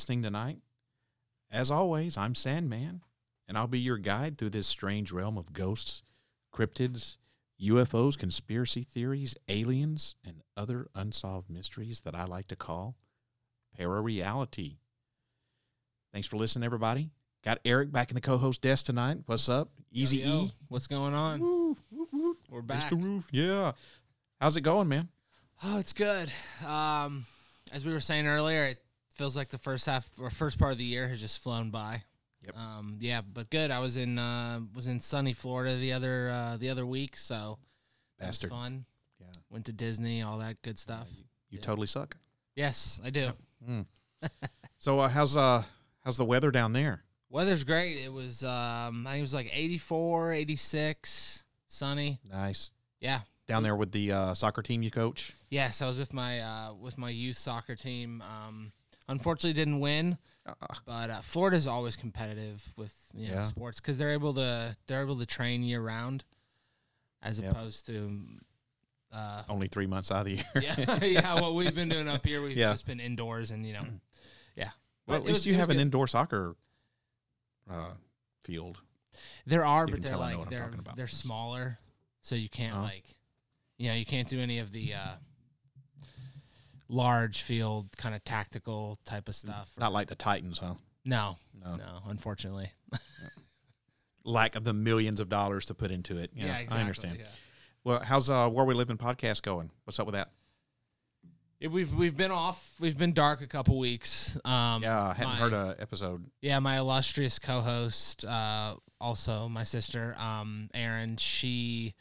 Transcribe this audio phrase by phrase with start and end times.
[0.00, 0.56] listening tonight.
[1.52, 3.02] As always, I'm Sandman,
[3.46, 6.02] and I'll be your guide through this strange realm of ghosts,
[6.54, 7.18] cryptids,
[7.60, 12.96] UFOs, conspiracy theories, aliens, and other unsolved mysteries that I like to call
[13.78, 14.78] parareality.
[16.14, 17.10] Thanks for listening, everybody.
[17.44, 19.18] Got Eric back in the co-host desk tonight.
[19.26, 19.68] What's up?
[19.92, 20.52] Easy Yo, yo, E.
[20.68, 21.40] What's going on?
[21.40, 22.36] Woo, woo, woo.
[22.48, 22.90] We're back.
[22.90, 23.28] Roof.
[23.32, 23.72] Yeah.
[24.40, 25.10] How's it going, man?
[25.62, 26.32] Oh, it's good.
[26.66, 27.26] Um,
[27.70, 28.78] as we were saying earlier, it
[29.14, 32.02] feels like the first half or first part of the year has just flown by.
[32.46, 32.56] Yep.
[32.56, 33.70] Um, yeah, but good.
[33.70, 37.58] I was in uh, was in sunny Florida the other uh, the other week, so
[38.18, 38.50] it was Bastard.
[38.50, 38.84] fun.
[39.20, 39.26] Yeah.
[39.50, 41.08] Went to Disney, all that good stuff.
[41.50, 41.64] You Yeah.
[41.66, 42.16] totally suck.
[42.56, 43.30] Yes, I do.
[43.68, 43.84] Mm.
[44.78, 45.62] so uh, how's uh
[46.02, 47.02] how's the weather down there?
[47.28, 47.98] Weather's great.
[47.98, 52.18] It was um, I think it was like 84, 86, sunny.
[52.28, 52.72] Nice.
[53.00, 53.20] Yeah.
[53.46, 55.32] Down there with the uh, soccer team you coach.
[55.50, 58.22] Yes, I was with my uh, with my youth soccer team.
[58.22, 58.72] Um,
[59.10, 60.18] unfortunately, didn't win.
[60.46, 60.54] Uh,
[60.86, 63.42] But uh, Florida's always competitive with you know, Yeah.
[63.44, 66.24] sports because they're able to they're able to train year round,
[67.22, 67.50] as Yep.
[67.52, 68.26] opposed to,
[69.12, 70.44] uh, only three months out of the year.
[70.62, 71.34] yeah, yeah.
[71.40, 72.72] What we've been doing up here, we've Yeah.
[72.72, 73.84] just been indoors and you know,
[74.56, 74.70] yeah.
[75.06, 76.56] well, at But it least was- you have an indoor soccer
[77.70, 77.92] uh,
[78.44, 78.80] field.
[79.46, 81.78] There are, You but they're tell I know like they're they're smaller,
[82.22, 82.80] so you can't Oh.
[82.82, 83.04] like,
[83.76, 85.14] you know, you can't do any of the uh,
[86.90, 89.72] large field kind of tactical type of stuff.
[89.78, 90.74] Not like the Titans, huh?
[91.04, 91.76] no, No.
[91.76, 92.72] no, unfortunately.
[94.24, 96.30] Lack of the millions of dollars to put into it.
[96.34, 96.76] Yeah, exactly.
[96.76, 97.16] I understand.
[97.20, 97.24] yeah.
[97.84, 99.70] Well, how's uh, Where We Live in podcast going?
[99.84, 100.30] What's up with that?
[101.58, 102.72] Yeah, we've we've been off.
[102.78, 104.36] We've been dark a couple weeks.
[104.44, 106.26] Um, Yeah, I hadn't my- heard a episode.
[106.42, 111.16] Yeah, my illustrious co-host, uh, also my sister, um, Erin.
[111.16, 111.94] She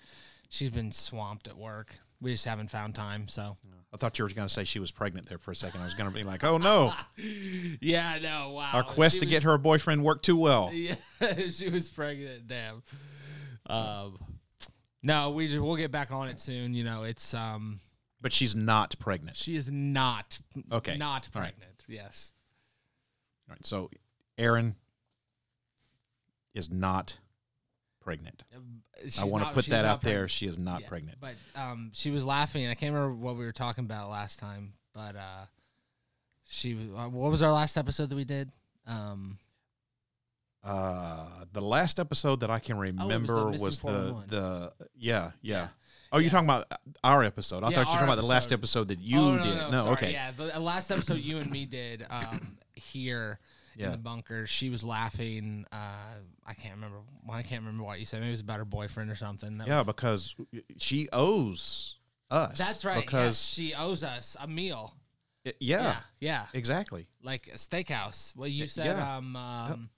[0.49, 1.99] she's been swamped at work.
[2.21, 3.27] We just haven't found time.
[3.29, 3.55] So
[3.93, 5.81] I thought you were going to say she was pregnant there for a second.
[5.81, 6.93] I was going to be like, oh no,
[7.81, 8.71] yeah, no, wow.
[8.73, 10.69] our quest She to get her a boyfriend worked too well.
[10.73, 10.95] Yeah,
[11.49, 12.47] she was pregnant.
[12.47, 12.83] Damn.
[13.67, 14.17] Um,
[15.01, 16.73] no, we just, we'll get back on it soon.
[16.73, 17.79] You know, it's um,
[18.21, 19.37] But she's not pregnant.
[19.37, 20.39] she is not
[20.71, 20.97] Okay.
[20.97, 21.53] not All right.
[21.55, 21.83] pregnant.
[21.87, 22.33] Yes.
[23.49, 23.89] All right, so
[24.37, 24.75] Erin
[26.53, 27.17] is not
[28.09, 28.43] pregnant.
[29.19, 30.13] I want to put that out there.
[30.13, 30.31] pregnant.
[30.31, 31.17] She is not Yeah, pregnant.
[31.21, 32.67] But um, she was laughing.
[32.67, 34.73] I can't remember what we were talking about last time.
[34.93, 35.45] But uh,
[36.45, 36.73] she.
[36.95, 38.49] Uh, what was our last episode that we did?
[38.87, 39.37] Um,
[40.63, 44.29] Uh, the last episode that I can Oh, the remember Missing was the 411.
[44.29, 45.55] the yeah yeah.
[45.61, 45.67] Yeah.
[46.11, 46.65] Oh, you're talking about
[47.03, 47.63] our episode.
[47.63, 48.81] I Yeah, thought you were talking our about the last episode.
[48.81, 49.45] episode that you oh, did.
[49.55, 50.11] No, No, sorry, okay.
[50.11, 53.39] Yeah, the last episode you and me did um, here
[53.79, 53.91] in Yeah.
[53.91, 54.45] the bunker.
[54.45, 55.65] She was laughing.
[55.71, 56.97] Uh, I can't remember.
[57.31, 58.19] I can't remember what you said.
[58.19, 59.57] Maybe it was about her boyfriend or something.
[59.57, 60.35] That Yeah, was- because
[60.77, 61.97] she owes
[62.29, 62.57] us.
[62.57, 62.99] that's right.
[63.05, 64.93] Because yes, she owes us a meal.
[65.45, 66.47] it- yeah, yeah, yeah.
[66.53, 67.07] exactly.
[67.23, 68.35] like a steakhouse.
[68.35, 69.17] Well, you Y- said yeah.
[69.17, 69.89] um, um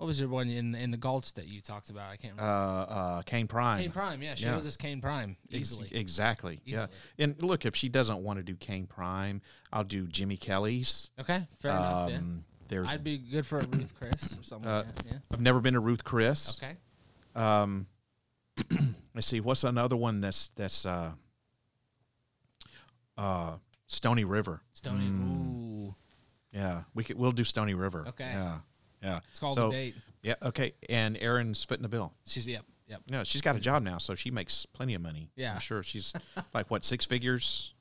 [0.00, 2.10] What was your one in in the Gulch that you talked about?
[2.10, 2.86] I can't Uh, remember.
[3.18, 3.82] uh, Kayne Prime.
[3.82, 4.56] Kayne Prime, yeah, she yeah.
[4.56, 5.88] was as Kayne Prime Ex- easily.
[5.92, 6.62] exactly.
[6.64, 6.88] Easily.
[7.18, 7.24] Yeah.
[7.26, 11.10] And look, if she doesn't want to do Kayne Prime, I'll do Jimmy Kelly's.
[11.20, 12.08] okay, fair enough.
[12.10, 12.16] Yeah.
[12.16, 12.88] Um, There's.
[12.88, 14.70] I'd be good for a Ruth Chris or something.
[14.70, 15.18] Uh, like yeah.
[15.32, 16.58] I've never been to Ruth Chris.
[16.62, 16.76] Okay.
[17.34, 17.86] Um,
[19.14, 19.40] let's see.
[19.40, 21.10] What's another one that's that's uh,
[23.18, 23.56] uh,
[23.86, 24.62] Stony River.
[24.72, 25.04] Stony.
[25.04, 25.94] Mm, Ooh,
[26.52, 27.18] Yeah, we could.
[27.18, 28.06] We'll do Stony River.
[28.08, 28.30] Okay.
[28.32, 28.60] Yeah.
[29.02, 29.20] Yeah.
[29.30, 29.94] it's called So- the date.
[30.22, 30.34] Yeah.
[30.42, 30.74] Okay.
[30.90, 32.12] And Erin's footing the bill.
[32.26, 33.00] She's yep, yep.
[33.06, 35.30] Yeah, she's got a job now, so she makes plenty of money.
[35.34, 35.54] Yeah.
[35.54, 36.12] I'm sure she's
[36.52, 37.72] like what six figures.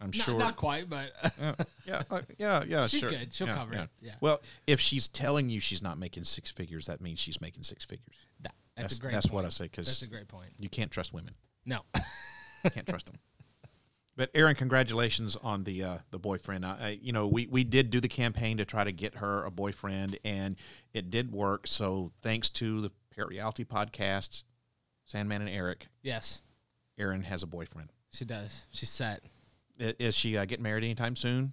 [0.00, 0.38] I'm Not, sure.
[0.38, 1.10] not quite, but
[1.40, 1.54] yeah,
[1.86, 2.86] yeah, uh, yeah, yeah.
[2.86, 3.10] She's sure.
[3.10, 3.32] good.
[3.32, 3.82] She'll Yeah, cover yeah.
[3.84, 3.88] it.
[4.02, 4.12] Yeah.
[4.20, 7.84] Well, if she's telling you she's not making six figures, that means she's making six
[7.84, 8.16] figures.
[8.40, 9.12] that, that's, That's a great.
[9.14, 9.34] that's point.
[9.36, 10.48] what I say Because That's a great point.
[10.58, 11.34] you can't trust women.
[11.64, 11.80] No.
[12.64, 13.16] You can't trust them.
[14.16, 16.64] But Erin, congratulations on the uh, the boyfriend.
[16.64, 19.44] I, I, you know, we we did do the campaign to try to get her
[19.44, 20.56] a boyfriend, and
[20.92, 21.66] it did work.
[21.66, 24.44] So thanks to the Parareality podcast,
[25.04, 26.42] Sandman and Eric, yes,
[26.98, 27.90] Erin has a boyfriend.
[28.12, 28.66] she does.
[28.70, 29.22] She's set.
[29.80, 31.52] I- Is she uh, getting married anytime soon?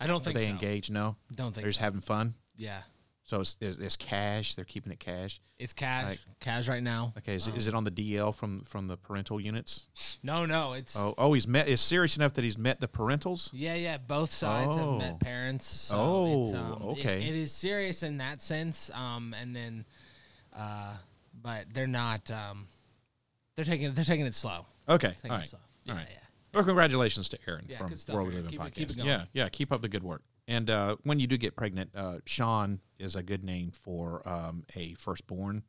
[0.00, 0.50] I don't Are think they so.
[0.50, 0.92] engaged?
[0.92, 1.84] No, Don't think they're just so.
[1.84, 2.34] having fun.
[2.56, 2.82] Yeah,
[3.28, 4.54] So it's, it's, it's cash.
[4.54, 5.38] They're keeping it cash.
[5.58, 6.06] it's cash.
[6.08, 7.12] Like- cash right now.
[7.18, 9.84] Okay, is, Um, is it on the DL from from the parental units?
[10.22, 10.72] No, no.
[10.72, 11.68] It's Oh, oh, he's met.
[11.68, 13.50] Is serious enough that he's met the parentals.
[13.52, 13.98] Yeah, yeah.
[13.98, 14.96] Both sides have Oh.
[14.98, 15.66] met parents.
[15.66, 17.22] So Oh, it's, um, it- okay.
[17.28, 18.88] it is serious in that sense.
[18.94, 19.84] Um, and then,
[20.56, 20.96] uh,
[21.42, 22.30] but they're not.
[22.30, 22.66] Um,
[23.56, 24.64] they're taking they're taking it slow.
[24.88, 25.58] Okay, Taking it slow.
[25.58, 26.08] All Yeah, right.
[26.10, 26.18] yeah.
[26.54, 28.44] Well, congratulations to Erin Yeah, from World We Erin.
[28.46, 28.98] Live in it- Podcast.
[28.98, 29.04] it.
[29.04, 29.48] Yeah, yeah.
[29.50, 30.22] Keep up the good work.
[30.46, 34.64] And uh, when you do get pregnant, uh, Sean is a good name for um,
[34.74, 35.62] a firstborn,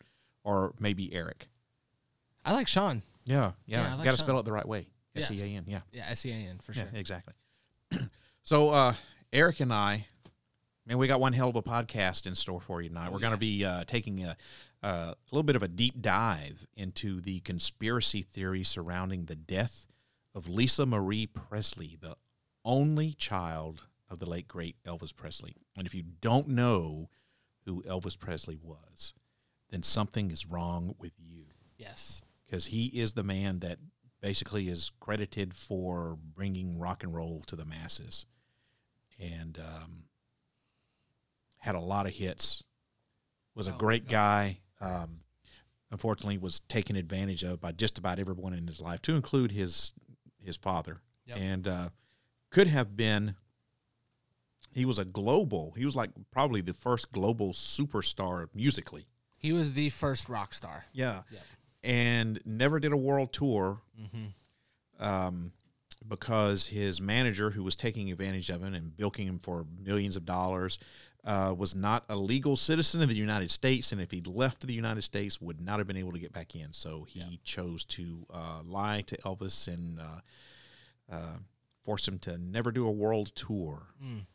[0.44, 1.48] or maybe Eric.
[2.44, 3.04] I like Sean.
[3.26, 3.96] Yeah, Yeah, yeah.
[3.96, 4.88] Like Got to spell it the right way.
[5.16, 5.66] S E A N.
[5.68, 5.82] Yeah.
[5.92, 6.86] Yeah, S E A N for sure.
[6.92, 7.34] Yeah, exactly.
[8.44, 8.94] so uh,
[9.34, 10.06] Eric and I,
[10.86, 13.12] man, we got one hell of a podcast in store for you tonight.
[13.12, 14.36] We're going to be uh, taking a,
[14.82, 19.86] a little bit of a deep dive into the conspiracy theory surrounding the death
[20.34, 22.16] of Lisa Marie Presley, the
[22.64, 25.56] only child of the late great Elvis Presley.
[25.76, 27.10] And if you don't know
[27.66, 29.14] who Elvis Presley was,
[29.70, 31.46] then something is wrong with you.
[31.78, 32.22] Yes.
[32.46, 33.78] because he is the man that
[34.22, 38.26] basically is credited for bringing rock and roll to the masses.
[39.20, 40.04] And um,
[41.58, 42.64] had a lot of hits.
[43.56, 44.60] Was a Oh, great guy.
[44.82, 45.22] Um,
[45.92, 49.94] unfortunately was taken advantage of by just about everyone in his life to include his
[50.44, 51.02] his father.
[51.28, 51.38] Yep.
[51.40, 51.90] and uh,
[52.50, 53.36] could have been
[54.72, 59.06] he was a global he was like probably the first global superstar musically
[59.38, 60.86] He was the first rock star.
[60.94, 61.42] yeah Yep.
[61.84, 65.04] and never did a world tour Mm-hmm.
[65.04, 65.52] um,
[66.08, 70.26] because his manager, who was taking advantage of him and bilking him for millions of
[70.26, 70.80] dollars,
[71.26, 74.74] uh, was not a legal citizen of the United States, and if he'd left the
[74.74, 76.72] United States, would not have been able to get back in.
[76.72, 77.26] So he Yeah.
[77.44, 80.20] chose to uh, lie to Elvis and uh,
[81.12, 81.36] uh,
[81.84, 83.88] force him to never do a world tour.
[84.02, 84.26] Mm.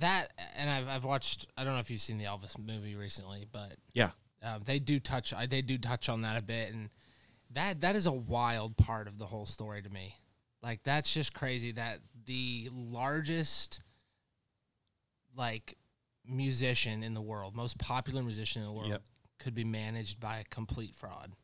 [0.00, 1.46] That and I've I've watched.
[1.56, 4.10] I don't know if you've seen the Elvis movie recently, but Yeah.
[4.42, 5.32] um, they do touch.
[5.32, 6.90] I They do touch on that a bit, and
[7.50, 10.16] that that is a wild part of the whole story to me.
[10.62, 13.80] Like that's just crazy that the largest
[15.36, 15.76] like
[16.26, 19.02] musician in the world, most popular musician in the world, Yep.
[19.38, 21.34] could be managed by a complete fraud.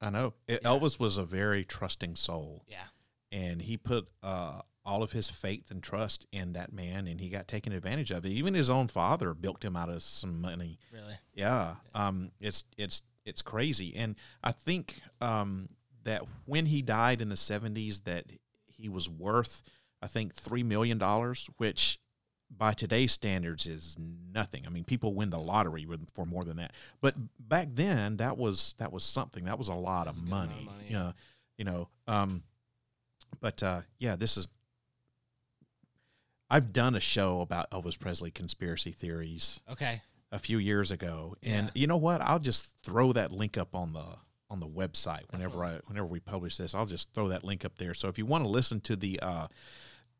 [0.00, 0.68] I know It- Yeah.
[0.70, 2.64] Elvis was a very trusting soul.
[2.66, 2.86] Yeah.
[3.32, 7.28] and he put uh, all of his faith and trust in that man, and he
[7.28, 8.24] got taken advantage of.
[8.24, 10.78] Even his own father bilked him out of some money.
[10.92, 11.14] Really.
[11.34, 15.68] Yeah, um, it's it's it's crazy, and I think um,
[16.04, 18.24] that when he died in the seventies, that
[18.66, 19.62] he was worth,
[20.00, 22.00] I think, three million dollars, which
[22.50, 23.96] by today's standards is
[24.32, 24.64] nothing.
[24.66, 28.74] I mean, people win the lottery for more than that, but back then that was
[28.78, 29.44] that was something.
[29.44, 30.58] That was a lot was of a money.
[30.60, 31.12] of money, Yeah, yeah.
[31.58, 31.88] you know.
[32.08, 32.42] Um,
[33.42, 34.48] but uh, yeah, this is.
[36.50, 40.02] I've done a show about Elvis Presley conspiracy theories Okay.
[40.32, 41.80] a few years ago, and Yeah.
[41.80, 42.20] you know what?
[42.20, 44.18] I'll just throw that link up on the
[44.50, 46.74] on the website whenever I whenever we publish this.
[46.74, 47.94] I'll just throw that link up there.
[47.94, 49.46] So if you want to listen to the uh,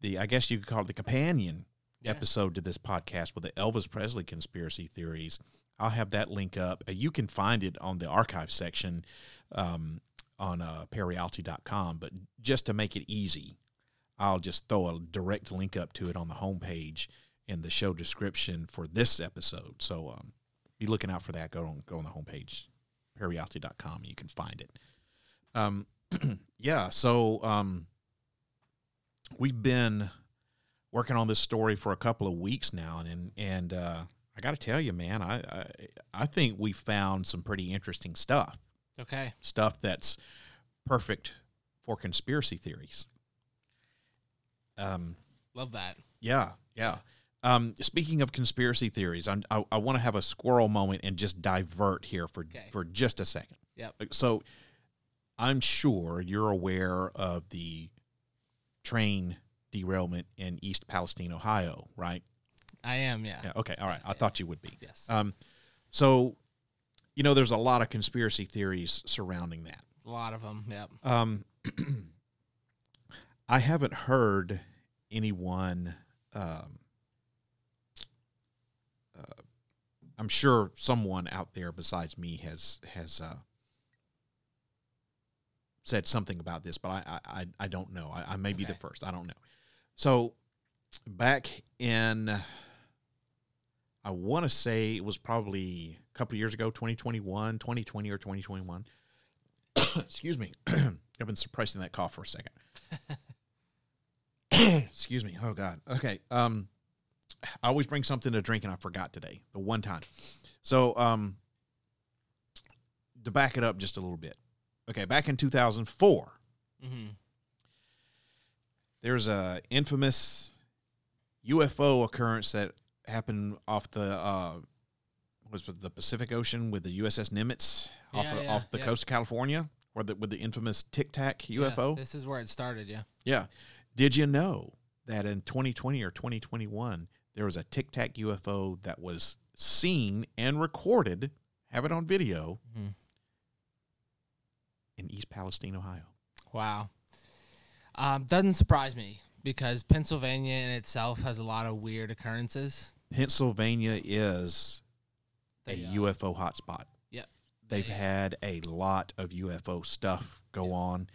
[0.00, 1.66] the I guess you could call it the companion
[2.00, 2.12] Yeah.
[2.12, 5.40] episode to this podcast with the Elvis Presley conspiracy theories,
[5.80, 6.84] I'll have that link up.
[6.88, 9.04] Uh, You can find it on the archive section
[9.52, 10.00] um,
[10.38, 11.98] on uh, parareality.com.
[11.98, 13.56] But just to make it easy,
[14.20, 17.08] I'll just throw a direct link up to it on the homepage
[17.48, 19.76] in the show description for this episode.
[19.80, 20.32] So um,
[20.78, 21.50] be looking out for that.
[21.50, 22.66] Go on, go on the homepage,
[23.18, 24.02] parareality.com.
[24.04, 24.78] You can find it.
[25.54, 25.86] Um,
[26.58, 26.90] yeah.
[26.90, 27.86] So um,
[29.38, 30.10] we've been
[30.92, 34.02] working on this story for a couple of weeks now, and and uh,
[34.36, 35.64] I I got to tell you, man, I, I
[36.14, 38.58] I think we found some pretty interesting stuff.
[38.98, 39.34] Okay.
[39.40, 40.16] Stuff that's
[40.86, 41.34] perfect
[41.84, 43.06] for conspiracy theories.
[44.80, 45.16] Um,
[45.54, 45.96] Love that.
[46.20, 46.98] yeah, yeah.
[47.42, 51.16] Um, speaking of conspiracy theories, I'm, I I want to have a squirrel moment and
[51.16, 52.68] just divert here for Okay.
[52.72, 53.56] for just a second.
[53.76, 53.94] Yep.
[54.12, 54.42] So,
[55.38, 57.88] I'm sure you're aware of the
[58.84, 59.36] train
[59.72, 62.22] derailment in East Palestine, Ohio, right?
[62.84, 63.24] I am.
[63.24, 63.40] Yeah.
[63.44, 63.52] Yeah.
[63.56, 63.74] Okay.
[63.80, 64.00] All right.
[64.04, 64.76] I thought you would be.
[64.82, 65.06] Yes.
[65.08, 65.32] Um,
[65.90, 66.36] so,
[67.14, 69.80] you know, there's a lot of conspiracy theories surrounding that.
[70.06, 70.64] a lot of them.
[70.68, 70.90] Yep.
[71.04, 71.44] Um,
[73.48, 74.60] I haven't heard
[75.10, 75.94] anyone.
[76.34, 76.78] Um,
[79.18, 79.42] uh,
[80.18, 83.36] I'm sure someone out there besides me has has uh,
[85.84, 88.12] said something about this, but I I, I- don't know.
[88.14, 89.02] I, I may be the first.
[89.04, 89.34] I don't know.
[89.96, 90.34] So
[91.06, 91.48] back
[91.78, 92.30] in,
[94.04, 98.18] I want to say it was probably a couple of years ago, 2021, 2020 or
[98.18, 98.84] 2021.
[99.96, 100.52] Excuse me.
[100.66, 102.52] I've been suppressing that cough for a second.
[104.90, 105.36] Excuse me.
[105.42, 105.80] Oh God.
[105.90, 106.20] Okay.
[106.30, 106.68] Um,
[107.62, 109.40] I always bring something to drink, and I forgot today.
[109.52, 110.02] The one time.
[110.62, 111.36] So, um,
[113.24, 114.36] to back it up just a little bit.
[114.90, 116.32] Okay, back in 2004,
[116.84, 117.06] Mm-hmm.
[119.02, 120.52] there's a infamous
[121.48, 122.72] UFO occurrence that
[123.06, 124.52] happened off the uh,
[125.50, 128.84] was the Pacific Ocean with the USS Nimitz off Yeah, of, yeah, off the yeah.
[128.84, 131.96] coast of California, where the with the infamous Tic Tac UFO.
[131.96, 132.88] this is where it started.
[132.88, 133.02] Yeah.
[133.24, 133.46] Yeah.
[133.96, 134.74] Did you know
[135.06, 140.60] that in 2020 or 2021 there was a Tic Tac UFO that was seen and
[140.60, 141.30] recorded,
[141.70, 142.94] have it on video Mhm.
[144.96, 146.04] in East Palestine, Ohio?
[146.52, 146.90] Wow.
[147.94, 152.94] Um, doesn't surprise me because Pennsylvania in itself has a lot of weird occurrences.
[153.10, 154.82] Pennsylvania is
[155.66, 156.84] a They, uh, UFO hotspot.
[157.10, 157.28] Yep.
[157.68, 160.72] They've They- had a lot of UFO stuff go Yeah.
[160.74, 161.10] on.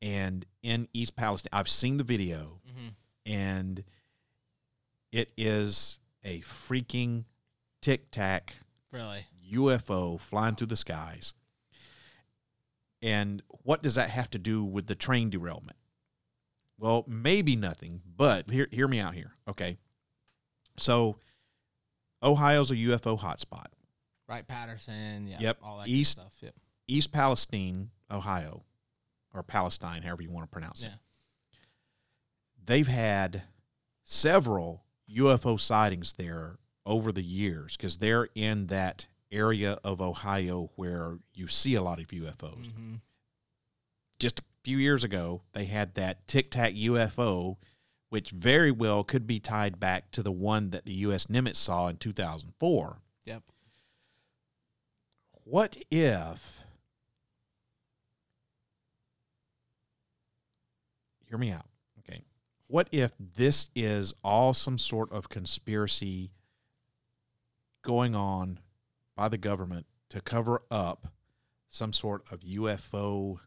[0.00, 2.94] And in East Palestine, I've seen the video Mhm.
[3.26, 3.84] and
[5.12, 7.24] it is a freaking
[7.80, 8.54] tic tac
[8.92, 9.26] Really.
[9.42, 11.34] UFO flying through the skies.
[13.02, 15.76] And what does that have to do with the train derailment?
[16.78, 19.32] Well, maybe nothing, but hear, hear me out here.
[19.48, 19.78] Okay.
[20.78, 21.18] So,
[22.22, 23.66] Ohio's a UFO hotspot.
[24.28, 25.26] Wright-Patterson.
[25.28, 25.38] Yeah.
[25.40, 26.36] Yep, All that East- stuff.
[26.40, 26.54] Yep.
[26.86, 28.64] East Palestine, Ohio,
[29.38, 30.90] or Palestine, however you want to pronounce it.
[32.64, 33.44] They've had
[34.04, 41.18] several UFO sightings there over the years because they're in that area of Ohio where
[41.34, 42.72] you see a lot of UFOs.
[42.72, 42.94] hmm
[44.18, 47.56] Just a few years ago, they had that Tic Tac UFO,
[48.08, 51.26] which very well could be tied back to the one that the U.S.
[51.26, 52.98] Nimitz saw in 2004.
[53.24, 53.42] Yep.
[55.44, 56.57] What if
[61.28, 61.66] hear me out
[61.98, 62.22] okay
[62.66, 66.30] what if this is all some sort of conspiracy
[67.82, 68.58] going on
[69.16, 71.08] by the government to cover up
[71.68, 73.38] some sort of UFO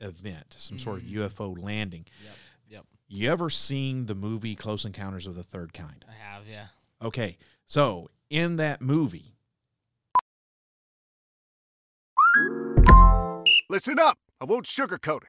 [0.00, 1.14] event some sort of Mm.
[1.28, 2.34] UFO landing Yep.
[2.68, 2.84] Yep.
[3.08, 6.42] you ever seen the movie Close Encounters of the Third Kind I have.
[6.48, 6.66] Yeah.
[7.02, 9.32] Okay, so in that movie,
[13.68, 14.18] Listen up.
[14.40, 15.28] I won't sugarcoat it.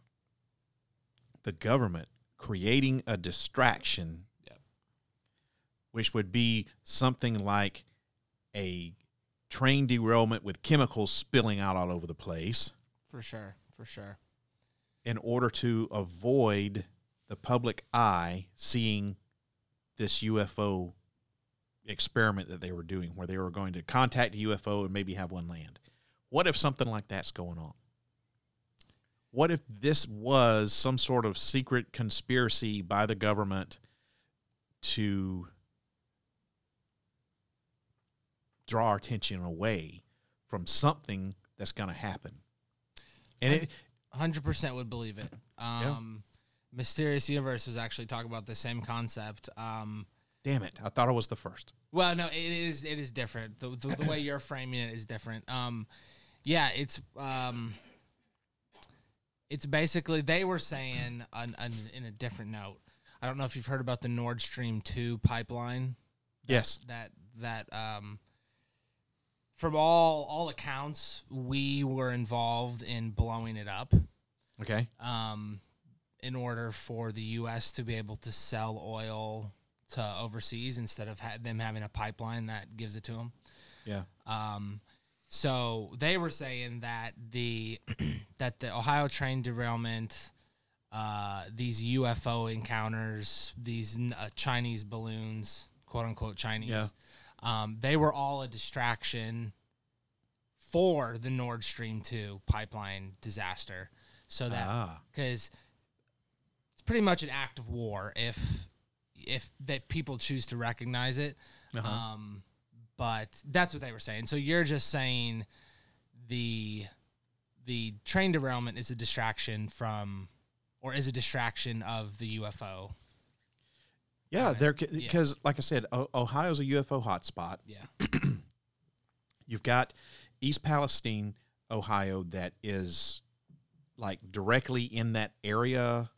[1.43, 2.07] the government
[2.37, 4.59] creating a distraction, Yep.
[5.91, 7.83] which would be something like
[8.55, 8.93] a
[9.49, 12.71] train derailment with chemicals spilling out all over the place
[13.09, 13.55] For sure.
[13.75, 14.17] For sure.
[15.05, 16.85] in order to avoid
[17.27, 19.17] the public eye seeing
[19.97, 20.93] this UFO
[21.85, 25.13] experiment that they were doing, where they were going to contact a UFO and maybe
[25.15, 25.79] have one land.
[26.29, 27.73] What if something like that's going on?
[29.31, 33.79] What if this was some sort of secret conspiracy by the government
[34.81, 35.47] to
[38.67, 40.03] draw our attention away
[40.47, 42.35] from something that's going to happen?
[43.41, 43.69] And it,
[44.13, 45.31] Hundred percent would believe it.
[45.57, 46.23] Um,
[46.73, 49.47] Mysterious Universe was actually talking about the same concept.
[49.55, 50.05] Um,
[50.43, 50.79] Damn it!
[50.83, 51.71] I thought I was the first.
[51.93, 53.59] Well, no, it is it is different.
[53.59, 55.49] The, the, the way you're framing it is different.
[55.49, 55.87] Um,
[56.43, 57.73] yeah, it's um,
[59.51, 62.79] it's basically they were saying on, on, in a different note.
[63.21, 65.95] I don't know if you've heard about the Nord Stream two pipeline.
[66.47, 66.79] Yes.
[66.87, 68.17] That that um,
[69.57, 73.93] from all all accounts, we were involved in blowing it up.
[74.61, 74.87] Okay.
[75.01, 75.59] Um,
[76.23, 77.73] in order for the U.S.
[77.73, 79.51] to be able to sell oil
[79.91, 83.33] to overseas instead of ha- them having a pipeline that gives it to them.
[83.83, 84.03] Yeah.
[84.25, 84.79] Um,
[85.33, 87.79] so they were saying that the
[88.37, 90.31] that the Ohio train derailment,
[90.91, 96.87] uh, these UFO encounters, these uh, Chinese balloons, quote unquote Chinese, Yeah.
[97.41, 99.53] um, they were all a distraction
[100.71, 103.89] for the Nord Stream two pipeline disaster.
[104.27, 104.99] So that Ah.
[105.11, 105.49] because
[106.73, 108.67] it's pretty much an act of war if
[109.15, 111.37] if that people choose to recognize it.
[111.73, 111.87] Uh-huh.
[111.87, 112.43] Um,
[113.01, 114.27] but that's what they were saying.
[114.27, 115.47] So you're just saying
[116.27, 116.85] the
[117.65, 120.27] the train derailment is a distraction from
[120.83, 122.91] or is a distraction of the UFO.
[124.29, 124.87] Yeah, there Yeah.
[124.99, 127.57] because, like I said, o- Ohio's a UFO hotspot.
[127.65, 127.85] Yeah.
[129.47, 129.95] You've got
[130.39, 131.33] East Palestine,
[131.71, 133.23] Ohio, that is
[133.97, 136.11] like directly in that area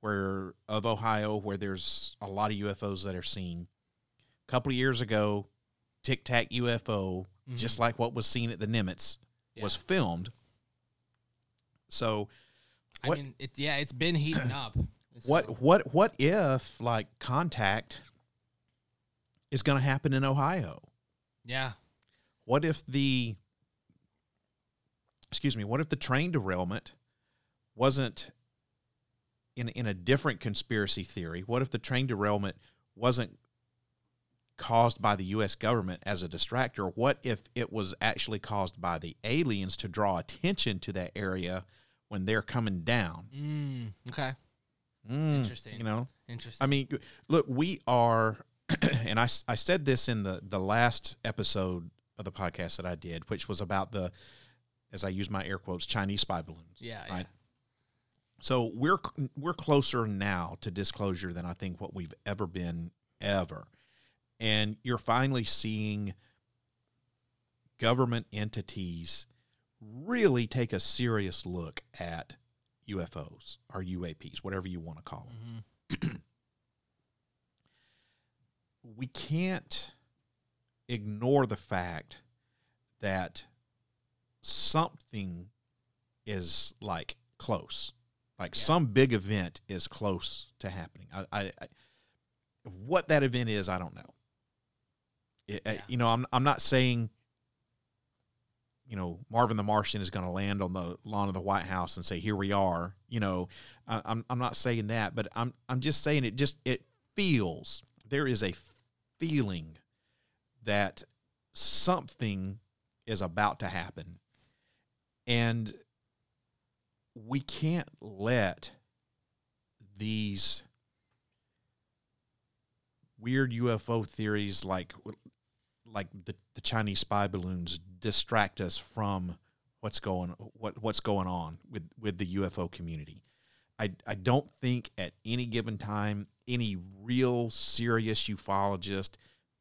[0.00, 3.66] where of Ohio where there's a lot of UFOs that are seen.
[4.48, 5.46] A couple of years ago,
[6.04, 7.26] Tic Tac UFO,
[7.56, 9.18] just like what was seen at the Nimitz,
[9.60, 9.86] was Mm-hmm.
[9.86, 10.32] Filmed.
[11.90, 12.28] So,
[13.04, 14.76] what I mean, it, yeah, it's been heating up.
[15.20, 17.98] So- what what what if like contact
[19.50, 20.80] is going to happen in Ohio?
[21.44, 21.72] Yeah.
[22.44, 23.34] What if the
[25.28, 26.94] excuse me, what if the train derailment
[27.74, 28.30] wasn't
[29.56, 31.40] in in a different conspiracy theory?
[31.40, 32.54] What if the train derailment
[32.94, 33.36] wasn't
[34.58, 36.92] caused by the US government as a distractor?
[36.94, 41.64] What if it was actually caused by the aliens to draw attention to that area
[42.08, 43.26] when they're coming down?
[43.34, 44.32] Mm, okay.
[45.10, 45.78] Mm, Interesting.
[45.78, 46.08] You know?
[46.28, 46.62] Interesting.
[46.62, 46.88] I mean,
[47.28, 48.36] look, we are,
[49.06, 52.96] and I, I said this in the, the last episode of the podcast that I
[52.96, 54.10] did, which was about the,
[54.92, 56.78] as I use my air quotes, Chinese spy balloons.
[56.78, 57.02] yeah.
[57.10, 57.26] Right.
[58.40, 58.98] So we're
[59.36, 63.66] we're closer now to disclosure than I think what we've ever been ever,
[64.40, 66.14] and you're finally seeing
[67.78, 69.26] government entities
[69.80, 72.36] really take a serious look at
[72.88, 76.16] UFOs or UAPs, whatever you want to call them hmm
[78.96, 79.94] we can't
[80.88, 82.18] ignore the fact
[83.00, 83.44] that
[84.42, 85.48] something
[86.26, 87.92] is like close.
[88.38, 88.62] Like Yeah.
[88.62, 91.08] some big event is close to happening.
[91.12, 91.66] I, I, I
[92.64, 94.14] what that event is i don't know
[95.48, 95.82] It- uh, Yeah.
[95.88, 97.10] you know I'm, I'm not saying
[98.86, 101.64] you know marvin the martian is going to land on the lawn of the white
[101.64, 103.48] house and say here we are you know
[103.86, 106.84] I, I'm, I'm not saying that but i'm i'm just saying it just it
[107.16, 108.54] feels there is a
[109.18, 109.76] feeling
[110.64, 111.02] that
[111.54, 112.60] something
[113.06, 114.18] is about to happen
[115.26, 115.74] and
[117.14, 118.70] we can't let
[119.96, 120.62] these
[123.18, 124.94] weird UFO theories like
[125.92, 129.36] like the, the Chinese spy balloons distract us from
[129.80, 133.22] what's going what what's going on with with the UFO community.
[133.78, 139.10] I I don't think at any given time any real serious ufologist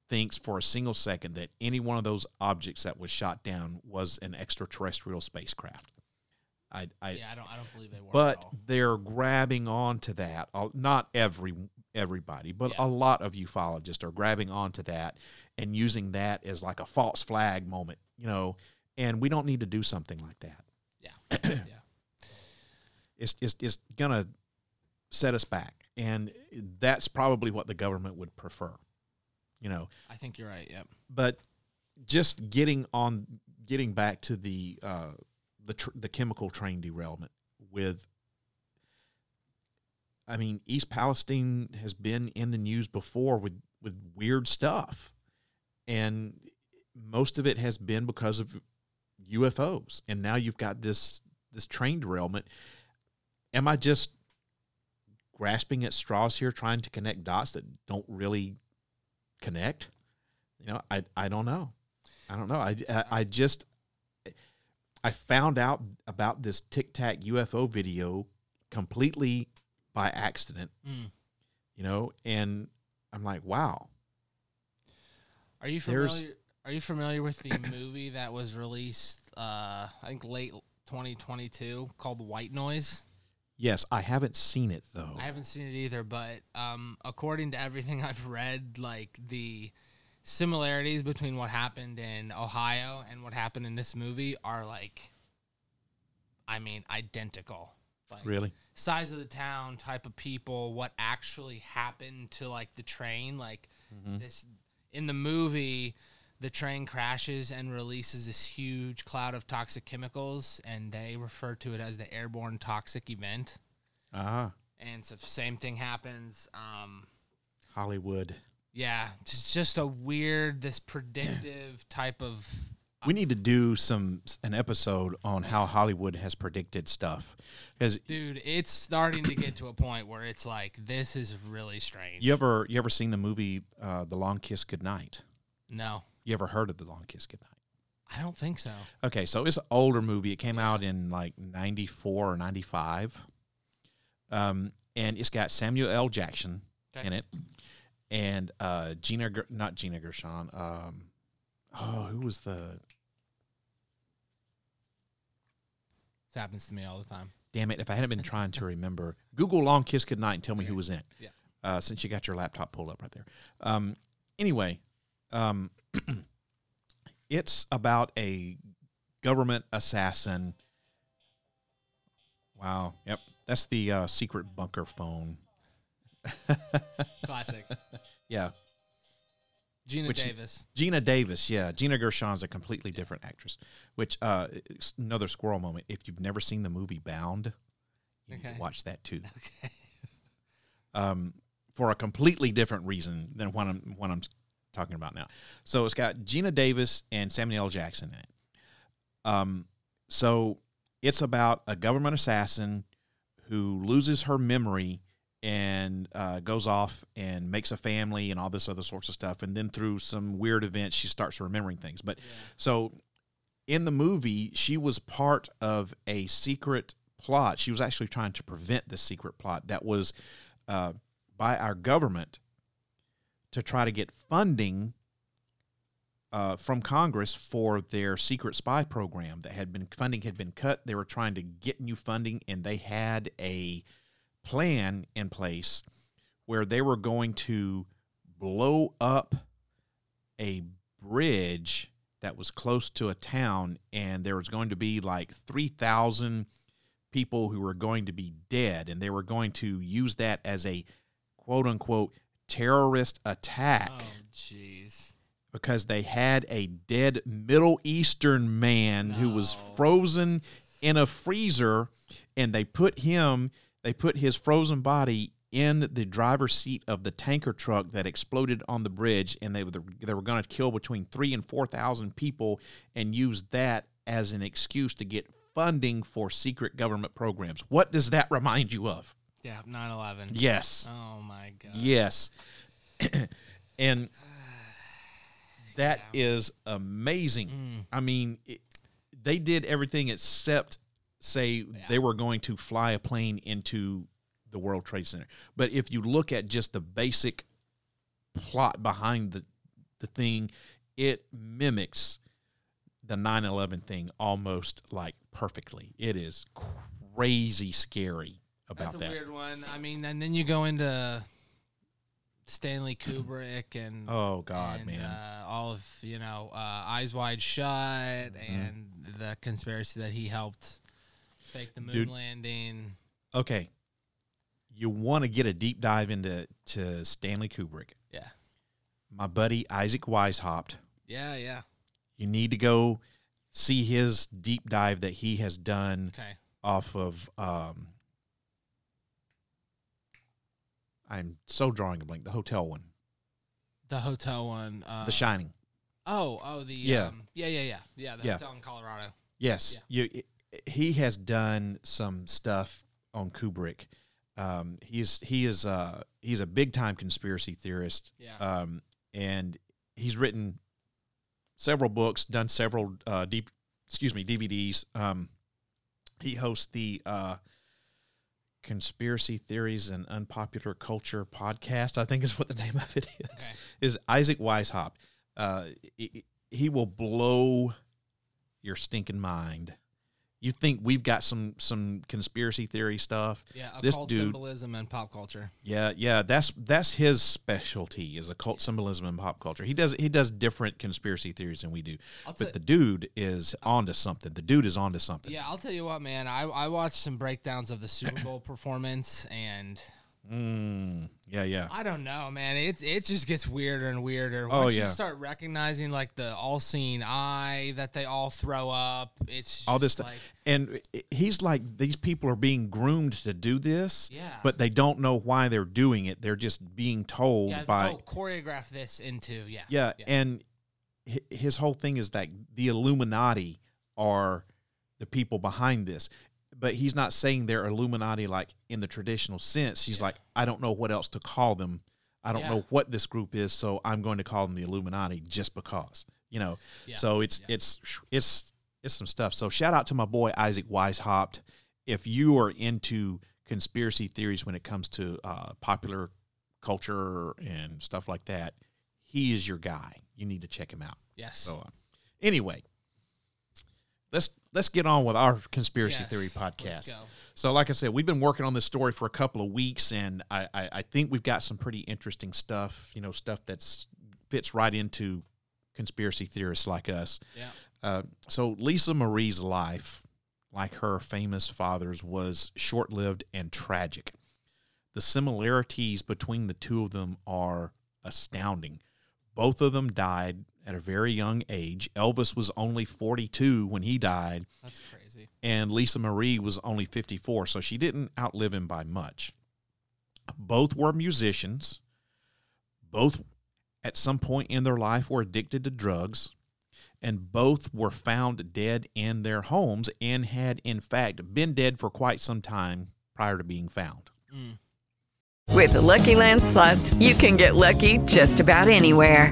[0.09, 3.81] thinks for a single second that any one of those objects that was shot down
[3.83, 5.93] was an extraterrestrial spacecraft.
[6.71, 7.51] I I yeah, I don't.
[7.51, 8.11] I don't believe they were.
[8.11, 10.49] but they're grabbing onto that.
[10.53, 11.53] Uh, Not every
[11.95, 12.85] everybody, but Yeah.
[12.85, 15.17] a lot of ufologists are grabbing onto that
[15.57, 18.55] and using that as like a false flag moment, you know.
[18.97, 20.63] And we don't need to do something like that.
[20.99, 21.37] Yeah.
[21.43, 21.73] yeah.
[23.17, 24.27] It's it's, it's gonna
[25.11, 26.31] set us back, and
[26.79, 28.73] that's probably what the government would prefer,
[29.59, 29.89] you know.
[30.09, 30.67] I think you're right.
[30.69, 30.87] Yep.
[31.09, 31.37] But
[32.05, 33.25] just getting on,
[33.65, 35.11] getting back to the uh,
[35.65, 37.31] the tr- the chemical train derailment
[37.71, 38.07] with.
[40.29, 45.11] I mean, East Palestine has been in the news before with with weird stuff,
[45.87, 46.33] and
[47.09, 48.59] most of it has been because of
[49.31, 50.01] UFOs.
[50.07, 51.21] And now you've got this
[51.51, 52.47] this train derailment.
[53.53, 54.11] Am I just
[55.33, 58.55] grasping at straws here, trying to connect dots that don't really
[59.41, 59.89] connect?
[60.59, 61.71] You know, I I don't know.
[62.29, 62.59] I don't know.
[62.59, 63.65] I I, I just
[65.03, 68.27] I found out about this Tic Tac UFO video
[68.71, 69.47] completely
[69.93, 70.71] by accident.
[70.87, 71.11] Mm.
[71.75, 72.67] You know, and
[73.13, 73.87] I'm like, wow.
[75.61, 76.35] Are you There's- familiar?
[76.65, 79.21] Are you familiar with the movie that was released?
[79.37, 80.51] Uh, I think late
[80.87, 83.03] 2022 called White Noise.
[83.55, 85.11] Yes, I haven't seen it though.
[85.17, 89.71] I haven't seen it either, but um, according to everything I've read, like the
[90.23, 94.99] similarities between what happened in Ohio and what happened in this movie are like,
[96.47, 97.71] I mean, identical.
[98.11, 98.51] Like, really?
[98.75, 103.37] size of the town, type of people, what actually happened to like the train.
[103.37, 104.17] Like Mm-hmm.
[104.17, 104.45] this
[104.97, 105.95] in the movie,
[106.39, 111.73] the train crashes and releases this huge cloud of toxic chemicals, and they refer to
[111.73, 113.57] it as the airborne toxic event.
[114.13, 116.47] Ah, And so same thing happens.
[116.53, 117.03] Um,
[117.75, 118.35] Hollywood.
[118.73, 122.47] yeah, just just a weird, this predictive type of.
[123.05, 127.37] We need to do some an episode on how Hollywood has predicted stuff
[127.77, 131.79] because Dude, it's starting to get to a point where it's like this is really
[131.79, 132.23] strange.
[132.23, 135.21] you ever you ever seen the movie uh, The Long Kiss Goodnight?
[135.69, 137.51] No, You ever heard of The Long Kiss Goodnight?
[138.17, 138.71] I don't think so.
[139.03, 140.31] Okay, so it's an older movie.
[140.31, 143.19] It came out in like '94 or '95,
[144.31, 146.09] um, and it's got Samuel L.
[146.09, 146.61] Jackson
[146.95, 147.05] Okay.
[147.05, 147.25] in it,
[148.09, 150.49] and uh, Gina, not Gina Gershon.
[150.53, 151.01] Um,
[151.79, 152.79] oh, who was the?
[156.33, 157.31] This happens to me all the time.
[157.53, 157.79] Damn it!
[157.79, 160.75] If I hadn't been trying to remember, Google "Long Kiss Goodnight" and tell me who
[160.75, 161.05] was in it.
[161.19, 161.29] Yeah.
[161.63, 163.25] Uh, since you got your laptop pulled up right there.
[163.61, 163.95] Um,
[164.37, 164.79] anyway,
[165.31, 165.71] um,
[167.29, 168.57] it's about a
[169.23, 170.53] government assassin.
[172.61, 172.95] Wow.
[173.05, 173.19] Yep.
[173.47, 175.37] That's the uh, secret bunker phone.
[177.25, 177.65] Classic.
[178.27, 178.49] Yeah.
[179.87, 180.67] Gina Which- Davis.
[180.75, 181.49] Geena Davis.
[181.49, 181.71] Yeah.
[181.71, 183.57] Gina Gershon's a completely different actress,
[183.95, 184.47] which, uh,
[184.97, 185.85] another squirrel moment.
[185.87, 187.53] If you've never seen the movie Bound,
[188.27, 189.21] you need to watch that too.
[189.63, 189.73] Okay.
[190.93, 191.33] um,
[191.73, 194.21] for a completely different reason than what I'm what I'm
[194.73, 195.27] talking about now.
[195.63, 197.69] So it's got Geena Davis and Samuel L.
[197.69, 198.27] Jackson in it.
[199.25, 199.65] Um,
[200.09, 200.57] so
[201.01, 202.83] it's about a government assassin
[203.49, 205.01] who loses her memory
[205.43, 209.43] and uh, goes off and makes a family and all this other sorts of stuff.
[209.43, 212.01] And then through some weird events, she starts remembering things.
[212.01, 212.19] But
[212.57, 212.93] so
[213.67, 217.59] in the movie, she was part of a secret plot.
[217.59, 220.13] She was actually trying to prevent the secret plot that was
[220.67, 220.93] uh,
[221.37, 222.39] by our government
[223.51, 224.93] to try to get funding
[226.33, 230.81] uh, from Congress for their secret spy program that had been funding had been cut.
[230.85, 233.83] They were trying to get new funding, and they had a
[234.47, 235.83] plan in place
[236.45, 237.85] where they were going to
[238.39, 239.35] blow up
[240.39, 240.63] a
[241.01, 245.67] bridge that was close to a town, and there was going to be like three
[245.67, 246.45] thousand
[247.11, 250.65] people who were going to be dead, and they were going to use that as
[250.65, 250.83] a
[251.35, 252.13] quote unquote
[252.47, 255.13] terrorist attack Oh, jeez.
[255.51, 260.41] because they had a dead Middle Eastern man who was frozen
[260.81, 261.89] in a freezer,
[262.37, 263.51] and they put him,
[263.83, 268.61] they put his frozen body in the driver's seat of the tanker truck that exploded
[268.67, 271.65] on the bridge, and they were they were going to kill between three and four
[271.65, 272.59] thousand people,
[272.95, 277.61] and use that as an excuse to get funding for secret government programs.
[277.69, 279.15] What does that remind you of?
[279.43, 280.29] Yeah, 9 11.
[280.33, 280.87] Yes.
[280.89, 281.71] Oh, my God.
[281.75, 282.29] Yes.
[283.79, 284.09] and
[285.77, 287.47] that is amazing.
[287.47, 287.85] Mm.
[287.91, 288.61] I mean, it,
[289.23, 290.77] they did everything except
[291.19, 294.07] say they were going to fly a plane into
[294.51, 295.27] the World Trade Center.
[295.55, 297.45] But if you look at just the basic
[298.35, 299.43] plot behind the
[299.99, 300.51] the thing,
[300.95, 302.19] it mimics
[303.03, 305.93] the 9/11 thing almost like perfectly.
[305.97, 306.45] It is
[307.15, 308.83] crazy scary about that.
[308.83, 309.09] That's a that.
[309.11, 309.63] weird one.
[309.73, 311.23] I mean, and then you go into
[312.47, 314.99] Stanley Kubrick and Oh God, and, man.
[315.01, 318.53] uh, all of you know uh, Eyes Wide Shut Mm-hmm.
[318.53, 318.85] and
[319.19, 320.79] the conspiracy that he helped
[321.47, 322.09] fake the moon Dude.
[322.09, 322.93] landing.
[323.33, 323.69] okay,
[324.75, 327.89] you want to get a deep dive into to Stanley Kubrick.
[328.11, 328.27] Yeah,
[329.11, 330.75] My buddy Isaac Weishaupt.
[331.07, 331.61] yeah, yeah.
[332.17, 332.99] You need to go
[333.51, 336.33] see his deep dive that he has done Okay,
[336.63, 337.29] off of.
[337.37, 337.87] Um,
[341.09, 342.23] I'm so drawing a blank.
[342.23, 342.83] The hotel one,
[343.87, 344.83] the hotel one.
[344.85, 345.53] Uh, The Shining.
[346.05, 347.07] Oh, oh, the Yeah.
[347.07, 348.15] um, yeah, yeah, yeah, yeah.
[348.17, 348.33] The Yeah.
[348.33, 349.11] hotel in Colorado.
[349.39, 350.09] Yes, you.
[350.65, 352.83] He has done some stuff
[353.13, 353.87] on Kubrick.
[354.37, 358.11] Um, he's he is uh, he's a big time conspiracy theorist.
[358.19, 358.37] Yeah.
[358.39, 358.81] um,
[359.13, 359.57] and
[359.95, 360.59] he's written
[361.57, 363.49] several books, done several uh, deep,
[363.89, 364.85] excuse me, DVDs.
[364.93, 365.29] Um,
[366.21, 367.37] he hosts the uh,
[368.63, 371.97] conspiracy theories and unpopular culture podcast.
[371.97, 373.49] I think is what the name of it is.
[373.49, 373.53] Okay.
[373.81, 374.93] Is Isaac Weishaupt.
[375.35, 375.65] Uh,
[375.97, 377.73] he, he will blow
[378.61, 379.73] your stinking mind.
[380.47, 383.43] You think we've got some some conspiracy theory stuff?
[383.53, 385.51] Yeah, This occult dude- symbolism and pop culture.
[385.61, 389.65] Yeah, yeah, that's that's his specialty is occult symbolism and pop culture.
[389.65, 391.97] He does he does different conspiracy theories than we do.
[392.25, 394.31] I'll But tell- the dude is onto something.
[394.31, 395.33] The dude is onto something.
[395.33, 396.27] Yeah, I'll tell you what, man.
[396.29, 399.81] I, I watched some breakdowns of the Super Bowl performance, and
[400.31, 401.67] Mm, yeah, yeah.
[401.71, 402.57] I don't know, man.
[402.57, 404.47] It's it just gets weirder and weirder.
[404.49, 404.87] Oh, yeah.
[404.87, 409.79] you start recognizing like the all-seeing eye that they all throw up, it's just All
[409.79, 410.11] this stuff.
[410.45, 414.29] And he's like, these people are being groomed to do this, Yeah.
[414.43, 416.21] but they don't know why they're doing it.
[416.21, 420.43] They're just being told yeah, by oh, choreograph this into yeah, Yeah, and
[421.29, 423.59] his whole thing is that the Illuminati
[423.95, 424.45] are
[424.99, 426.09] the people behind this.
[426.59, 429.85] But he's not saying they're Illuminati like in the traditional sense.
[429.85, 431.81] He's like, I don't know what else to call them.
[432.23, 432.49] I don't Yeah.
[432.49, 436.05] know what this group is, so I'm going to call them the Illuminati just because.
[436.29, 436.57] You know.
[436.85, 436.95] Yeah.
[436.97, 437.79] So it's it's
[438.11, 438.51] it's
[438.83, 439.33] it's some stuff.
[439.33, 441.39] So shout out to my boy Isaac Weishaupt.
[441.85, 446.09] If you are into conspiracy theories when it comes to uh, popular
[446.61, 448.53] culture and stuff like that,
[449.05, 450.01] he is your guy.
[450.15, 450.97] You need to check him out.
[451.15, 451.37] yes.
[451.37, 451.69] So uh,
[452.21, 452.63] anyway,
[454.11, 456.93] let's let's get on with our conspiracy Yes, theory podcast.
[457.35, 459.91] So, like I said, we've been working on this story for a couple of weeks,
[459.91, 462.89] and I, I, I think we've got some pretty interesting stuff.
[462.95, 463.85] You know, stuff that's
[464.29, 465.21] fits right into
[465.75, 467.19] conspiracy theorists like us.
[467.35, 467.49] Yeah.
[467.83, 470.07] Uh, so, Lisa Marie's life,
[470.51, 474.13] like her famous father's, was short lived and tragic.
[474.95, 477.71] The similarities between the two of them are
[478.03, 478.79] astounding.
[479.35, 481.89] Both of them died at a very young age.
[481.95, 485.29] Elvis was only 42 when he died, That's crazy.
[485.41, 489.31] and Lisa Marie was only 54, so she didn't outlive him by much.
[490.37, 491.79] Both were musicians.
[492.91, 493.23] Both,
[493.83, 496.31] at some point in their life, were addicted to drugs,
[497.01, 501.89] and both were found dead in their homes and had, in fact, been dead for
[501.89, 504.09] quite some time prior to being found.
[504.35, 504.57] Mm.
[505.53, 509.31] With the Lucky Land slots, you can get lucky just about anywhere.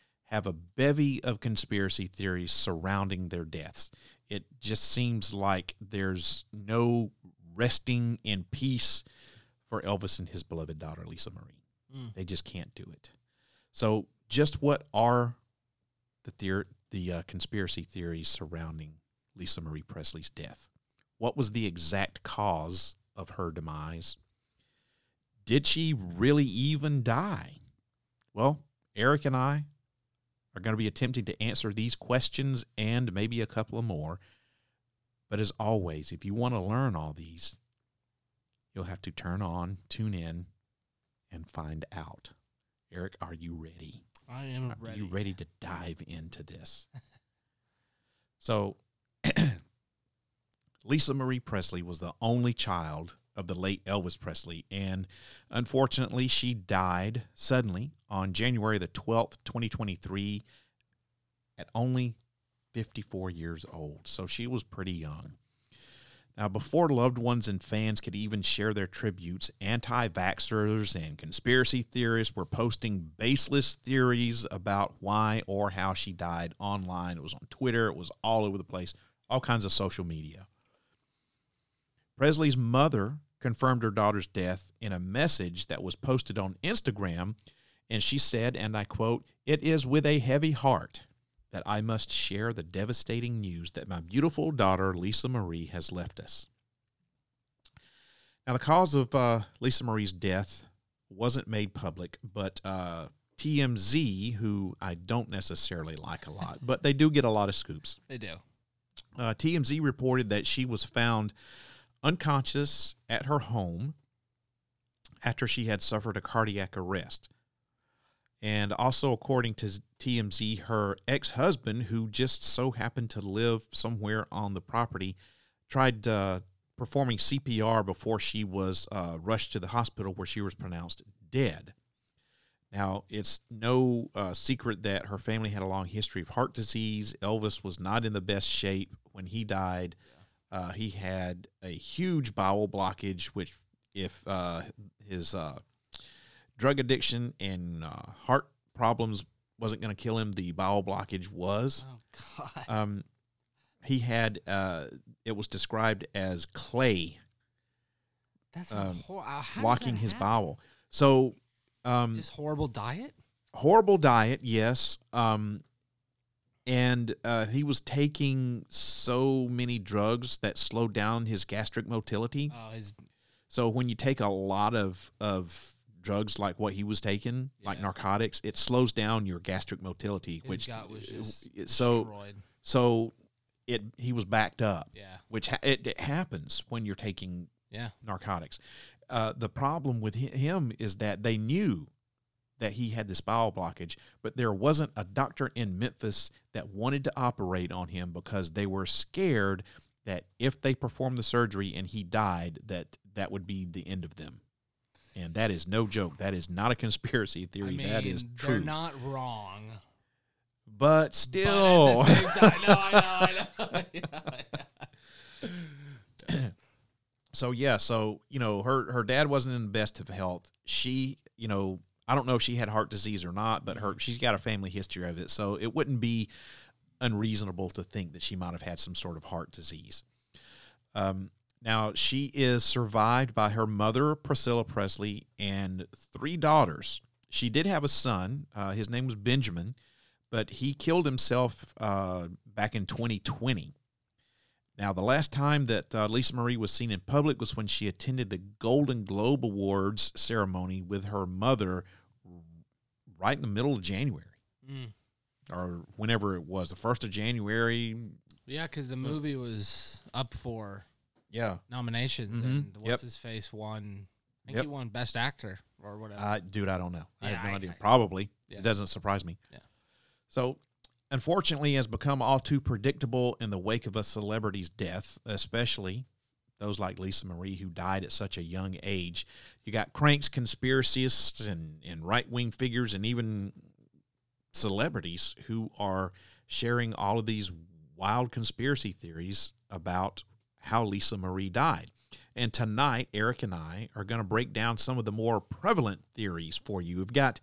[0.31, 3.91] have a bevy of conspiracy theories surrounding their deaths.
[4.29, 7.11] It just seems like there's no
[7.53, 9.03] resting in peace
[9.67, 11.65] for Elvis and his beloved daughter, Lisa Marie.
[11.93, 12.15] Mm.
[12.15, 13.09] They just can't do it.
[13.73, 15.35] So, just what are
[16.23, 18.93] the theor- the uh, conspiracy theories surrounding
[19.35, 20.69] Lisa Marie Presley's death?
[21.17, 24.15] What was the exact cause of her demise?
[25.45, 27.57] Did she really even die?
[28.33, 28.59] Well,
[28.95, 29.65] Eric and I
[30.55, 34.19] are going to be attempting to answer these questions and maybe a couple of more.
[35.29, 37.57] But as always, if you want to learn all these,
[38.73, 40.47] you'll have to turn on, tune in,
[41.31, 42.31] and find out.
[42.93, 44.03] Eric, are you ready?
[44.29, 44.97] I am Are ready.
[44.99, 46.87] you ready to dive into this?
[48.39, 48.75] so,
[50.83, 55.07] Lisa Marie Presley was the only child of the late Elvis Presley, and
[55.49, 60.43] unfortunately, she died suddenly on January the 12th, 2023,
[61.57, 62.13] at only
[62.73, 64.01] 54 years old.
[64.03, 65.33] So, she was pretty young.
[66.37, 71.81] Now, before loved ones and fans could even share their tributes, anti vaxxers and conspiracy
[71.81, 77.17] theorists were posting baseless theories about why or how she died online.
[77.17, 78.93] It was on Twitter, it was all over the place,
[79.29, 80.47] all kinds of social media.
[82.17, 87.35] Presley's mother confirmed her daughter's death in a message that was posted on Instagram,
[87.91, 91.03] and she said, and I quote, It is with a heavy heart
[91.51, 96.21] that I must share the devastating news that my beautiful daughter, Lisa Marie, has left
[96.21, 96.47] us.
[98.47, 100.63] Now, the cause of uh, Lisa Marie's death
[101.09, 106.93] wasn't made public, but uh, TMZ, who I don't necessarily like a lot, but they
[106.93, 107.99] do get a lot of scoops.
[108.07, 108.35] They do.
[109.19, 111.33] Uh, TMZ reported that she was found
[112.01, 113.95] unconscious at her home
[115.25, 117.27] after she had suffered a cardiac arrest.
[118.41, 124.25] And also, according to TMZ, her ex husband, who just so happened to live somewhere
[124.31, 125.15] on the property,
[125.69, 126.39] tried uh,
[126.75, 131.73] performing CPR before she was uh, rushed to the hospital where she was pronounced dead.
[132.71, 137.15] Now, it's no uh, secret that her family had a long history of heart disease.
[137.21, 139.95] Elvis was not in the best shape when he died.
[140.51, 143.53] Uh, he had a huge bowel blockage, which,
[143.93, 144.61] if uh,
[145.07, 145.57] his uh,
[146.61, 147.89] drug addiction and uh,
[148.25, 149.25] heart problems
[149.59, 151.83] wasn't going to kill him, the bowel blockage was.
[151.89, 151.99] Oh
[152.37, 152.65] God.
[152.67, 153.03] Um,
[153.83, 154.85] he had, uh,
[155.25, 157.17] it was described as clay
[158.53, 160.27] that sounds um, hor- uh, blocking his happen?
[160.27, 160.59] bowel.
[160.91, 161.35] So,
[161.83, 163.13] um, Just horrible diet.
[163.55, 164.99] horrible diet, yes.
[165.13, 165.63] Um,
[166.67, 172.51] and uh, he was taking so many drugs that slowed down his gastric motility.
[172.53, 172.93] Oh, his
[173.47, 177.79] So when you take a lot of of drugs like what he was taking, like
[177.81, 182.35] narcotics, it slows down your gastric motility, his which gut was just it- so destroyed.
[182.61, 183.13] so
[183.67, 185.17] it he was backed up, Yeah.
[185.29, 187.91] which ha- it, it happens when you're taking Yeah.
[188.05, 188.59] narcotics.
[189.09, 191.87] Uh, the problem with him is that they knew
[192.59, 197.03] that he had this bowel blockage, but there wasn't a doctor in Memphis that wanted
[197.05, 199.63] to operate on him because they were scared
[200.05, 204.03] that if they performed the surgery and he died, that that would be the end
[204.05, 204.41] of them.
[205.15, 206.17] And that is no joke.
[206.17, 207.75] That is not a conspiracy I theory.
[207.75, 208.59] mean, that is they're true.
[208.63, 209.71] not wrong.
[210.77, 214.01] but still, at time, no, I know, I know.
[216.29, 216.49] Yeah.
[217.33, 220.49] so yeah, so you know, her her dad wasn't in the best of health.
[220.65, 223.95] She, you know, I don't know if she had heart disease or not, but her
[223.97, 226.29] she's got a family history of it, so it wouldn't be
[226.99, 230.03] unreasonable to think that she might have had some sort of heart disease.
[230.93, 237.01] Um, now she is survived by her mother Priscilla Presley and three daughters.
[237.29, 238.47] She did have a son.
[238.55, 239.75] Uh, his name was Benjamin,
[240.31, 243.73] but he killed himself uh, back in 2020.
[244.77, 247.87] Now, the last time that uh, Lisa Marie was seen in public was when she
[247.87, 251.83] attended the Golden Globe Awards ceremony with her mother
[253.19, 254.25] right in the middle of January
[254.71, 254.93] Mm.
[255.51, 257.95] or whenever it was, the 1st of January.
[258.45, 260.85] Yeah, because the movie was up for
[261.31, 261.57] Yeah.
[261.69, 262.45] nominations, Mhm.
[262.45, 262.99] and what's Yep.
[263.01, 264.07] his face won.
[264.43, 264.63] I think Yep.
[264.65, 266.19] he won Best Actor or whatever.
[266.21, 267.07] Uh, dude, I don't know.
[267.21, 267.71] I have no I- idea.
[267.71, 268.29] I- Probably.
[268.47, 268.59] Yeah.
[268.59, 269.37] It doesn't surprise me.
[269.51, 269.59] Yeah.
[270.29, 270.59] So,
[271.09, 276.05] unfortunately, has become all too predictable in the wake of a celebrity's death, especially
[276.59, 279.25] those like Lisa Marie who died at such a young age.
[279.65, 283.51] You got cranks, conspiracists, and, and right wing figures, and even
[284.51, 286.13] celebrities who are
[286.47, 287.51] sharing all of these
[287.95, 290.23] wild conspiracy theories about
[290.61, 291.91] how Lisa Marie died.
[292.35, 296.01] And tonight, Eric and I are going to break down some of the more prevalent
[296.15, 296.97] theories for you.
[296.97, 297.41] We've got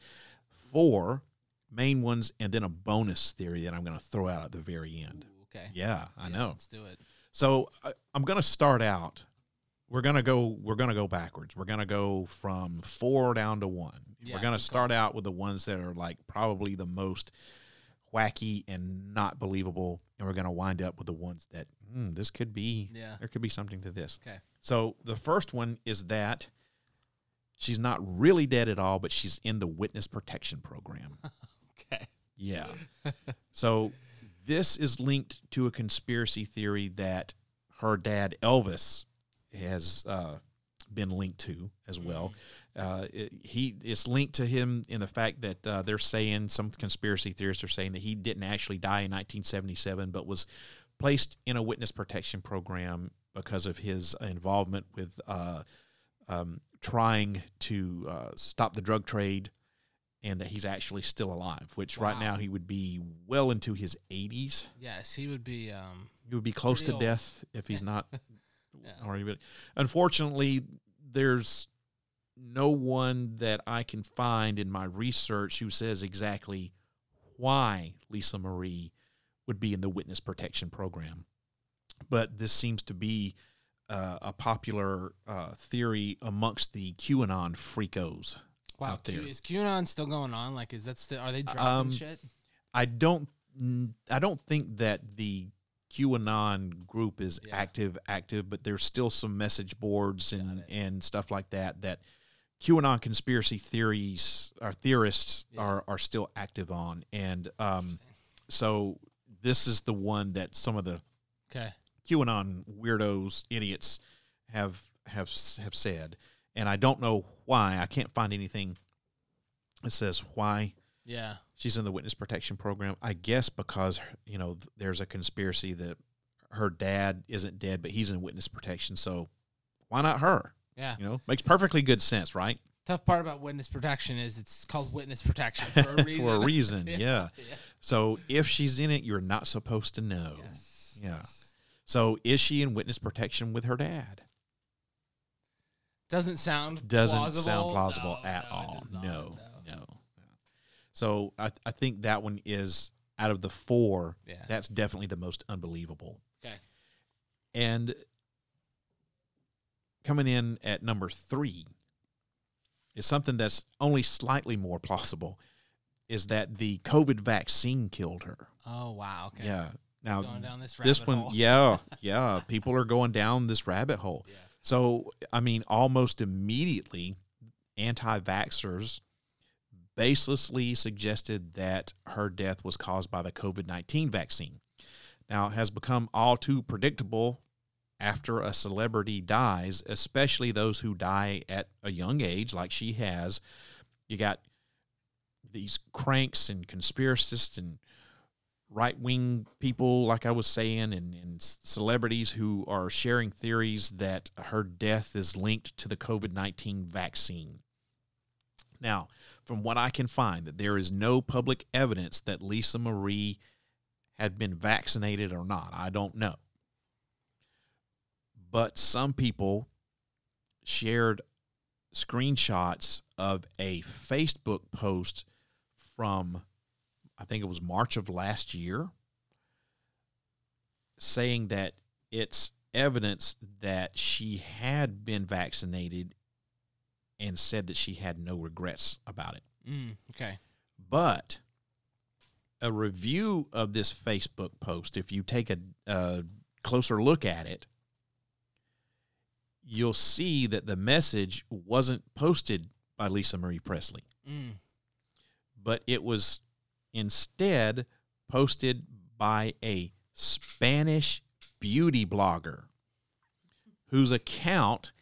[0.73, 1.23] four
[1.71, 4.59] main ones and then a bonus theory that I'm going to throw out at the
[4.59, 5.27] very end.
[5.29, 5.67] Ooh, okay.
[5.75, 6.49] Yeah, I know.
[6.49, 6.99] Let's do it.
[7.33, 9.23] So I, I'm going to start out.
[9.91, 10.57] We're going to go.
[10.61, 11.57] We're going to go backwards.
[11.57, 14.01] We're going to go from four down to one.
[14.23, 17.33] Yeah, we're going to start out with the ones that are like probably the most
[18.13, 22.13] wacky and not believable, and we're going to wind up with the ones that hmm,
[22.15, 22.91] this could be.
[22.93, 23.17] Yeah.
[23.19, 24.19] there could be something to this.
[24.27, 24.39] Okay.
[24.61, 26.49] So the first one is that
[27.57, 31.19] she's not really dead at all, but she's in the witness protection program.
[31.93, 32.07] Okay.
[32.37, 32.67] Yeah.
[33.53, 33.93] so
[34.45, 37.35] this is linked to a conspiracy theory that
[37.81, 39.05] her dad Elvis
[39.59, 40.35] has uh,
[40.93, 42.33] been linked to as well.
[42.79, 46.71] Uh, it- he it's linked to him in the fact that uh, they're saying some
[46.71, 50.47] conspiracy theorists are saying that he didn't actually die in 1977, but was
[50.99, 55.63] placed in a witness protection program because of his involvement with uh,
[56.29, 59.51] um, trying to uh, stop the drug trade
[60.25, 63.97] and that he's actually still alive, which right now he would be well into his
[64.11, 64.67] 80s.
[64.81, 65.71] Yes, he would be.
[65.71, 67.01] Um, He would be close to old.
[67.01, 68.07] death if he's not
[68.85, 68.91] Yeah.
[69.05, 69.23] already.
[69.23, 69.39] But
[69.77, 70.63] unfortunately,
[71.13, 71.69] there's
[72.41, 76.73] no one that I can find in my research who says exactly
[77.37, 78.93] why Lisa Marie
[79.47, 81.25] would be in the witness protection program.
[82.11, 83.35] But this seems to be
[83.89, 88.37] uh, a popular uh, theory amongst the QAnon freakos
[88.79, 88.93] wow.
[88.93, 89.19] out there.
[89.21, 90.55] Q, is QAnon still going on?
[90.55, 91.21] Like, is that still?
[91.21, 92.19] Are they dropping Um, shit?
[92.75, 93.29] I don't.
[94.09, 95.49] I don't think that the
[95.91, 97.57] QAnon group is Yeah.
[97.57, 102.01] active, active, but there's still some message boards and and stuff like that that
[102.61, 105.61] QAnon conspiracy theories or theorists Yeah.
[105.63, 107.99] are are still active on, and um,
[108.49, 108.99] so
[109.43, 111.01] this is the one that some of the
[111.51, 111.73] Okay.
[112.09, 114.01] QAnon weirdos, idiots
[114.51, 115.31] have have
[115.63, 116.17] have said,
[116.55, 117.79] and I don't know why.
[117.79, 118.77] I can't find anything
[119.83, 121.37] that says why Yeah.
[121.55, 122.97] she's in the witness protection program.
[123.01, 125.97] I guess because you know there's a conspiracy that
[126.51, 128.97] her dad isn't dead, but he's in witness protection.
[128.97, 129.29] So
[129.89, 130.55] why not her?
[130.79, 130.97] Yeah.
[130.99, 132.59] You know, makes perfectly good sense, right?
[132.87, 136.25] Tough part about witness protection is it's called witness protection for a reason.
[136.25, 136.97] For a reason, Yeah.
[137.37, 137.55] yeah.
[137.81, 140.37] So if she's in it, you're not supposed to know.
[140.43, 140.99] Yes.
[141.03, 141.23] Yeah.
[141.85, 144.23] So is she in witness protection with her dad?
[146.11, 147.43] Doesn't sound doesn't plausible.
[147.43, 148.87] sound plausible No, at no, all.
[148.91, 149.87] not, no, no,
[150.93, 154.17] So I, I think that one is out of the four.
[154.27, 154.37] Yeah.
[154.49, 156.21] That's definitely the most unbelievable.
[156.43, 156.55] Okay.
[157.55, 157.95] And
[160.05, 161.67] coming in at number three
[162.95, 165.39] is something that's only slightly more plausible.
[166.09, 168.49] Is that the COVID vaccine killed her?
[168.67, 169.31] Oh wow.
[169.35, 169.45] Okay.
[169.47, 169.69] Yeah.
[170.03, 171.31] Now Going down this this one, hole.
[171.35, 172.41] yeah, yeah.
[172.49, 174.25] People are going down this rabbit hole.
[174.29, 174.35] Yeah.
[174.63, 177.17] So I mean, almost immediately,
[177.77, 179.01] anti-vaxxers
[179.97, 184.61] baselessly suggested that her death was caused by the COVID nineteen vaccine.
[185.29, 187.41] Now it has become all too predictable
[188.01, 193.41] after a celebrity dies, especially those who die at a young age, like she has.
[194.09, 194.41] You got
[195.53, 197.79] these cranks and conspiracists and
[198.71, 204.31] right wing people, like I was saying, and, and celebrities who are sharing theories that
[204.37, 207.61] her death is linked to the COVID 19 vaccine.
[208.81, 209.09] Now,
[209.43, 213.39] from what I can find, that there is no public evidence that Lisa Marie
[214.19, 215.71] had been vaccinated or not.
[215.73, 216.37] I don't know.
[218.51, 219.69] But some people
[220.65, 221.21] shared
[221.95, 225.25] screenshots of a Facebook post
[225.97, 226.43] from
[227.19, 228.89] I think it was March of last year,
[230.99, 231.73] saying that
[232.13, 236.15] it's evidence that she had been vaccinated
[237.19, 239.43] and said that she had no regrets about it.
[239.69, 240.39] Mm, okay.
[240.89, 241.41] But
[242.63, 246.25] a review of this Facebook post, if you take a, a
[246.63, 247.67] closer look at it,
[249.69, 254.53] you'll see that the message wasn't posted by Lisa Marie Presley Mm.
[255.63, 256.41] but it was
[256.95, 257.87] instead
[258.29, 261.23] posted by a Spanish
[261.61, 262.65] beauty blogger
[263.91, 264.93] whose account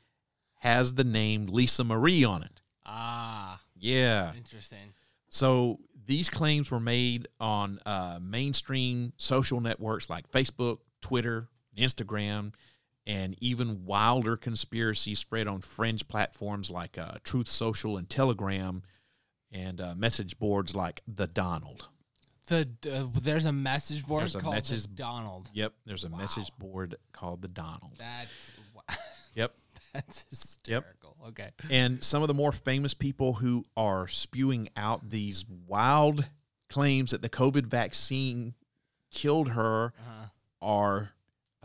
[0.61, 2.61] has the name Lisa Marie on it.
[2.85, 3.61] Ah.
[3.75, 4.33] Yeah.
[4.35, 4.95] Interesting.
[5.29, 12.53] So these claims were made on uh, mainstream social networks like Facebook, Twitter, Instagram,
[13.07, 18.83] and even wilder conspiracies spread on fringe platforms like uh, Truth Social and Telegram,
[19.53, 21.89] and uh, message boards like the Donald.
[22.49, 25.51] The uh, there's a message board There's a called message- the Donald.
[25.53, 27.93] Yep, there's a message board called the Donald.
[27.99, 28.31] That's
[28.75, 28.83] wa-
[29.35, 29.53] Yep.
[29.93, 31.17] that's hysterical.
[31.29, 31.51] Okay.
[31.71, 36.29] And some of the more famous people who are spewing out these wild
[36.71, 38.55] claims that the COVID vaccine
[39.11, 40.27] killed her Uh-huh.
[40.63, 41.11] are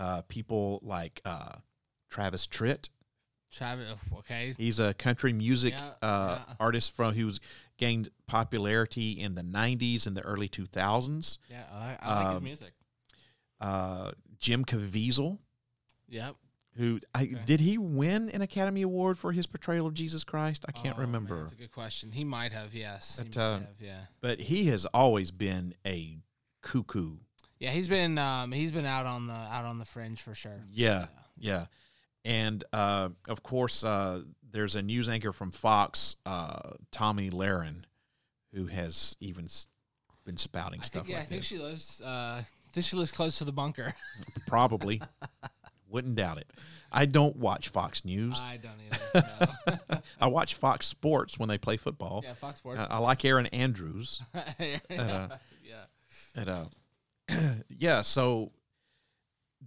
[0.02, 1.54] uh, people like uh,
[2.10, 2.90] Travis Tritt.
[3.52, 3.98] Travis.
[4.20, 4.54] Okay.
[4.58, 6.54] He's a country music Yeah, uh, yeah.
[6.60, 7.40] artist from who's
[7.78, 11.38] gained popularity in the '90s and the early 2000s.
[11.50, 12.74] Yeah, I, like- I like his Um, music.
[13.60, 15.38] Uh, Jim Caviezel,
[16.10, 16.36] Yep.
[16.78, 17.42] who I, Okay.
[17.46, 20.66] did he win an Academy Award for his portrayal of Jesus Christ?
[20.68, 21.42] I can't Oh, man, remember.
[21.42, 22.12] that's a good question.
[22.14, 22.74] He might have.
[22.74, 23.18] Yes.
[23.20, 24.06] he But, might uh, have, yeah.
[24.22, 26.18] but he has always been a
[26.62, 27.18] cuckoo.
[27.62, 27.72] Yeah.
[27.72, 30.60] He's been um he's been out on the out on the fringe for sure.
[30.72, 31.08] Yeah,
[31.38, 31.66] yeah.
[32.24, 37.84] And uh, of course, uh, there's a news anchor from Fox, uh, Tomi Lahren,
[38.54, 39.48] who has even
[40.26, 41.48] been spouting I stuff think, yeah, like I think this.
[41.48, 42.02] she lives.
[42.04, 43.94] Uh, I think she lives close to the bunker.
[44.48, 45.02] Probably,
[45.88, 46.48] wouldn't doubt it.
[46.92, 48.40] I don't watch Fox News.
[48.44, 48.74] I don't
[49.16, 49.78] either.
[49.90, 50.00] No.
[50.22, 52.22] I watch Fox Sports when they play football.
[52.24, 52.82] yeah, Fox Sports.
[52.90, 54.22] I like Erin Andrews.
[54.60, 54.78] yeah.
[54.92, 55.28] uh,
[55.64, 55.86] yeah.
[56.36, 56.66] And uh,
[57.70, 58.52] yeah, so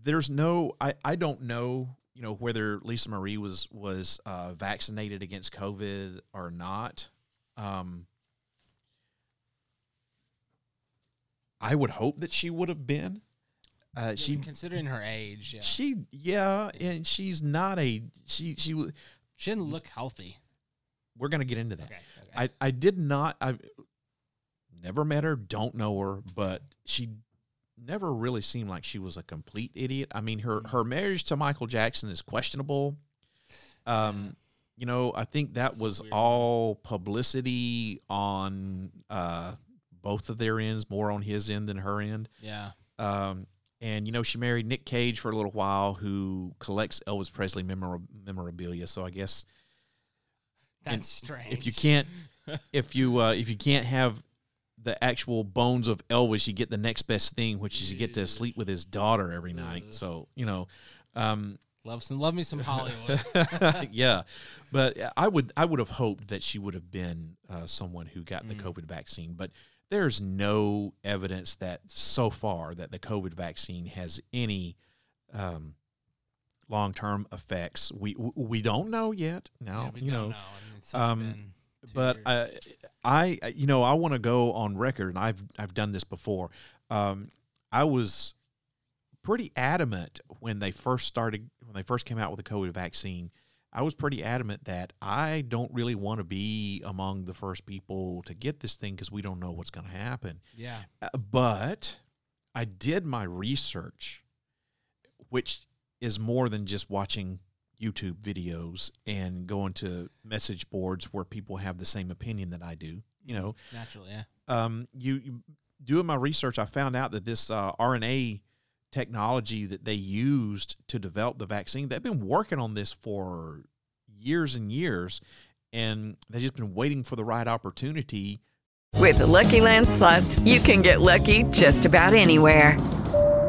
[0.02, 5.22] there's no, I, I don't know, you know, whether Lisa Marie was was uh, vaccinated
[5.22, 7.08] against COVID or not.
[7.56, 8.06] Um,
[11.60, 13.22] I would hope that she would have been.
[13.96, 15.60] Uh, she considering her age, yeah.
[15.60, 18.72] she yeah, and she's not a she she.
[18.72, 18.92] w-
[19.36, 20.38] She didn't look healthy.
[21.16, 21.84] We're gonna get into that.
[21.84, 21.98] Okay.
[22.22, 22.50] okay.
[22.60, 23.56] I I did not I
[24.82, 27.08] never met her, don't know her, but she
[27.86, 30.10] never really seemed like she was a complete idiot.
[30.14, 32.96] I mean, her her marriage to Michael Jackson is questionable.
[33.86, 34.36] Um,
[34.76, 39.54] you know, I think that was all publicity on uh
[40.02, 42.28] both of their ends, more on his end than her end.
[42.40, 42.70] Yeah.
[42.98, 43.46] Um,
[43.80, 47.62] and you know, she married Nick Cage for a little while, who collects Elvis Presley
[47.62, 48.86] memor- memorabilia.
[48.86, 49.44] So I guess
[50.84, 51.52] That's strange.
[51.52, 52.08] If you can't,
[52.72, 54.22] if you uh, if you can't have
[54.84, 58.14] the actual bones of Elvis, you get the next best thing, which is you get
[58.14, 59.84] to sleep with his daughter every night.
[59.90, 60.68] So you know,
[61.14, 63.20] um, love some love me some Hollywood.
[63.90, 64.22] yeah,
[64.70, 68.22] but I would I would have hoped that she would have been uh, someone who
[68.22, 68.62] got the Mm.
[68.62, 69.50] COVID vaccine, but
[69.90, 74.76] there's no evidence that so far that the COVID vaccine has any
[75.32, 75.74] um,
[76.68, 77.92] long term effects.
[77.92, 79.50] We we don't know yet.
[79.60, 80.36] Now Yeah, you know, know.
[80.94, 81.53] I mean, um,
[81.92, 82.18] but.
[82.24, 82.50] I,
[83.04, 86.50] I you know I want to go on record, and I've I've done this before.
[86.90, 87.28] Um,
[87.70, 88.34] I was
[89.22, 93.30] pretty adamant when they first started when they first came out with the COVID vaccine.
[93.72, 98.22] I was pretty adamant that I don't really want to be among the first people
[98.22, 100.40] to get this thing because we don't know what's going to happen.
[100.56, 100.78] Yeah.
[101.02, 101.96] Uh, but
[102.54, 104.22] I did my research,
[105.28, 105.66] which
[106.00, 107.40] is more than just watching
[107.84, 112.74] YouTube videos and going to message boards where people have the same opinion that I
[112.74, 113.02] do.
[113.24, 114.24] You know, naturally, yeah.
[114.48, 115.40] um, you, you
[115.82, 118.40] doing my research, I found out that this uh, RNA
[118.92, 123.62] technology that they used to develop the vaccine, they've been working on this for
[124.06, 125.20] years and years,
[125.72, 128.40] and they've just been waiting for the right opportunity.
[128.98, 132.78] With the Lucky Land slots, you can get lucky just about anywhere.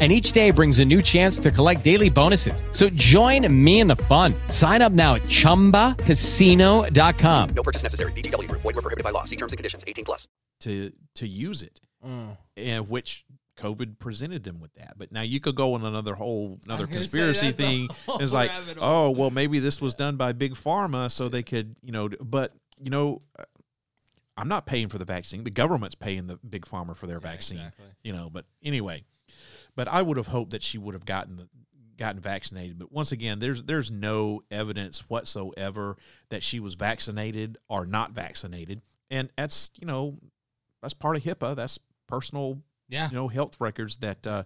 [0.00, 2.64] And each day brings a new chance to collect daily bonuses.
[2.70, 4.32] So join me in the fun.
[4.48, 7.48] Sign up now at chumbacasino.com.
[7.50, 8.12] No purchase necessary.
[8.12, 8.62] VGW Group.
[8.62, 9.24] Void were prohibited by law.
[9.24, 9.84] See terms and conditions.
[9.86, 10.26] 18 plus.
[10.60, 12.36] to to use it, Mm.
[12.56, 13.24] and which
[13.58, 14.94] COVID presented them with that.
[14.96, 17.88] But now you could go on another whole another was gonna say, conspiracy thing.
[18.06, 21.76] whole It's like, oh well, maybe this was done by big pharma so they could,
[21.82, 22.08] you know.
[22.08, 23.44] But you know, uh,
[24.38, 25.44] I'm not paying for the vaccine.
[25.44, 27.58] The government's paying the big pharma for their Yeah, vaccine.
[27.58, 27.84] exactly.
[28.02, 28.30] You know.
[28.30, 29.04] But anyway,
[29.76, 31.48] but I would have hoped that she would have gotten the
[31.98, 35.98] gotten vaccinated but once again there's there's no evidence whatsoever
[36.30, 40.16] that she was vaccinated or not vaccinated and that's you know
[40.82, 41.54] that's part of HIPAA.
[41.54, 43.10] That's personal, Yeah.
[43.10, 44.44] you know, health records that uh,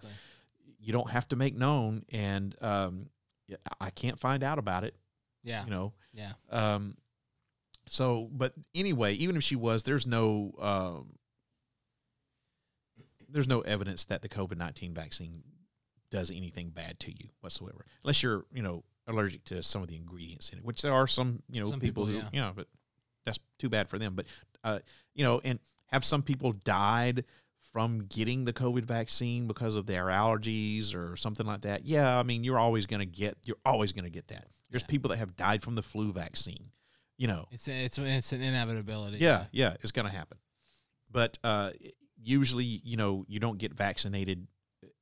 [0.80, 2.04] you don't have to make known.
[2.12, 3.06] And um,
[3.80, 4.96] I can't find out about it.
[5.44, 5.62] Yeah.
[5.64, 5.92] You know.
[6.12, 6.32] Yeah.
[6.50, 6.96] Um,
[7.86, 11.12] so, but anyway, even if she was, there's no um,
[13.34, 15.42] there's no evidence that the COVID nineteen vaccine
[16.10, 19.96] does anything bad to you whatsoever, unless you're you know allergic to some of the
[19.96, 22.30] ingredients in it, which there are some you know Some people, people, who yeah.
[22.32, 22.68] you know, but
[23.26, 24.14] that's too bad for them.
[24.14, 24.26] But
[24.62, 24.78] uh,
[25.14, 25.58] you know, and
[25.88, 27.24] have some people died
[27.72, 31.84] from getting the COVID vaccine because of their allergies or something like that.
[31.84, 34.46] Yeah, I mean, you're always going to get you're always going to get that.
[34.70, 34.86] There's Yeah.
[34.88, 36.70] people that have died from the flu vaccine.
[37.16, 39.18] You know, It's it's it's an inevitability.
[39.18, 40.38] yeah, yeah, it's going to happen.
[41.10, 41.70] But uh,
[42.24, 44.46] usually, you know, you don't get vaccinated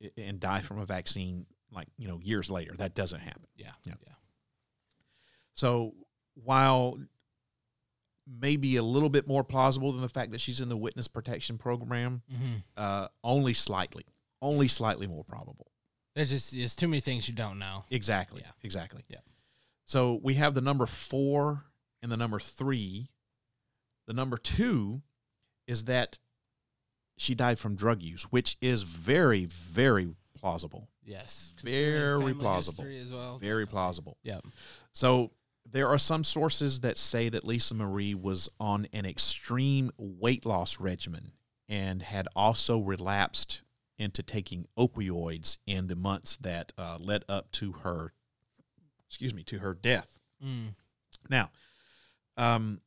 [0.03, 2.73] uh, and die from a vaccine like you know years later.
[2.77, 3.47] That doesn't happen.
[3.55, 3.71] Yeah.
[3.85, 3.93] Yeah.
[4.05, 4.13] Yeah.
[5.55, 5.93] So
[6.35, 6.99] while
[8.27, 11.57] maybe a little bit more plausible than the fact that she's in the witness protection
[11.57, 14.05] program, hmm uh, only slightly,
[14.41, 15.67] only slightly more probable.
[16.15, 17.85] There's just there's too many things you don't know.
[17.89, 18.41] Exactly.
[18.43, 18.51] Yeah.
[18.63, 19.03] Exactly.
[19.09, 19.19] Yeah.
[19.85, 21.65] So we have the number four
[22.01, 23.09] and the number three.
[24.07, 25.01] The number two
[25.67, 26.19] is that
[27.23, 30.89] she died from drug use, which is very, very plausible.
[31.05, 31.51] Yes.
[31.63, 32.85] Very plausible.
[32.85, 33.37] as well.
[33.39, 34.17] Very plausible.
[34.23, 34.39] Yeah.
[34.91, 35.31] So
[35.69, 40.79] there are some sources that say that Lisa Marie was on an extreme weight loss
[40.79, 41.31] regimen
[41.69, 43.63] and had also relapsed
[43.97, 48.11] into taking opioids in the months that uh, led up to her,
[49.07, 50.19] excuse me, to her death.
[50.43, 50.75] Mm.
[51.29, 51.51] Now,
[52.35, 52.81] um,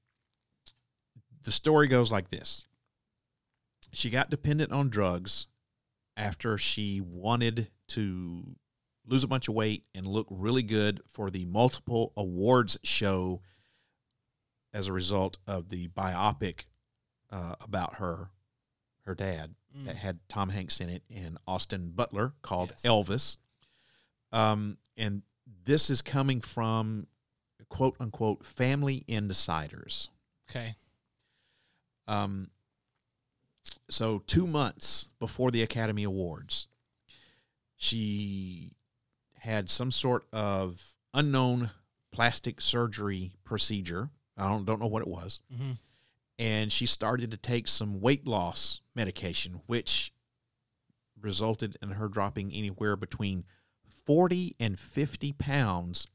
[1.44, 2.66] the story goes like this:
[3.92, 5.46] She got dependent on drugs
[6.16, 8.56] after she wanted to
[9.06, 13.40] lose a bunch of weight and look really good for the multiple awards show
[14.72, 16.64] as a result of the biopic
[17.30, 18.30] uh, about her,
[19.04, 19.84] her dad, Mm.
[19.86, 22.82] that had Tom Hanks in it and Austin Butler called Yes.
[22.82, 23.36] Elvis.
[24.32, 25.22] Um, and
[25.64, 27.08] this is coming from
[27.68, 30.08] quote unquote family insiders.
[30.48, 30.76] Okay.
[32.08, 32.50] Um,
[33.88, 36.68] so two months before the Academy Awards,
[37.76, 38.72] she
[39.38, 41.70] had some sort of unknown
[42.12, 44.10] plastic surgery procedure.
[44.36, 45.72] I don't don't know what it was, Mm-hmm.
[46.38, 50.12] and she started to take some weight loss medication, which
[51.20, 53.44] resulted in her dropping anywhere between
[54.04, 56.06] forty and fifty pounds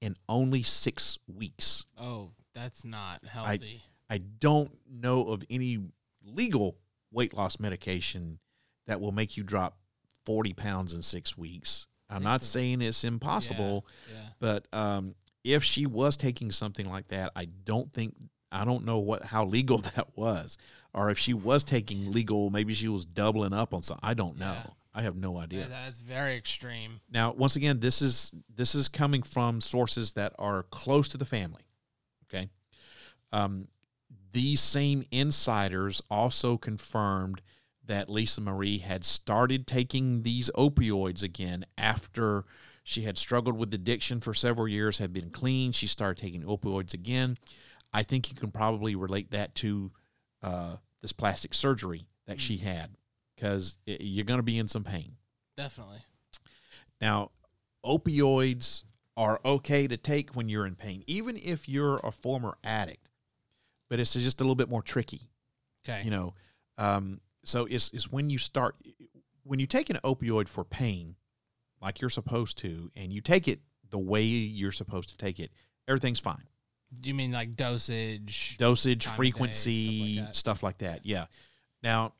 [0.00, 1.84] in only six weeks.
[2.00, 3.82] Oh, that's not healthy.
[4.10, 5.78] I don't know of any
[6.24, 6.78] legal
[7.10, 8.38] weight loss medication
[8.86, 9.78] that will make you drop
[10.26, 11.86] 40 pounds in six weeks.
[12.08, 14.28] I'm not saying it's impossible, yeah.
[14.38, 15.14] but um,
[15.44, 18.14] if she was taking something like that, I don't think
[18.50, 20.58] I don't know what how legal that was,
[20.92, 24.06] or if she was taking legal, maybe she was doubling up on something.
[24.06, 24.52] I don't know.
[24.52, 24.70] Yeah.
[24.94, 25.60] I have no idea.
[25.60, 27.00] Yeah, that's very extreme.
[27.10, 31.24] Now, once again, this is this is coming from sources that are close to the
[31.24, 31.62] family.
[32.28, 32.50] Okay,
[33.32, 33.68] um,
[34.32, 37.42] these same insiders also confirmed
[37.84, 42.44] that Lisa Marie had started taking these opioids again after
[42.84, 45.72] she had struggled with addiction for several years, had been clean.
[45.72, 47.36] She started taking opioids again.
[47.92, 49.92] I think you can probably relate that to
[50.42, 52.96] uh, this plastic surgery that she had
[53.34, 55.16] because you're going to be in some pain.
[55.56, 56.04] Definitely.
[57.00, 57.30] Now,
[57.84, 58.84] opioids
[59.16, 63.10] are okay to take when you're in pain, even if you're a former addict,
[63.92, 65.20] but it's just a little bit more tricky.
[65.84, 66.00] Okay.
[66.02, 66.34] You know,
[66.78, 68.74] um, so it's, it's when you start,
[69.42, 71.14] when you take an opioid for pain,
[71.82, 75.50] like you're supposed to, and you take it the way you're supposed to take it,
[75.86, 76.44] everything's fine.
[77.02, 78.56] You mean like dosage?
[78.56, 80.36] Dosage, of day, frequency, stuff like that?
[80.36, 81.00] stuff like that.
[81.04, 81.26] Yeah.
[81.82, 82.14] Now,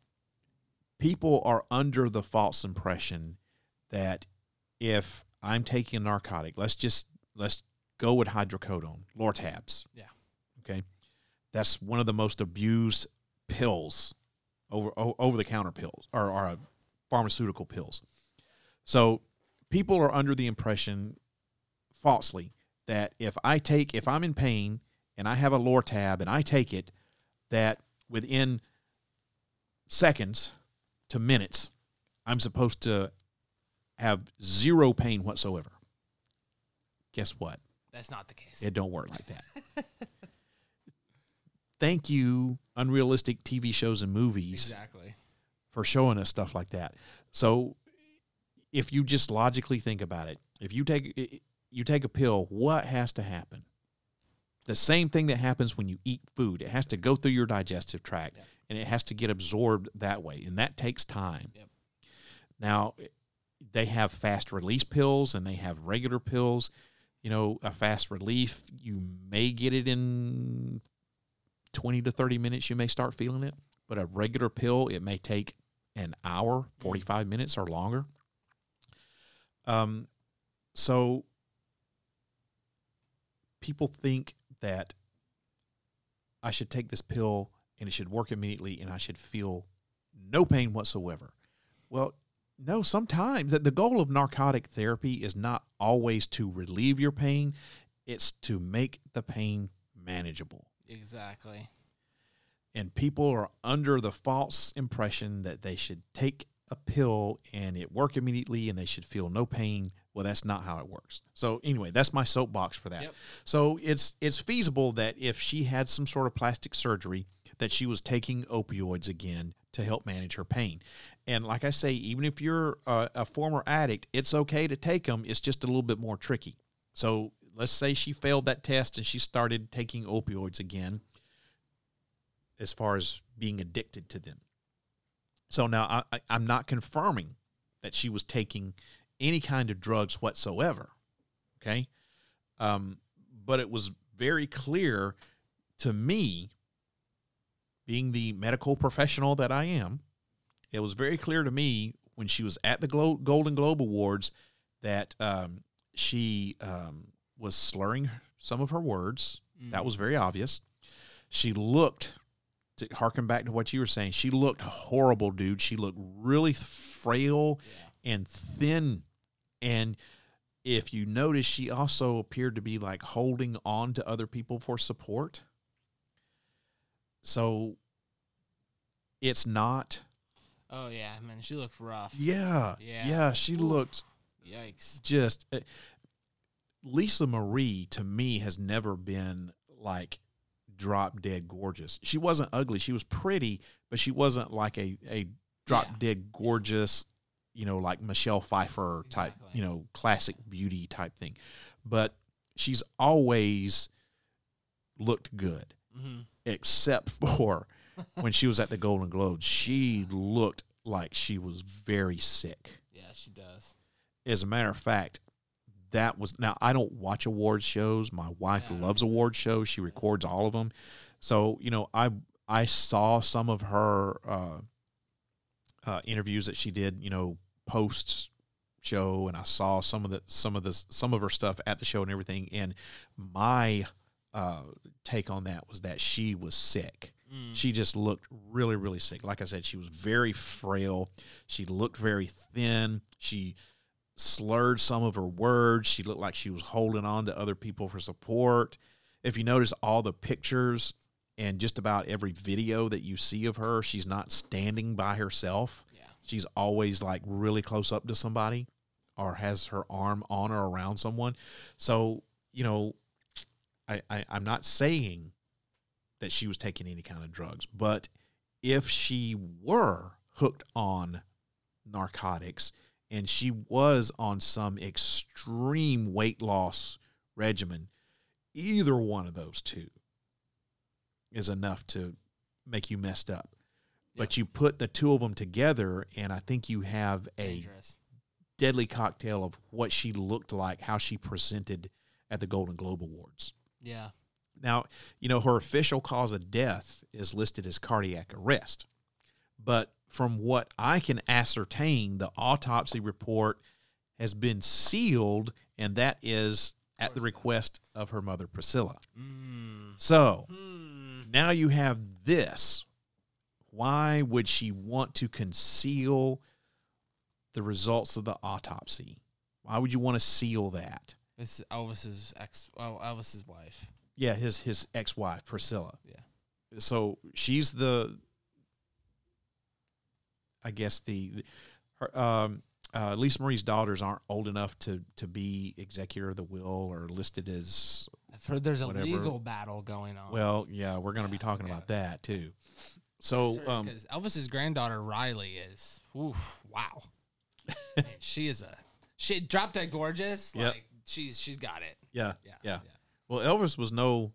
[0.99, 3.39] people are under the false impression
[3.89, 4.27] that
[4.79, 7.63] if I'm taking a narcotic, let's just let's
[7.97, 9.87] go with hydrocodone, Lortabs.
[9.95, 10.05] Yeah.
[11.53, 13.07] That's one of the most abused
[13.49, 14.15] pills
[14.71, 16.57] over over the counter pills or, or uh,
[17.11, 18.03] pharmaceutical pills.
[18.85, 19.21] So
[19.71, 21.17] people are under the impression
[22.03, 22.53] falsely
[22.87, 24.81] that if I take if I'm in pain
[25.17, 26.91] and I have a Lortab and I take it
[27.51, 28.61] that within
[29.87, 30.53] seconds
[31.11, 31.71] to minutes
[32.25, 33.13] I'm supposed to
[33.99, 35.71] have zero pain whatsoever.
[37.13, 37.61] Guess what?
[37.93, 38.63] That's not the case.
[38.63, 39.85] It don't work like that.
[41.83, 45.17] Thank you, unrealistic TV shows and movies, Exactly.
[45.73, 46.95] for showing us stuff like that.
[47.33, 47.75] So,
[48.71, 51.41] if you just logically think about it, if you take
[51.73, 53.65] you take a pill, what has to happen?
[54.67, 56.63] The same thing that happens when you eat food.
[56.63, 58.47] It has to go through your digestive tract, Yep.
[58.71, 61.51] and it has to get absorbed that way, and that takes time.
[61.57, 61.69] Yep.
[62.61, 62.95] Now,
[63.73, 66.71] they have fast release pills and they have regular pills.
[67.23, 70.81] You know, a fast relief, you may get it in
[71.73, 73.55] 20 to 30 minutes, you may start feeling it.
[73.89, 75.55] But a regular pill, it may take
[75.97, 78.07] an hour, 45 minutes or longer.
[79.67, 80.09] Um,
[80.75, 81.25] so
[83.61, 84.95] people think that
[86.43, 89.67] I should take this pill and it should work immediately and I should feel
[90.31, 91.33] no pain whatsoever.
[91.89, 92.15] Well,
[92.59, 97.55] no, sometimes the, the goal of narcotic therapy is not always to relieve your pain,
[98.07, 99.71] it's to make the pain
[100.01, 100.67] manageable.
[100.93, 101.69] Exactly.
[102.75, 107.93] And people are under the false impression that they should take a pill and it
[107.93, 109.93] work immediately and they should feel no pain.
[110.15, 111.21] Well, that's not how it works.
[111.35, 113.03] So anyway, that's my soapbox for that.
[113.03, 113.15] Yep.
[113.45, 117.27] So it's it's feasible that if she had some sort of plastic surgery,
[117.59, 120.81] that she was taking opioids again to help manage her pain.
[121.27, 125.05] And like I say, even if you're a, a former addict, it's okay to take
[125.05, 125.25] them.
[125.27, 126.57] It's just a little bit more tricky.
[126.95, 131.01] So let's say she failed that test and she started taking opioids again
[132.59, 134.41] as far as being addicted to them.
[135.51, 137.37] So now I, I'm not confirming
[137.83, 138.75] that she was taking
[139.21, 140.91] any kind of drugs whatsoever.
[141.61, 141.89] Okay.
[142.59, 142.99] Um,
[143.45, 145.15] but it was very clear
[145.79, 146.51] to me,
[147.87, 150.01] being the medical professional that I am,
[150.71, 154.31] it was very clear to me when she was at the Golden Globe Awards
[154.83, 157.09] that um, she um,
[157.43, 159.41] was slurring some of her words.
[159.71, 159.99] That was mm.
[159.99, 160.61] very obvious.
[161.29, 162.15] She looked
[162.79, 165.61] to harken back to what you were saying, she looked horrible, dude.
[165.61, 167.61] She looked really frail
[168.05, 169.03] and thin.
[169.61, 169.97] And
[170.65, 174.79] if you notice, she also appeared to be like holding on to other people for
[174.79, 175.43] support.
[177.23, 177.77] So
[179.21, 180.03] it's not.
[180.71, 182.15] Oh yeah, man, she looked rough.
[182.17, 182.77] Yeah.
[182.81, 183.07] Yeah.
[183.07, 183.33] Yeah.
[183.33, 184.03] She looked
[184.49, 185.01] Yikes.
[185.03, 185.47] just.
[185.53, 185.61] Eh,
[186.83, 190.19] Lisa Marie to me has never been like
[190.77, 191.99] drop dead gorgeous.
[192.03, 192.79] She wasn't ugly.
[192.79, 193.61] She was pretty,
[193.91, 195.27] but she wasn't like a, a
[195.67, 197.05] drop dead gorgeous,
[197.55, 201.37] you know, like Michelle Pfeiffer type, you know, classic beauty type thing.
[201.85, 202.15] But
[202.57, 203.89] she's always
[204.99, 206.27] looked good, Mhm.
[206.47, 207.67] except for
[208.21, 209.45] when she was at the Golden Globes.
[209.45, 212.81] She looked like she was very sick.
[212.93, 213.75] Yeah, she does.
[214.27, 215.21] As a matter of fact,
[215.93, 218.13] that was now I don't watch award shows.
[218.13, 219.69] My wife loves award shows.
[219.69, 220.73] She records all of them.
[221.21, 222.11] So you know, I
[222.49, 224.59] I saw some of her uh,
[225.87, 227.03] uh, interviews that she did.
[227.03, 228.29] You know, posts
[228.81, 231.79] show, and I saw some of the some of the some of her stuff at
[231.79, 232.49] the show and everything.
[232.53, 232.75] And
[233.17, 233.87] my
[234.35, 234.63] uh,
[235.05, 237.13] take on that was that she was sick.
[237.33, 237.55] Mm.
[237.55, 239.25] She just looked really, really sick.
[239.25, 241.09] Like I said, she was very frail.
[241.47, 243.01] She looked very thin.
[243.19, 243.55] She
[244.17, 245.89] slurred some of her words.
[245.89, 248.79] She looked like she was holding on to other people for support.
[249.23, 250.95] If you notice all the pictures
[251.39, 255.85] and just about every video that you see of her, she's not standing by herself.
[255.93, 256.05] Yeah.
[256.27, 258.67] She's always like really close up to somebody
[259.17, 261.37] or has her arm on or around someone.
[261.77, 262.95] So, you know,
[263.89, 265.33] I, I, I'm not saying
[266.21, 268.09] that she was taking any kind of drugs, but
[268.63, 271.23] if she were hooked on
[271.91, 272.73] narcotics
[273.13, 276.99] and she was on some extreme weight loss
[277.37, 277.89] regimen,
[278.55, 279.91] either one of those two
[281.31, 282.17] is enough to
[282.67, 283.55] make you messed up.
[284.17, 287.97] But you put the two of them together, and I think you have a Dangerous.
[288.59, 291.91] deadly cocktail of what she looked like, how she presented
[292.31, 293.53] at the Golden Globe Awards.
[293.83, 294.09] Yeah.
[294.63, 294.85] Now,
[295.19, 298.87] you know, her official cause of death is listed as cardiac arrest.
[299.63, 303.59] But from what I can ascertain, the autopsy report
[304.19, 308.99] has been sealed, and that is at the request of her mother, Priscilla.
[309.19, 309.95] Mm.
[309.97, 311.23] So Hmm.
[311.31, 312.85] now you have this.
[313.71, 316.41] Why would she want to conceal
[317.55, 319.19] the results of the autopsy?
[319.63, 321.17] Why would you want to seal that?
[321.39, 322.71] This is Elvis's ex.
[322.77, 323.91] Oh, Elvis's wife.
[324.15, 325.99] Yeah, his his ex wife Priscilla.
[326.05, 326.21] Yeah.
[326.79, 328.19] So she's the,
[330.65, 331.45] I guess the,
[332.01, 332.63] her um,
[332.95, 337.09] uh, Lisa Marie's daughters aren't old enough to to be executor of the will or
[337.09, 338.09] listed as.
[338.33, 340.33] I've heard there's a legal battle going on.
[340.33, 342.51] Well, yeah, we're going to be talking about that too.
[343.21, 347.03] So, um, Elvis's granddaughter Riley is, oof, wow,
[347.97, 348.77] Man, she is a
[349.17, 350.53] she dropped dead gorgeous.
[350.55, 350.75] Yep.
[350.75, 351.97] Like she's she's got it.
[352.13, 352.79] yeah, Yeah, yeah,
[353.29, 354.33] Well, Elvis was no.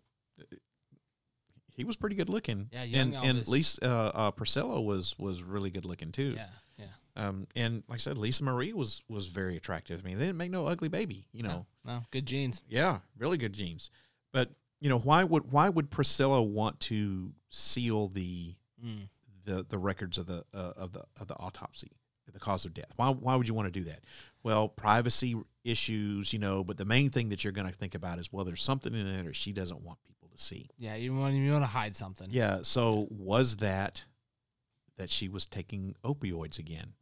[1.78, 2.68] He was pretty good looking.
[2.72, 3.48] Yeah, young and and Elvis.
[3.48, 6.34] Lisa uh, uh, Priscilla was was really good looking too.
[6.36, 6.84] Yeah, yeah.
[7.16, 10.00] Um, and like I said, Lisa Marie was was very attractive.
[10.04, 11.26] I mean, they didn't make no ugly baby.
[11.32, 12.62] You know, No, good genes.
[12.68, 13.90] Yeah, really good genes.
[14.32, 14.50] But
[14.80, 18.54] you know, why would why would Priscilla want to seal the
[18.84, 19.08] Mm.
[19.44, 21.92] the the records of the uh, of the of the autopsy,
[22.32, 22.92] the cause of death?
[22.96, 24.00] Why why would you want to do that?
[24.42, 26.64] Well, privacy issues, you know.
[26.64, 29.06] But the main thing that you're going to think about is well, there's something in
[29.12, 30.68] there that she doesn't want people see.
[30.76, 32.28] Yeah, you want you want to hide something.
[32.30, 32.58] Yeah.
[32.62, 34.04] So was that
[34.96, 36.94] that she was taking opioids again?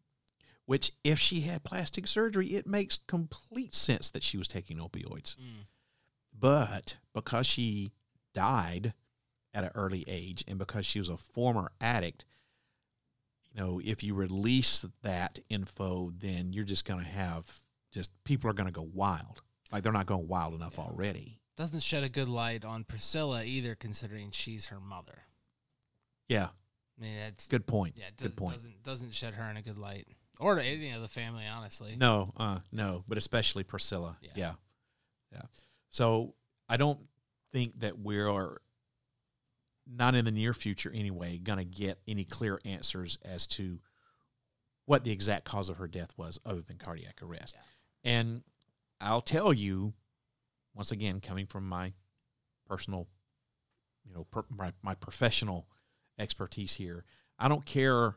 [0.67, 5.37] Which, if she had plastic surgery, it makes complete sense that she was taking opioids.
[5.37, 5.67] Mm.
[6.39, 7.93] But because she
[8.35, 8.93] died
[9.55, 12.25] at an early age and because she was a former addict,
[13.45, 18.51] you know, if you release that info, then you're just going to have just people
[18.51, 19.43] are going to go wild.
[19.73, 21.39] Like they're not going wild enough already.
[21.57, 25.23] Doesn't shed a good light on Priscilla either, considering she's her mother.
[26.29, 26.49] Yeah.
[26.99, 27.95] I mean, that's Good point.
[27.97, 28.57] Yeah, it Good point.
[28.57, 30.07] Doesn't doesn't shed her in a good light,
[30.41, 31.95] or to any of the family, honestly.
[31.99, 34.17] No, uh, no, but especially Priscilla.
[34.23, 34.31] Yeah.
[34.35, 34.53] Yeah.
[35.33, 35.43] yeah.
[35.91, 36.35] So
[36.69, 37.01] I don't
[37.53, 38.59] think that we're
[39.87, 43.79] not in the near future anyway going to get any clear answers as to
[44.85, 47.57] what the exact cause of her death was other than cardiac arrest.
[48.05, 48.43] And
[49.01, 49.95] I'll tell you
[50.77, 51.93] once again coming from my
[52.69, 53.09] personal
[54.07, 55.67] you know per, my, my professional
[56.19, 57.05] expertise here.
[57.39, 58.15] I don't care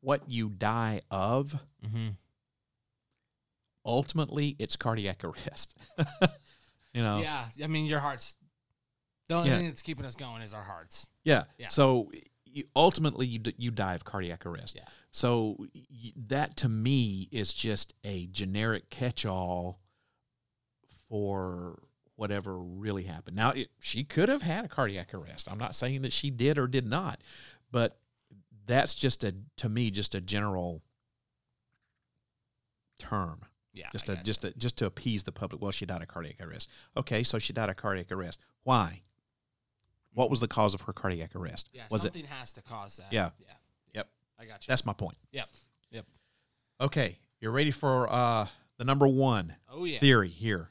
[0.00, 1.54] what you die of
[1.86, 2.08] Mm-hmm.
[3.84, 5.76] ultimately it's cardiac arrest.
[6.94, 8.34] you know, Yeah, I mean, your heart's
[9.28, 9.56] The only Yeah.
[9.58, 11.08] thing that's keeping us going is our hearts.
[11.24, 11.44] Yeah.
[11.58, 11.68] Yeah.
[11.68, 12.10] So
[12.44, 14.76] you, ultimately, you, d- you die of cardiac arrest.
[14.76, 14.84] Yeah.
[15.10, 19.80] So y- that to me is just a generic catch-all
[21.12, 21.78] for
[22.16, 23.36] whatever really happened.
[23.36, 25.46] Now, it, she could have had a cardiac arrest.
[25.52, 27.20] I'm not saying that she did or did not,
[27.70, 27.98] but
[28.64, 30.80] that's just a to me just a general
[32.98, 33.42] term.
[33.74, 33.88] Yeah.
[33.92, 35.60] Just I a just a, just to appease the public.
[35.60, 36.70] Well, she died of cardiac arrest.
[36.96, 38.40] Okay, so she died of cardiac arrest.
[38.62, 39.02] Why?
[40.14, 41.68] What was the cause of her cardiac arrest?
[41.74, 43.12] Yeah, was it something has to cause that.
[43.12, 43.30] Yeah.
[43.38, 43.52] Yeah.
[43.96, 44.08] Yep.
[44.38, 44.66] I got you.
[44.66, 45.18] That's my point.
[45.32, 45.48] Yep.
[45.90, 46.06] Yep.
[46.80, 48.46] Okay, you're ready for uh,
[48.78, 49.98] the number one Oh yeah.
[49.98, 50.70] theory here.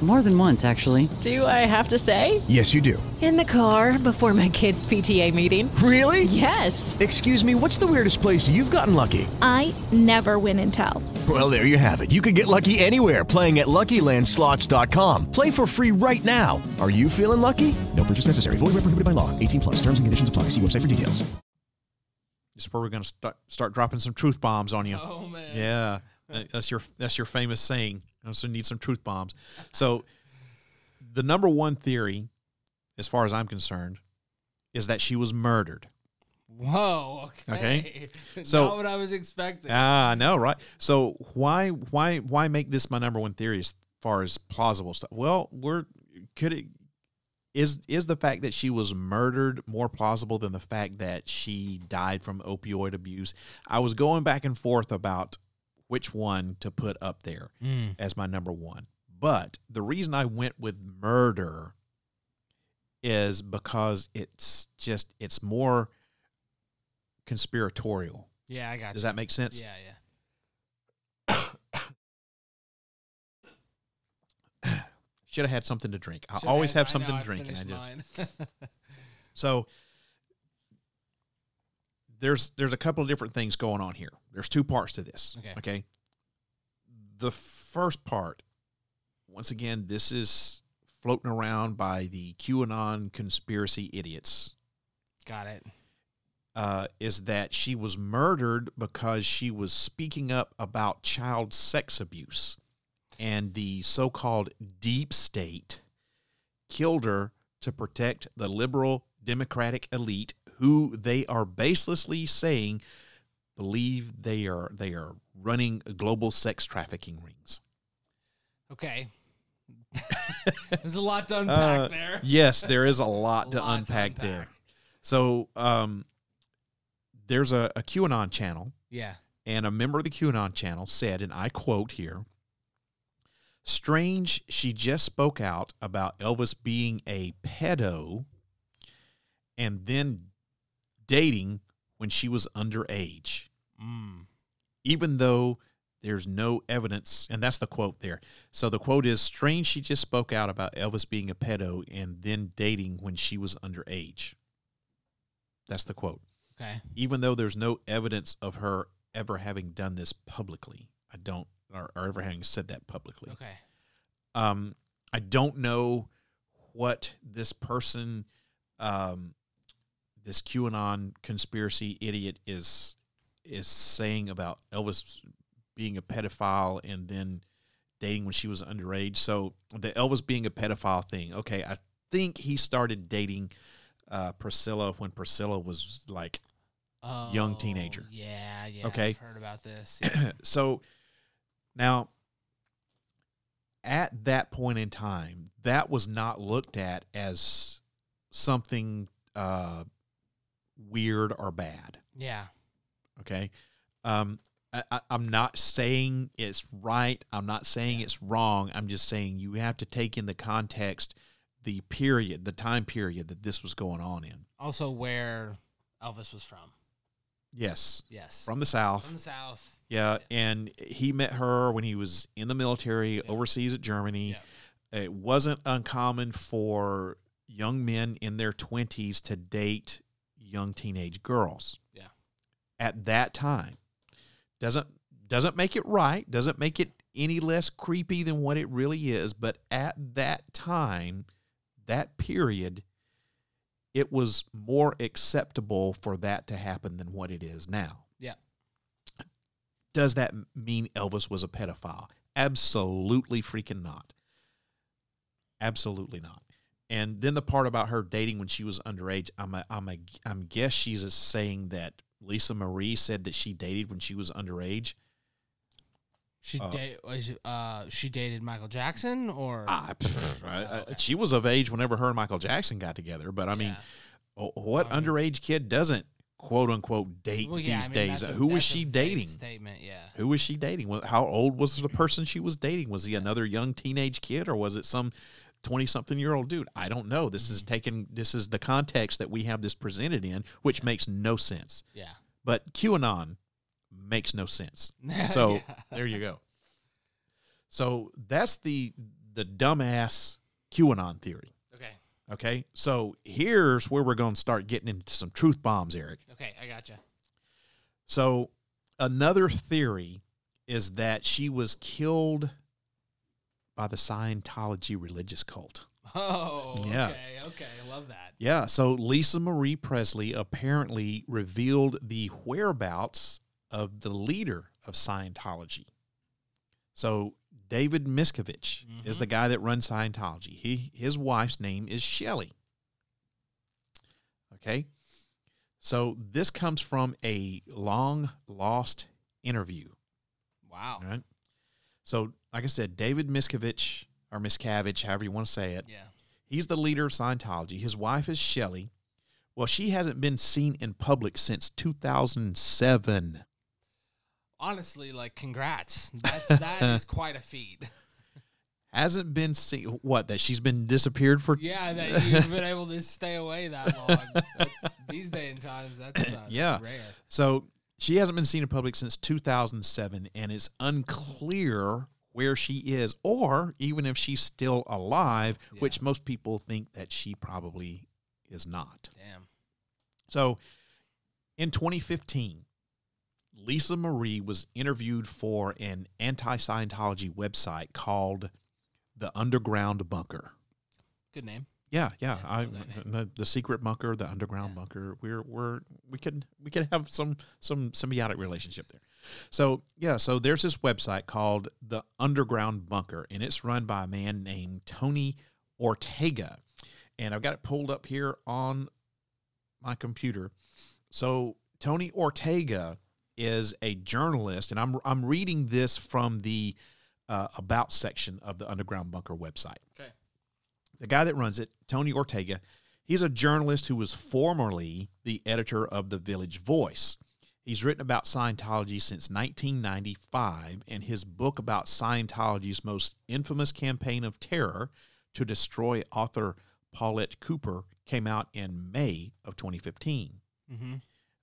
[0.00, 1.08] More than once, actually.
[1.20, 2.40] Do I have to say?
[2.46, 3.02] Yes, you do.
[3.20, 5.74] In the car before my kids' PTA meeting.
[5.82, 6.22] Really?
[6.22, 6.96] Yes.
[7.00, 9.26] Excuse me, what's the weirdest place you've gotten lucky?
[9.42, 11.02] I never win and tell.
[11.28, 12.12] Well, there you have it.
[12.12, 15.32] You can get lucky anywhere playing at LuckyLandSlots.com.
[15.32, 16.62] Play for free right now.
[16.80, 17.74] Are you feeling lucky?
[17.96, 18.54] No purchase necessary.
[18.56, 19.36] Void where prohibited by law.
[19.40, 19.76] 18 plus.
[19.82, 20.44] Terms and conditions apply.
[20.44, 21.28] See website for details.
[22.54, 24.98] This is where we're going to start start dropping some truth bombs on you.
[25.00, 25.56] Oh man.
[25.56, 25.98] Yeah,
[26.50, 28.02] that's your that's your famous saying.
[28.24, 29.34] I also need some truth bombs.
[29.72, 30.04] So,
[31.12, 32.28] the number one theory,
[32.98, 33.98] as far as I'm concerned,
[34.74, 35.88] is that she was murdered.
[36.56, 37.30] Whoa.
[37.50, 37.78] Okay.
[37.78, 38.08] Okay.
[38.44, 39.70] So- Not what I was expecting.
[39.72, 40.56] Ah, I know, right?
[40.78, 45.10] So why why why make this my number one theory as far as plausible stuff?
[45.12, 45.86] Well, we're
[46.36, 46.64] could it
[47.54, 51.80] is is the fact that she was murdered more plausible than the fact that she
[51.88, 53.34] died from opioid abuse?
[53.66, 55.38] I was going back and forth about
[55.88, 57.96] which one to put up there Mm.
[57.98, 58.86] as my number one.
[59.20, 61.74] But the reason I went with murder
[63.02, 65.88] is because it's just it's more
[67.26, 68.28] conspiratorial.
[68.46, 69.08] Yeah, I got Does you.
[69.08, 69.60] that make sense?
[69.60, 69.74] Yeah,
[71.28, 71.34] yeah.
[75.26, 76.24] Should have had something to drink.
[76.30, 78.32] I always have I something know, to drink, and I just
[79.34, 79.66] so
[82.20, 84.12] there's there's a couple of different things going on here.
[84.32, 85.36] There's two parts to this.
[85.38, 85.54] Okay.
[85.58, 85.84] Okay.
[87.18, 88.42] The first part,
[89.28, 90.62] once again, this is
[91.00, 94.54] floating around by the QAnon conspiracy idiots.
[95.24, 95.64] got it.
[96.56, 102.56] Uh, is that she was murdered because she was speaking up about child sex abuse,
[103.18, 104.50] and the so-called
[104.80, 105.82] deep state
[106.68, 112.80] killed her to protect the liberal democratic elite who they are baselessly saying
[113.58, 117.60] believe they are they are running global sex trafficking rings.
[118.72, 119.08] Okay.
[120.70, 122.20] There's a lot to unpack Uh, there.
[122.22, 124.46] Yes, there is a lot, A to, lot to unpack there.
[125.02, 126.04] So um,
[127.26, 129.14] there's a, a QAnon channel Yeah.
[129.46, 132.24] and a member of the QAnon channel said, and I quote here
[133.64, 138.24] Strange, she just spoke out about Elvis being a pedo
[139.58, 140.26] and then
[141.06, 141.60] dating
[141.98, 143.47] when she was underage,
[143.82, 144.26] Mm.
[144.84, 145.58] even though
[146.02, 147.26] there's no evidence.
[147.30, 148.20] And that's the quote there.
[148.52, 152.22] So the quote is Strange, she just spoke out about Elvis being a pedo and
[152.22, 154.34] then dating when she was underage.
[155.68, 156.20] That's the quote
[156.60, 156.80] Okay.
[156.96, 160.88] even though there's no evidence of her ever having done this publicly.
[161.12, 163.30] I don't, or, or ever having said that publicly.
[163.32, 163.52] Okay.
[164.34, 164.74] Um,
[165.12, 166.08] I don't know
[166.72, 168.24] what this person,
[168.78, 169.34] um,
[170.24, 172.96] this QAnon conspiracy idiot is
[173.48, 175.20] is saying about Elvis
[175.74, 177.40] being a pedophile and then
[178.00, 179.16] dating when she was underage.
[179.16, 181.32] So the Elvis being a pedophile thing.
[181.34, 181.76] Okay, I
[182.10, 183.50] think he started dating
[184.10, 186.40] uh, Priscilla when Priscilla was like
[187.02, 188.06] young Oh, teenager.
[188.10, 188.86] Yeah, yeah.
[188.88, 189.08] Okay.
[189.10, 190.00] I've heard about this.
[190.02, 190.32] Yeah.
[190.42, 190.80] so
[191.76, 192.08] now
[193.84, 197.80] at that point in time that was not looked at as
[198.30, 199.84] something uh,
[200.90, 202.46] weird or bad yeah.
[203.20, 203.50] Okay
[204.04, 204.38] um,
[204.72, 209.54] I, i'm not saying it's right i'm not saying it's wrong i'm just saying you
[209.54, 211.14] have to take in the context
[211.64, 215.58] the period the time period that this was going on in Also, where
[216.02, 216.72] Elvis was from.
[217.52, 218.02] Yes.
[218.08, 218.42] Yes.
[218.44, 219.04] From the South.
[219.04, 219.78] From the South.
[219.88, 224.36] Yeah, and he met her when he was in the military overseas at Germany.
[224.92, 227.16] It wasn't uncommon for
[227.46, 230.02] young men in their 20s to date
[230.38, 231.78] young teenage girls.
[232.80, 233.74] At that time.
[234.60, 234.86] Doesn't
[235.28, 239.32] doesn't make it right, doesn't make it any less creepy than what it really is,
[239.34, 241.26] but at that time,
[241.86, 242.82] that period,
[243.92, 248.04] it was more acceptable for that to happen than what it is now.
[248.18, 248.34] Yeah.
[249.92, 252.06] Does that mean Elvis was a pedophile?
[252.36, 254.14] Absolutely freaking not.
[255.60, 256.42] Absolutely not.
[256.88, 259.98] And then the part about her dating when she was underage, I'm a, I'm a,
[260.24, 264.30] I'm guess she's a saying that Lisa Marie said that she dated when she was
[264.30, 264.94] underage.
[266.40, 269.94] She Uh, date was uh she dated Michael Jackson or I,
[270.44, 273.32] I- I- she was of age whenever her and Michael Jackson got together.
[273.32, 273.76] But I mean,
[274.34, 276.06] what underage kid doesn't
[276.38, 278.22] quote unquote date Well, yeah, these mean, days?
[278.22, 279.26] a- Who was she dating?
[279.26, 279.94] Statement, yeah.
[280.14, 280.88] Who was she dating?
[281.02, 282.88] How old was the person she was dating?
[282.88, 285.12] Was he another young teenage kid or was it some
[285.62, 286.68] 20 something year old dude?
[286.76, 287.28] I don't know.
[287.28, 287.54] This Mm-hmm.
[287.54, 291.36] is taken, this is the context that we have this presented in, which makes no
[291.36, 291.84] sense.
[291.92, 292.08] Yeah.
[292.44, 293.36] But QAnon
[293.92, 294.92] makes no sense.
[295.28, 295.60] So Yeah.
[295.90, 296.40] there you go.
[297.70, 298.92] So that's the
[299.34, 300.38] the dumbass
[300.72, 301.54] QAnon theory.
[301.74, 301.90] Okay.
[302.32, 302.64] Okay.
[302.74, 306.18] So here's where we're going to start getting into some truth bombs, Eric.
[306.32, 306.98] Okay, I gotcha.
[308.06, 308.50] So
[308.98, 310.22] another theory
[310.66, 312.50] is that she was killed
[313.78, 315.86] by the Scientology religious cult.
[316.12, 317.10] Oh, Yeah.
[317.10, 317.66] okay, okay.
[317.84, 318.34] I love that.
[318.38, 323.38] Yeah, so Lisa Marie Presley apparently revealed the whereabouts
[323.70, 325.86] of the leader of Scientology.
[326.92, 327.34] So
[327.68, 329.30] David Miscavige is the mm-hmm.
[329.30, 330.54] guy that runs Scientology.
[330.54, 332.54] He his wife's name is Shelley.
[334.54, 334.86] Okay?
[335.78, 339.06] So this comes from a long lost
[339.44, 339.90] interview.
[340.68, 341.00] Wow.
[341.04, 341.22] Right.
[342.08, 345.84] So, like I said, David Miscavige or Miscavige, however you want to say it.
[345.86, 346.04] Yeah.
[346.46, 347.78] He's the leader of Scientology.
[347.78, 348.92] His wife is Shelley.
[349.54, 353.44] Well, she hasn't been seen in public since 2007.
[354.58, 356.10] Honestly, like congrats.
[356.14, 357.82] That's that is quite a feat.
[358.90, 359.98] Hasn't been seen.
[360.00, 360.28] What?
[360.28, 361.58] That she's been disappeared for?
[361.60, 364.18] Yeah, that you've been able to stay away that long.
[364.56, 366.78] That's, these day and times, that's, uh, yeah.
[366.80, 367.02] rare.
[367.28, 367.64] So
[367.98, 373.74] she hasn't been seen in public since 2007, and it's unclear where she is, or
[373.78, 378.04] even if she's still alive, which most people think that she probably
[378.48, 379.10] is not.
[379.16, 379.48] Damn.
[380.28, 380.58] So
[381.56, 382.64] in 2015,
[383.56, 388.50] Lisa Marie was interviewed for an anti Scientology website called
[389.16, 390.52] The Underground Bunker.
[391.34, 391.66] Good name.
[391.90, 392.38] Yeah, yeah.
[392.44, 392.66] I,
[393.06, 395.16] the, the secret bunker, the underground bunker.
[395.20, 395.80] We're we're
[396.10, 399.00] we could we could have some some symbiotic relationship there.
[399.50, 404.06] So yeah, so there's this website called the Underground Bunker, and it's run by a
[404.06, 405.36] man named Tony
[405.80, 406.58] Ortega,
[407.18, 408.88] and I've got it pulled up here on
[409.82, 410.50] my computer.
[411.10, 412.98] So Tony Ortega
[413.36, 416.74] is a journalist, and I'm I'm reading this from the
[417.28, 420.10] uh, about section of the Underground Bunker website Okay.
[421.00, 422.60] The guy that runs it, Tony Ortega,
[423.04, 427.16] he's a journalist who was formerly the editor of the Village Voice.
[427.64, 434.40] He's written about Scientology since 1995, and his book about Scientology's most infamous campaign of
[434.40, 434.90] terror
[435.34, 436.56] to destroy author
[436.92, 440.40] Paulette Cooper came out in May of 2015.
[440.72, 440.94] Mm-hmm.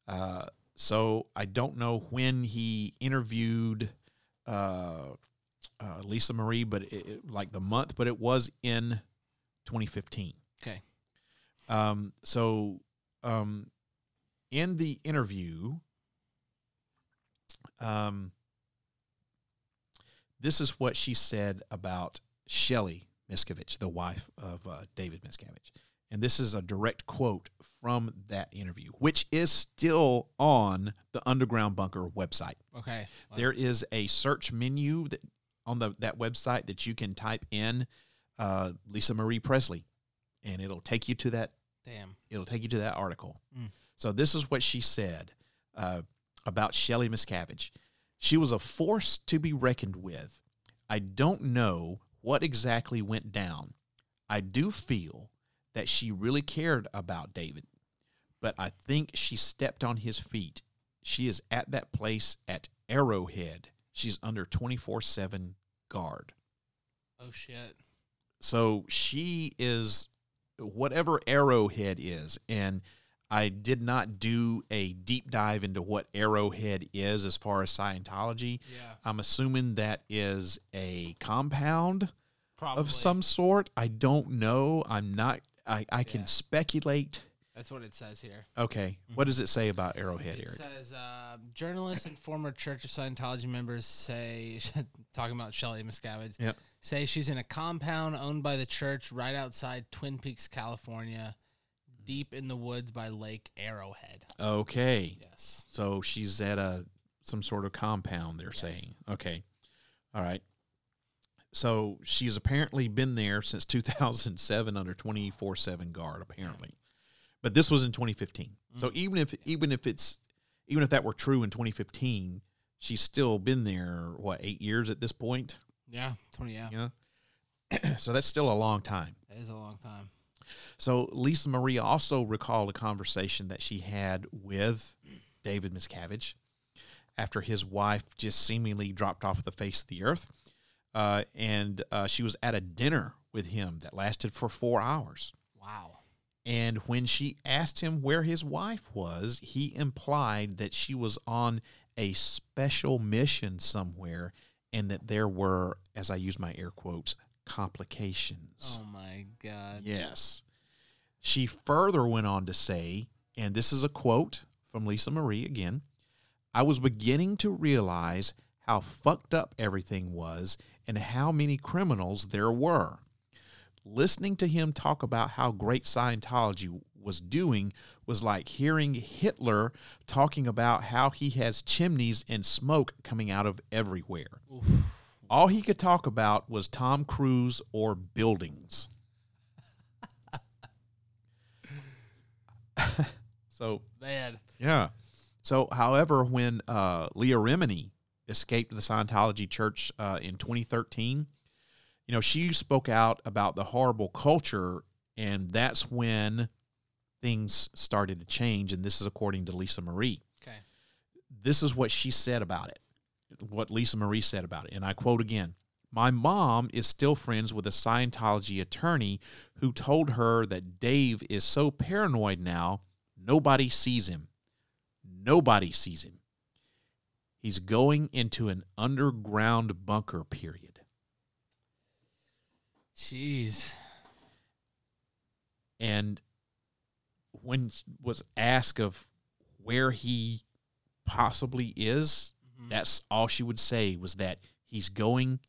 [0.07, 0.45] Uh,
[0.75, 3.89] so I don't know when he interviewed
[4.47, 5.11] uh,
[5.79, 8.99] uh, Lisa Marie, but it, it- like the month, but it was in
[9.65, 10.33] 2015.
[10.61, 10.81] Okay.
[11.67, 12.79] Um, so
[13.23, 13.71] um,
[14.51, 15.75] in the interview,
[17.79, 18.31] um,
[20.39, 25.71] this is what she said about Shelley Miscavige, the wife of uh, David Miscavige.
[26.11, 27.49] And this is a direct quote
[27.81, 32.55] from that interview, which is still on the Underground Bunker website.
[32.77, 33.07] Okay.
[33.35, 35.21] There is a search menu that
[35.65, 37.87] on the that website that you can type in
[38.39, 39.85] uh, Lisa Marie Presley,
[40.43, 41.51] and it'll take you to that.
[41.85, 42.15] Damn.
[42.29, 43.41] It'll take you to that article.
[43.57, 43.71] Mm.
[43.97, 45.31] So this is what she said
[45.75, 46.01] uh,
[46.45, 47.71] about Shelley Miscavige.
[48.19, 50.39] She was a force to be reckoned with.
[50.89, 53.73] I don't know what exactly went down.
[54.29, 55.29] I do feel
[55.73, 57.65] that she really cared about David,
[58.41, 60.61] but I think she stepped on his feet.
[61.03, 63.69] She is at that place at Arrowhead.
[63.91, 65.55] She's under 24 7
[65.89, 66.33] guard.
[67.19, 67.75] Oh shit.
[68.45, 70.07] So she is
[70.59, 72.37] whatever Arrowhead is.
[72.47, 72.81] And
[73.31, 78.59] I did not do a deep dive into what Arrowhead is as far as Scientology.
[78.71, 78.93] Yeah.
[79.03, 82.09] I'm assuming that is a compound
[82.57, 82.81] Probably.
[82.81, 83.71] of some sort.
[83.75, 84.83] I don't know.
[84.87, 85.39] I'm not.
[85.65, 87.23] I, I can speculate.
[87.55, 88.45] That's what it says here.
[88.57, 88.99] Okay.
[89.15, 90.49] What does it say about Arrowhead, here?
[90.53, 90.75] It Eric?
[90.77, 94.59] says uh, journalists and former Church of Scientology members say,
[95.13, 96.57] talking about Shelley Miscavige, Yep.
[96.85, 101.35] Say she's in a compound owned by the church right outside Twin Peaks, California,
[102.05, 104.23] deep in the woods by Lake Arrowhead.
[104.39, 105.17] Okay.
[105.19, 105.65] Yes.
[105.71, 106.85] So she's at a
[107.23, 108.39] some sort of compound.
[108.39, 108.93] They're saying.
[109.09, 109.43] Okay.
[110.13, 110.43] All right.
[111.53, 116.21] So she's apparently been there since 2007 under 24/7 guard.
[116.21, 116.75] Apparently,
[117.41, 118.51] but this was in 2015.
[118.75, 118.79] Mm.
[118.79, 120.19] So even if even if it's
[120.67, 122.41] even if that were true in 2015,
[122.77, 124.13] she's still been there.
[124.17, 125.55] What eight years at this point?
[125.89, 126.69] Yeah, 20, yeah.
[126.71, 127.95] Yeah.
[127.97, 129.15] so that's still a long time.
[129.29, 130.09] That is a long time.
[130.77, 134.95] So Lisa Marie also recalled a conversation that she had with
[135.43, 136.33] David Miscavige
[137.17, 140.27] after his wife just seemingly dropped off the face of the earth.
[140.93, 145.33] Uh, and uh, she was at a dinner with him that lasted for four hours.
[145.59, 145.99] Wow.
[146.45, 151.61] And when she asked him where his wife was, he implied that she was on
[151.97, 154.33] a special mission somewhere
[154.75, 157.15] and that there were, as I use my air quotes,
[157.45, 158.81] complications.
[158.81, 159.83] Oh my God.
[159.85, 160.41] Yes.
[161.21, 163.07] She further went on to say,
[163.37, 165.81] and this is a quote from Lisa Marie again
[166.53, 170.57] I was beginning to realize how fucked up everything was
[170.87, 172.99] and how many criminals there were.
[173.85, 177.71] Listening to him talk about how great Scientology was doing
[178.05, 179.73] was like hearing Hitler
[180.07, 184.41] talking about how he has chimneys and smoke coming out of everywhere.
[185.29, 188.89] All he could talk about was Tom Cruise or buildings.
[193.49, 194.39] so bad.
[194.59, 194.89] yeah.
[195.41, 197.91] So, however, when uh, Leah Remini
[198.27, 201.27] escaped the Scientology Church uh, in 2013,
[202.07, 204.83] you know, she spoke out about the horrible culture,
[205.17, 206.49] and that's when
[207.25, 208.71] things started to change.
[208.71, 210.21] And this is according to Lisa Marie.
[210.43, 210.57] Okay.
[211.41, 212.77] This is what she said about it,
[213.39, 214.73] what Lisa Marie said about it.
[214.73, 215.55] And I quote again
[215.91, 219.19] My mom is still friends with a Scientology attorney
[219.55, 222.81] who told her that Dave is so paranoid now,
[223.19, 224.27] nobody sees him.
[225.03, 226.19] Nobody sees him.
[227.41, 230.79] He's going into an underground bunker period.
[232.95, 233.73] Jeez.
[235.79, 236.21] And
[237.41, 237.71] when
[238.01, 239.07] was asked of
[239.63, 240.43] where he
[241.05, 242.33] possibly is,
[242.69, 245.39] that's all she would say was that he's going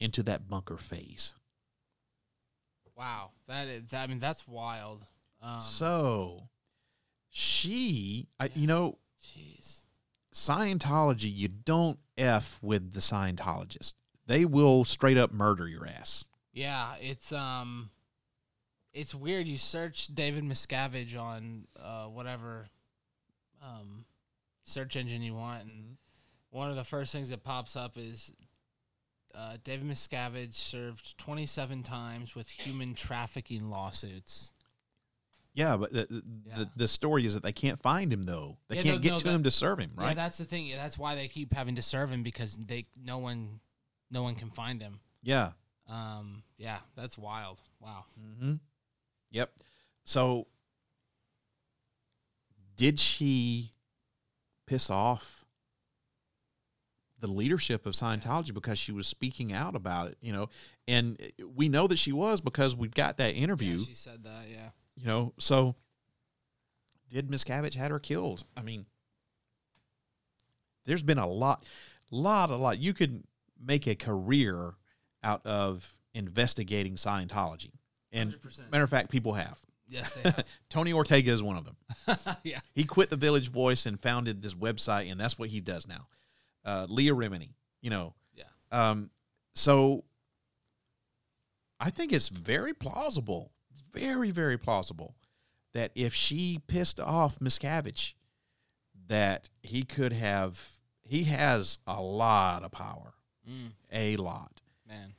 [0.00, 1.34] into that bunker phase.
[2.96, 3.30] Wow.
[3.48, 5.04] That is, I mean, that's wild.
[5.42, 6.48] Um, so
[7.30, 9.80] she, I, you know, Jeez.
[10.32, 13.94] Scientology, you don't F with the Scientologist.
[14.26, 16.28] They will straight up murder your ass.
[16.52, 17.90] Yeah, it's um,
[18.96, 19.46] it's weird.
[19.46, 22.66] You search David Miscavige on uh, whatever
[23.62, 24.04] um,
[24.64, 25.96] search engine you want, and
[26.50, 28.32] one of the first things that pops up is
[29.34, 34.52] uh, David Miscavige served 27 times with human trafficking lawsuits.
[35.52, 36.22] Yeah, but the, the,
[36.56, 38.56] the, the story is that they can't find him though.
[38.68, 40.08] They Yeah, can't no, get no, to that- him to serve him, right?
[40.08, 40.70] Yeah, that's the thing.
[40.74, 43.60] That's why they keep having to serve him because they no one
[44.10, 45.00] no one can find him.
[45.22, 45.52] yeah.
[45.88, 47.60] Um, yeah, that's wild.
[47.80, 48.04] Wow.
[48.20, 48.54] Mm-hmm.
[49.36, 49.52] Yep.
[50.04, 50.46] So,
[52.76, 53.70] did she
[54.66, 55.44] piss off
[57.20, 60.16] the leadership of Scientology because she was speaking out about it?
[60.22, 60.48] You know,
[60.88, 61.20] and
[61.54, 63.76] we know that she was because we've got that interview.
[63.76, 64.44] Yeah, she said that.
[64.50, 64.70] Yeah.
[64.96, 65.74] you know, so
[67.10, 68.44] did Miss Miscavige had her killed?
[68.56, 68.86] I mean,
[70.86, 71.64] there's been a lot,
[72.10, 72.78] lot, a lot.
[72.78, 73.22] You could
[73.62, 74.74] make a career
[75.22, 77.72] out of investigating Scientology,
[78.16, 78.70] and 100%.
[78.72, 79.58] matter of fact, people have.
[79.88, 80.44] Yes, they have.
[80.68, 81.76] Tony Ortega is one of them.
[82.42, 82.58] yeah.
[82.74, 86.08] He quit the Village Voice and founded this website, and that's what he does now.
[86.64, 87.50] Uh, Leah Remini,
[87.82, 88.14] you know.
[88.34, 88.44] Yeah.
[88.72, 89.10] Um,
[89.54, 90.04] so
[91.78, 93.52] I think it's very plausible,
[93.92, 95.14] very, very plausible
[95.74, 98.14] that if she pissed off Miscavige,
[99.08, 100.60] that he could have,
[101.04, 103.12] he has a lot of power,
[103.48, 103.70] Mm.
[103.92, 104.60] a lot.
[104.88, 105.14] Man.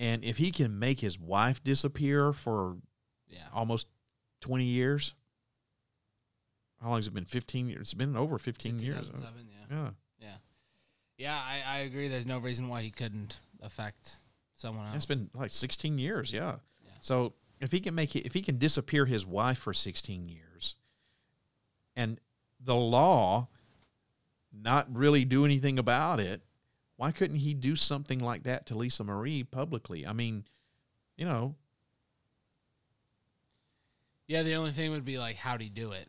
[0.00, 2.78] And if he can make his wife disappear for
[3.28, 3.46] Yeah.
[3.52, 3.86] almost
[4.40, 5.14] 20 years,
[6.80, 7.26] how long has it been?
[7.26, 7.82] 15 years?
[7.82, 9.12] It's been over 15 years.
[9.14, 9.30] yeah.
[9.70, 9.90] Yeah.
[10.18, 10.36] Yeah.
[11.18, 12.08] Yeah, I, I agree.
[12.08, 14.16] There's no reason why he couldn't affect
[14.56, 14.96] someone else.
[14.96, 16.56] It's been like 16 years, yeah.
[17.02, 20.76] So if he can make it, if he can disappear his wife for 16 years,
[21.94, 22.18] and
[22.58, 23.48] the law
[24.52, 26.42] not really do anything about it.
[27.00, 30.06] Why couldn't he do something like that to Lisa Marie publicly?
[30.06, 30.44] I mean,
[31.16, 31.54] you know,
[34.28, 36.08] Yeah, the only thing would be like, how'd he do it?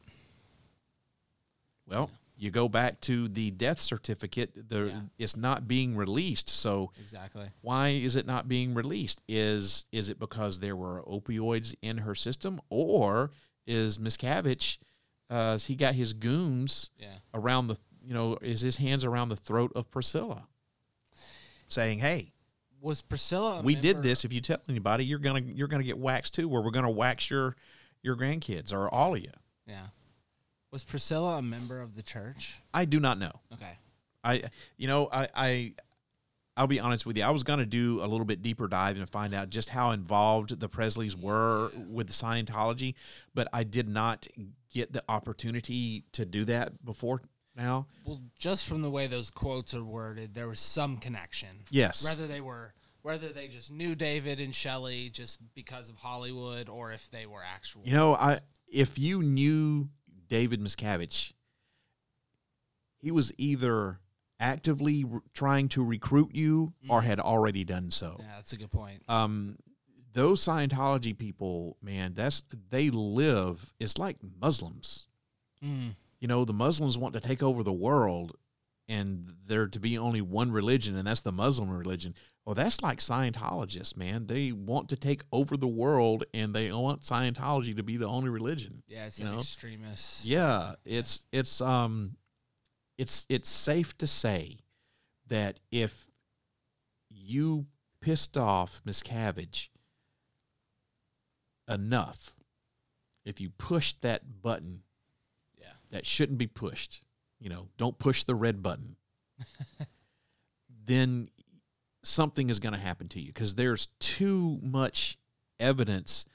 [1.88, 4.68] well, you go back to the death certificate.
[4.68, 5.02] The Yeah.
[5.18, 6.50] it's not being released.
[6.50, 7.50] So Exactly.
[7.62, 9.22] why is it not being released?
[9.30, 13.32] Is is it because there were opioids in her system, or
[13.66, 14.78] is Miscavige?
[15.30, 17.20] Uh, he got his goons Yeah.
[17.34, 20.50] around the you know is his hands around the throat of Priscilla,
[21.72, 22.32] saying, "Hey,
[22.80, 23.60] Was Priscilla?
[23.60, 24.26] a we did this.
[24.26, 26.48] If you tell anybody, you're gonna you're gonna get waxed too.
[26.48, 27.56] Where we're gonna wax your
[28.02, 29.32] your grandkids or all of you."
[29.66, 29.88] Yeah.
[30.72, 32.62] Was Priscilla a member of the church?
[32.74, 33.34] I do not know.
[33.54, 33.78] Okay.
[34.24, 34.44] I
[34.78, 35.74] you know I I
[36.58, 37.24] I'll be honest with you.
[37.24, 39.92] I was going to do a little bit deeper dive and find out just how
[39.92, 42.94] involved the Presleys were with Scientology,
[43.34, 44.28] but I did not
[44.70, 47.22] get the opportunity to do that before
[47.56, 47.88] now.
[48.06, 51.66] Well, just from the way those quotes are worded, there was some connection.
[51.70, 52.04] Yes.
[52.04, 56.92] Whether they were, whether they just knew David and Shelley just because of Hollywood, or
[56.92, 57.82] if they were actual.
[57.86, 58.40] You know, I
[58.72, 59.90] if you knew
[60.30, 61.34] David Miscavige,
[63.00, 64.00] he was either
[64.40, 68.18] actively r- trying to recruit you or had already done so.
[68.20, 69.04] Yeah, that's a good point.
[69.08, 69.58] um
[70.14, 73.74] those Scientology people, man, that's they live.
[73.80, 75.06] It's like Muslims.
[75.64, 75.96] Mm.
[76.22, 78.38] You know, the Muslims want to take over the world,
[78.88, 82.14] and there to be only one religion, and that's the Muslim religion.
[82.46, 84.28] Well, that's like Scientologists, man.
[84.28, 88.30] They want to take over the world, and they want Scientology to be the only
[88.30, 88.84] religion.
[88.88, 89.40] Yeah, it's you like know?
[89.40, 90.26] extremists.
[90.26, 92.18] Yeah, it's it's um
[92.98, 94.60] it's it's safe to say
[95.28, 96.08] that if
[97.10, 97.66] you
[98.02, 99.70] pissed off Miscavige
[101.68, 102.36] enough,
[103.26, 104.84] if you pushed that button.
[105.92, 107.04] That shouldn't be pushed,
[107.40, 108.96] you know, don't push the red button,
[110.86, 111.30] then
[112.04, 115.18] something is going to happen to you because there's too much
[115.60, 116.26] evidence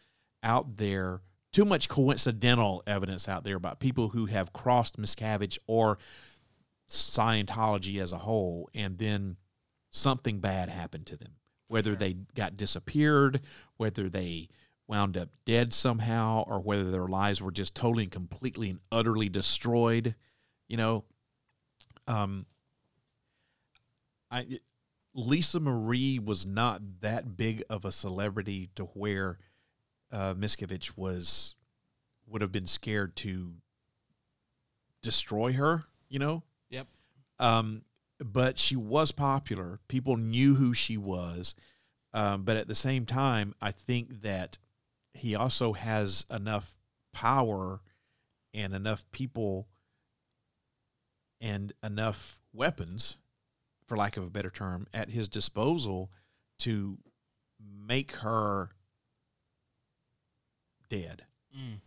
[0.43, 1.21] out there,
[1.53, 5.99] too much coincidental evidence out there about people who have crossed Miscavige or
[6.89, 9.37] Scientology as a whole, and then
[9.91, 11.33] something bad happened to them.
[11.69, 13.41] Whether they got disappeared,
[13.77, 14.49] whether they
[14.89, 19.29] wound up dead somehow, or whether their lives were just totally and completely and utterly
[19.29, 20.15] destroyed.
[20.69, 21.05] You know,
[22.07, 22.47] um,
[24.31, 24.61] I
[25.15, 29.39] Lisa Marie was not that big of a celebrity to where
[30.13, 31.55] uh, Miscavige was
[32.27, 33.53] would have been scared to
[35.03, 35.85] destroy her.
[36.09, 36.87] You know, Yep.
[37.41, 37.83] um,
[38.19, 39.81] but she was popular.
[39.89, 41.55] People knew who she was.
[42.15, 44.57] Um, but at the same time, I think that
[45.17, 46.77] he also has enough
[47.13, 47.81] power
[48.55, 49.69] and enough people
[51.41, 53.19] and enough weapons,
[53.87, 56.11] for lack of a better term, at his disposal
[56.59, 56.99] to
[57.61, 58.71] make her
[60.89, 61.25] dead.
[61.57, 61.81] Mm.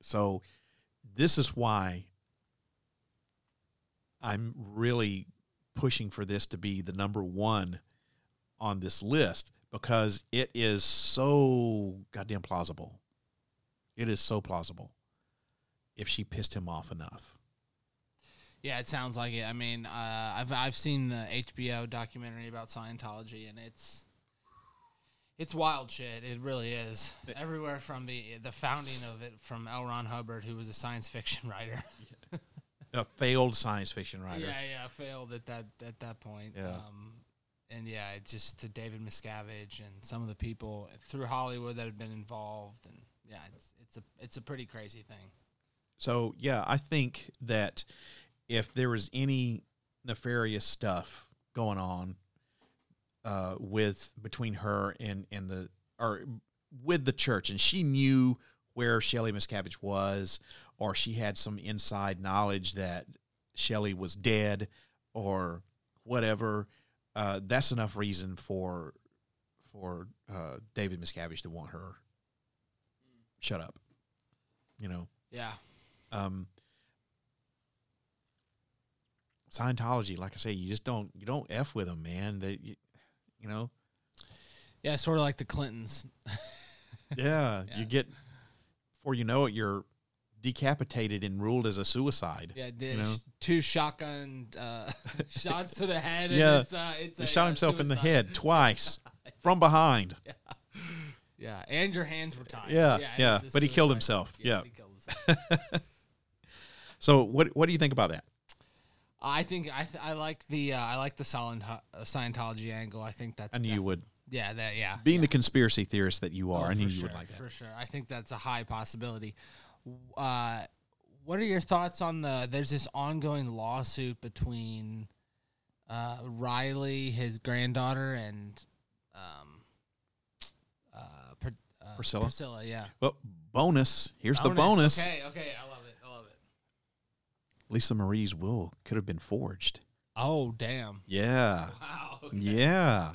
[0.00, 0.42] So
[1.14, 2.06] this is why
[4.20, 5.26] I'm really
[5.74, 7.80] pushing for this to be the number one
[8.60, 13.00] on this list because it is so goddamn plausible.
[13.96, 14.92] It is so plausible
[15.96, 17.36] if she pissed him off enough.
[18.62, 19.42] Yeah, it sounds like it.
[19.42, 24.04] I mean, uh, I've I've seen the HBO documentary about Scientology, and it's
[25.38, 26.22] it's wild shit.
[26.22, 27.12] It really is.
[27.36, 29.84] Everywhere from the the founding of it, from L.
[29.84, 31.82] Ron Hubbard, who was a science fiction writer.
[32.92, 34.46] A failed science fiction writer.
[34.46, 36.54] Yeah, yeah, failed at that at that point.
[36.56, 36.76] Yeah.
[36.76, 37.23] Um,
[37.70, 41.98] and yeah, just to David Miscavige and some of the people through Hollywood that have
[41.98, 45.30] been involved, and yeah, it's it's a it's a pretty crazy thing.
[45.98, 47.84] So yeah, I think that
[48.48, 49.62] if there was any
[50.04, 52.16] nefarious stuff going on
[53.24, 55.68] uh, with between her and and the
[55.98, 56.24] or
[56.82, 58.36] with the church, and she knew
[58.74, 60.40] where Shelley Miscavige was,
[60.78, 63.06] or she had some inside knowledge that
[63.54, 64.68] Shelley was dead,
[65.14, 65.62] or
[66.02, 66.66] whatever,
[67.16, 68.94] uh, that's enough reason for
[69.72, 71.96] for uh, David Miscavige to want her
[73.40, 73.78] shut up.
[74.78, 75.08] You know.
[75.30, 75.52] Yeah.
[76.12, 76.46] Um,
[79.50, 82.40] Scientology, like I say, you just don't you don't f with them, man.
[82.40, 82.74] They, you,
[83.38, 83.70] you know,
[84.82, 86.04] Yeah, sort of like the Clintons.
[87.16, 87.78] yeah, Yeah.
[87.78, 88.08] you get
[88.94, 89.84] before you know it, you're
[90.44, 92.52] decapitated and ruled as a suicide.
[92.54, 93.14] Yeah, did you know?
[93.40, 94.92] two shotgun uh,
[95.28, 96.30] shots to the head.
[96.30, 99.00] And yeah, it's, uh, it's he a, shot uh, himself in the head twice
[99.42, 100.14] from behind.
[101.38, 102.70] Yeah, and your hands were tied.
[102.70, 104.32] Yeah, yeah, a but he killed himself.
[104.38, 104.62] Yeah, Yeah.
[104.64, 105.82] he killed himself.
[107.00, 108.24] So what what do you think about that?
[109.20, 113.02] I think I th- I like the uh, I like the uh, Scientology angle.
[113.02, 114.00] I think that's I knew you would.
[114.30, 114.96] Yeah, that yeah.
[115.04, 117.36] Being the conspiracy theorist that you Oh, are, I knew you sure, would like that.
[117.36, 117.68] for sure.
[117.78, 119.34] I think that's a high possibility.
[120.16, 120.62] Uh,
[121.24, 122.48] what are your thoughts on the?
[122.50, 125.08] There's this ongoing lawsuit between
[125.88, 128.62] uh, Riley, his granddaughter, and
[129.14, 129.60] um,
[130.94, 131.48] uh, Pr-
[131.82, 132.24] uh, Priscilla?
[132.24, 132.86] Priscilla, yeah.
[133.00, 133.16] Well,
[133.52, 134.12] bonus.
[134.18, 134.98] Here's the bonus.
[134.98, 135.96] Okay, okay, I love it.
[136.04, 136.36] I love it.
[137.72, 139.80] Lisa Marie's will could have been forged.
[140.16, 141.02] Oh damn!
[141.06, 141.68] Yeah.
[141.80, 142.18] Wow.
[142.24, 142.36] okay.
[142.36, 143.10] Yeah.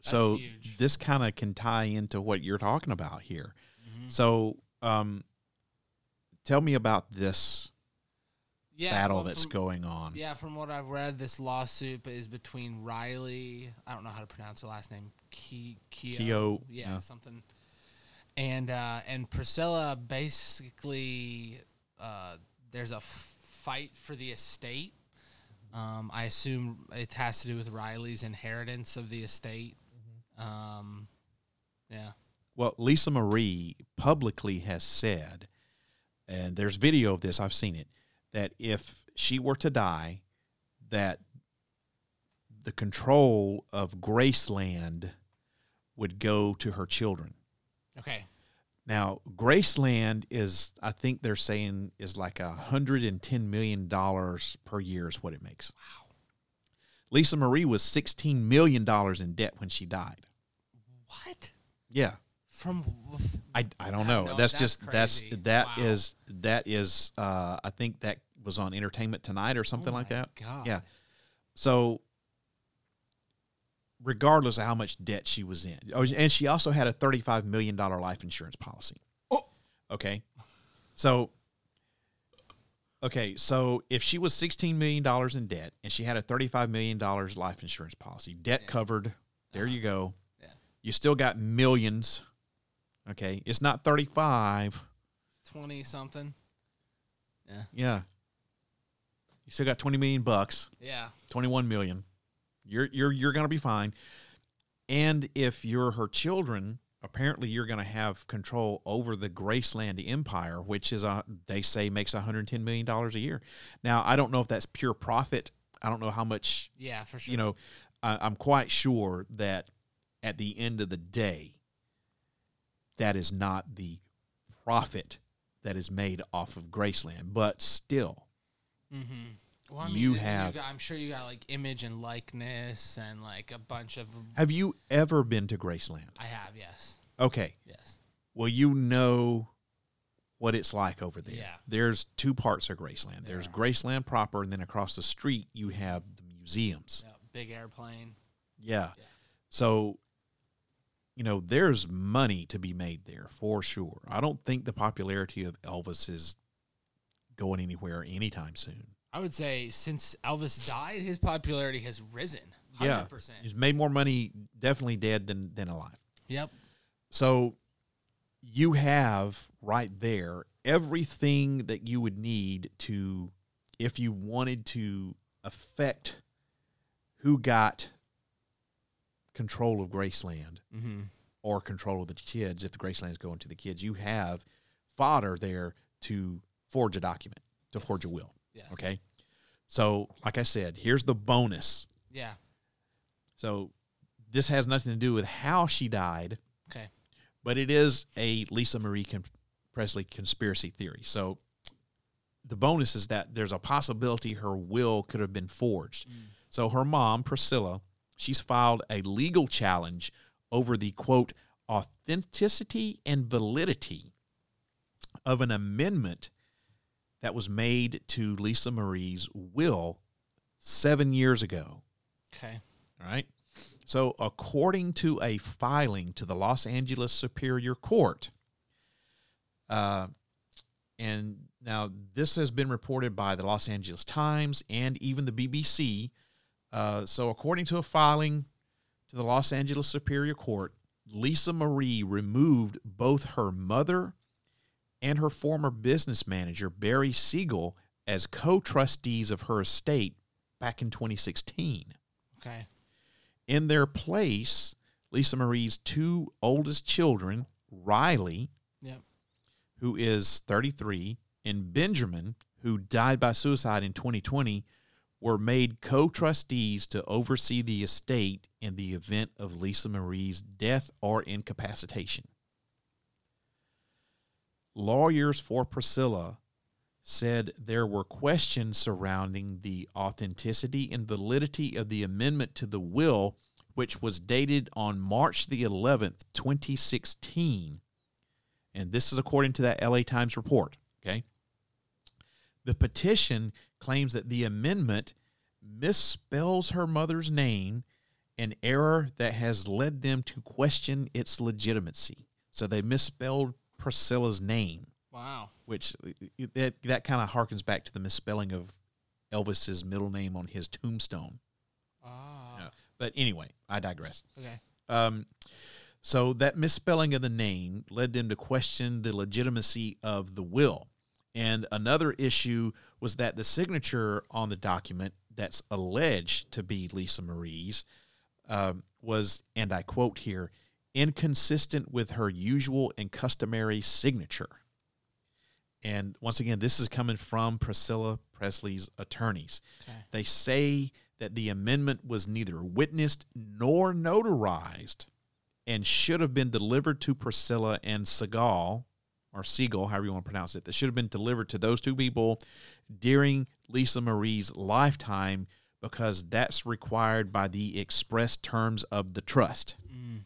[0.00, 0.76] so huge.
[0.78, 3.54] this kind of can tie into what you're talking about here.
[3.82, 4.10] Mm-hmm.
[4.10, 5.24] So, um,
[6.46, 7.70] tell me about this
[8.74, 10.14] Yeah, battle well, that's from- going on.
[10.14, 13.74] Yeah, from what I've read, this lawsuit is between Riley.
[13.86, 15.12] I don't know how to pronounce her last name.
[15.30, 16.16] Ke- Keo.
[16.18, 16.98] Keo, Yeah, yeah.
[17.00, 17.42] something.
[18.38, 21.60] And uh, and Priscilla basically,
[22.00, 22.36] uh,
[22.70, 24.92] there's a f- fight for the estate.
[25.72, 29.76] Um, I assume it has to do with Riley's inheritance of the estate.
[30.38, 30.48] Mm-hmm.
[30.48, 31.08] Um,
[31.90, 32.12] yeah.
[32.56, 35.48] Well, Lisa Marie publicly has said,
[36.28, 37.88] and there's video of this, I've seen it,
[38.32, 40.22] that if she were to die,
[40.90, 41.18] that
[42.64, 45.10] the control of Graceland
[45.96, 47.34] would go to her children.
[47.98, 48.24] Okay.
[48.86, 54.56] Now, Graceland is, I think they're saying, is like a hundred and ten million dollars
[54.64, 55.72] per year is what it makes.
[55.72, 56.06] Wow.
[57.10, 60.26] Lisa Marie was sixteen million dollars in debt when she died.
[61.08, 61.52] What?
[61.90, 62.14] Yeah.
[62.56, 62.84] From
[63.54, 64.24] I, I don't know.
[64.24, 65.36] No, that's, that's just that's crazy.
[65.42, 65.84] that Wow.
[65.84, 70.16] is that is uh I think that was on Entertainment Tonight or something like my
[70.16, 70.34] that.
[70.34, 70.66] God.
[70.66, 70.80] Yeah.
[71.54, 72.00] So
[74.02, 75.78] regardless of how much debt she was in.
[75.94, 78.96] Oh, and she also had a 35 million dollar life insurance policy.
[79.30, 79.44] Oh.
[79.90, 80.22] Okay.
[80.94, 81.30] So
[83.02, 86.70] Okay, so if she was 16 million dollars in debt and she had a 35
[86.70, 89.12] million dollars life insurance policy, debt covered,
[89.52, 90.14] there you go.
[90.40, 90.46] Uh-huh.
[90.48, 90.48] Yeah.
[90.82, 92.22] You still got millions.
[93.10, 94.82] Okay, it's not 35.
[95.52, 96.34] twenty something.
[97.48, 97.62] Yeah.
[97.72, 98.00] Yeah.
[99.44, 100.68] You still got 20 million bucks.
[100.80, 101.08] Yeah.
[101.30, 102.02] 21 million.
[102.68, 103.94] You're you're you're going to be fine.
[104.88, 110.60] And if you're her children, apparently you're going to have control over the Graceland Empire,
[110.60, 113.40] which is a they say makes 110 million dollars a year.
[113.84, 115.52] Now, I don't know if that's pure profit.
[115.80, 117.30] I don't know how much Yeah, for sure.
[117.30, 117.54] you know,
[118.02, 119.70] I, I'm quite sure that
[120.24, 121.52] at the end of the day,
[122.98, 123.98] that is not the
[124.64, 125.18] profit
[125.62, 127.32] that is made off of Graceland.
[127.32, 128.26] But still,
[128.94, 129.14] Mm-hmm.
[129.68, 132.96] Well, I mean, You you have- got- I'm sure you got like image and likeness
[132.98, 134.06] and like a bunch of.
[134.36, 136.10] have you ever been to Graceland?
[136.18, 137.56] I have, yes, Okay.
[137.64, 137.98] yes.
[138.32, 139.48] Well, you know
[140.38, 141.34] what it's like over there.
[141.34, 141.54] Yeah.
[141.66, 143.24] There's two parts of Graceland.
[143.24, 147.02] There's Graceland proper, and then across the street you have the museums.
[147.04, 148.14] Yeah, big airplane.
[148.60, 148.90] Yeah.
[149.48, 149.98] So,
[151.16, 154.00] you know, there's money to be made there for sure.
[154.06, 156.36] I don't think the popularity of Elvis is
[157.36, 158.86] going anywhere anytime soon.
[159.12, 162.40] I would say since Elvis died, his popularity has risen.
[162.78, 163.28] 100%.
[163.28, 163.34] Yeah.
[163.42, 165.96] He's made more money definitely dead than, than alive.
[166.28, 166.50] Yep.
[167.08, 167.54] So
[168.42, 173.30] you have right there everything that you would need to,
[173.78, 175.14] if you wanted to
[175.44, 176.20] affect
[177.18, 177.88] who got
[179.36, 181.00] control of Graceland Mm-hmm.
[181.42, 184.44] or control of the kids, if the Graceland's going to the kids, you have
[184.96, 186.40] fodder there to
[186.70, 187.38] forge a document,
[187.72, 188.32] to forge a will.
[188.54, 188.66] Yes.
[188.72, 188.98] Okay.
[189.68, 191.86] So, like I said, here's the bonus.
[192.10, 192.32] Yeah.
[193.36, 193.70] So,
[194.30, 196.38] this has nothing to do with how she died
[196.70, 196.88] Okay.
[197.44, 199.24] but it is a Lisa Marie Con-
[199.72, 201.00] Presley conspiracy theory.
[201.04, 201.38] So
[202.44, 206.08] the bonus is that there's a possibility her will could have been forged.
[206.50, 207.80] So her mom, Priscilla,
[208.16, 210.12] she's filed a legal challenge
[210.50, 211.32] over the quote
[211.68, 214.12] authenticity and validity
[215.24, 216.30] of an amendment
[217.22, 219.98] that was made to Lisa Marie's will
[220.60, 221.82] 7 years ago.
[222.34, 222.60] Okay.
[223.00, 223.26] All right.
[223.84, 228.30] So, according to a filing to the Los Angeles Superior Court,
[229.70, 230.08] uh,
[230.98, 236.10] and now this has been reported by the Los Angeles Times and even the BBC.
[236.72, 238.44] Uh, so, according to a filing
[239.08, 240.74] to the Los Angeles Superior Court,
[241.12, 244.14] Lisa Marie removed both her mother
[245.00, 247.76] and her former business manager, Barry Siegel,
[248.06, 250.16] as co trustees of her estate
[250.60, 251.94] back in 2016.
[252.40, 252.66] Okay.
[253.46, 254.74] In their place,
[255.12, 258.50] Lisa Marie's two oldest children, Riley,
[258.82, 259.02] Yep.
[259.80, 264.64] who is 33, and Benjamin, who died by suicide in 2020,
[265.26, 270.88] were made co trustees to oversee the estate in the event of Lisa Marie's death
[271.00, 272.28] or incapacitation.
[274.76, 276.38] Lawyers for Priscilla
[277.02, 283.36] said there were questions surrounding the authenticity and validity of the amendment to the will,
[283.74, 287.80] which was dated on March the 11th, 2016.
[288.72, 290.76] And this is according to that LA Times report.
[291.04, 291.24] Okay.
[292.64, 295.14] The petition claims that the amendment
[295.78, 297.84] misspells her mother's name,
[298.38, 302.26] an error that has led them to question its legitimacy.
[302.52, 304.86] So they misspelled Priscilla's name.
[305.12, 305.50] Wow.
[305.64, 305.94] Which
[306.54, 308.72] that that kind of harkens back to the misspelling of
[309.32, 311.40] Elvis's middle name on his tombstone.
[312.04, 312.70] Ah.
[312.98, 314.22] But anyway, I digress.
[314.38, 314.60] Okay.
[314.88, 315.26] Um,
[316.00, 320.86] so that misspelling of the name led them to question the legitimacy of the will.
[321.34, 327.22] And another issue was that the signature on the document that's alleged to be Lisa
[327.22, 327.84] Marie's
[328.48, 330.50] um, was, and I quote here,
[330.94, 334.48] inconsistent with her usual and customary signature.
[335.82, 339.60] And once again, this is coming from Priscilla Presley's attorneys.
[339.82, 339.98] Okay.
[340.10, 345.06] They say that the amendment was neither witnessed nor notarized
[345.66, 348.84] and should have been delivered to Priscilla and Segal,
[349.32, 351.80] or Siegel, however you want to pronounce it, that should have been delivered to those
[351.80, 352.40] two people
[352.98, 355.46] during Lisa Marie's lifetime
[355.80, 359.76] because that's required by the express terms of the trust.
[359.92, 360.22] Mm.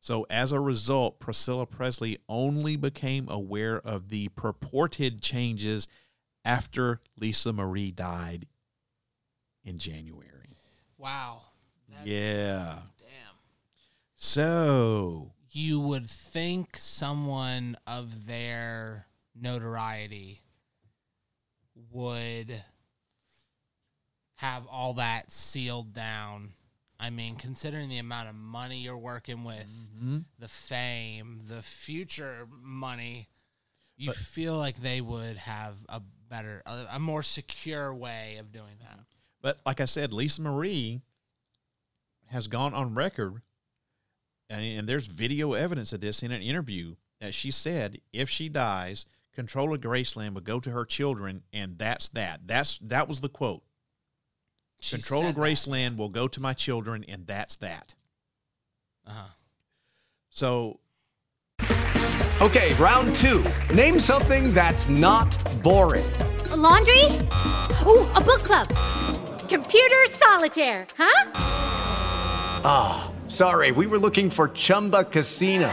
[0.00, 5.88] So as a result, Priscilla Presley only became aware of the purported changes
[6.44, 8.46] after Lisa Marie died
[9.64, 10.58] in January.
[10.96, 11.42] Wow.
[12.04, 12.78] yeah.
[12.98, 13.36] Damn.
[14.16, 20.42] So You would think someone of their notoriety
[21.90, 22.62] would
[24.36, 26.52] have all that sealed down.
[27.00, 30.18] I mean, considering the amount of money you're working with, Mm-hmm.
[30.38, 33.28] the fame, the future money,
[33.96, 38.52] you But- feel like they would have a better, a, a more secure way of
[38.52, 39.00] doing that.
[39.40, 41.00] But like I said, Lisa Marie
[42.26, 43.40] has gone on record,
[44.50, 48.48] and, and there's video evidence of this in an interview that she said if she
[48.48, 49.06] dies,
[49.38, 52.40] control of Graceland would go to her children, and that's that.
[52.46, 53.62] That's that was the quote.
[54.80, 55.40] She control of said that.
[55.40, 57.94] Graceland will go to my children, and that's that.
[59.06, 59.28] Uh-huh.
[60.28, 60.80] So
[62.40, 63.44] Okay, round two.
[63.72, 65.28] Name something that's not
[65.62, 66.10] boring.
[66.50, 67.04] A laundry?
[67.86, 68.68] Ooh, a book club.
[69.48, 71.30] Computer solitaire, huh?
[72.64, 75.72] Ah, sorry, we were looking for Chumba Casino.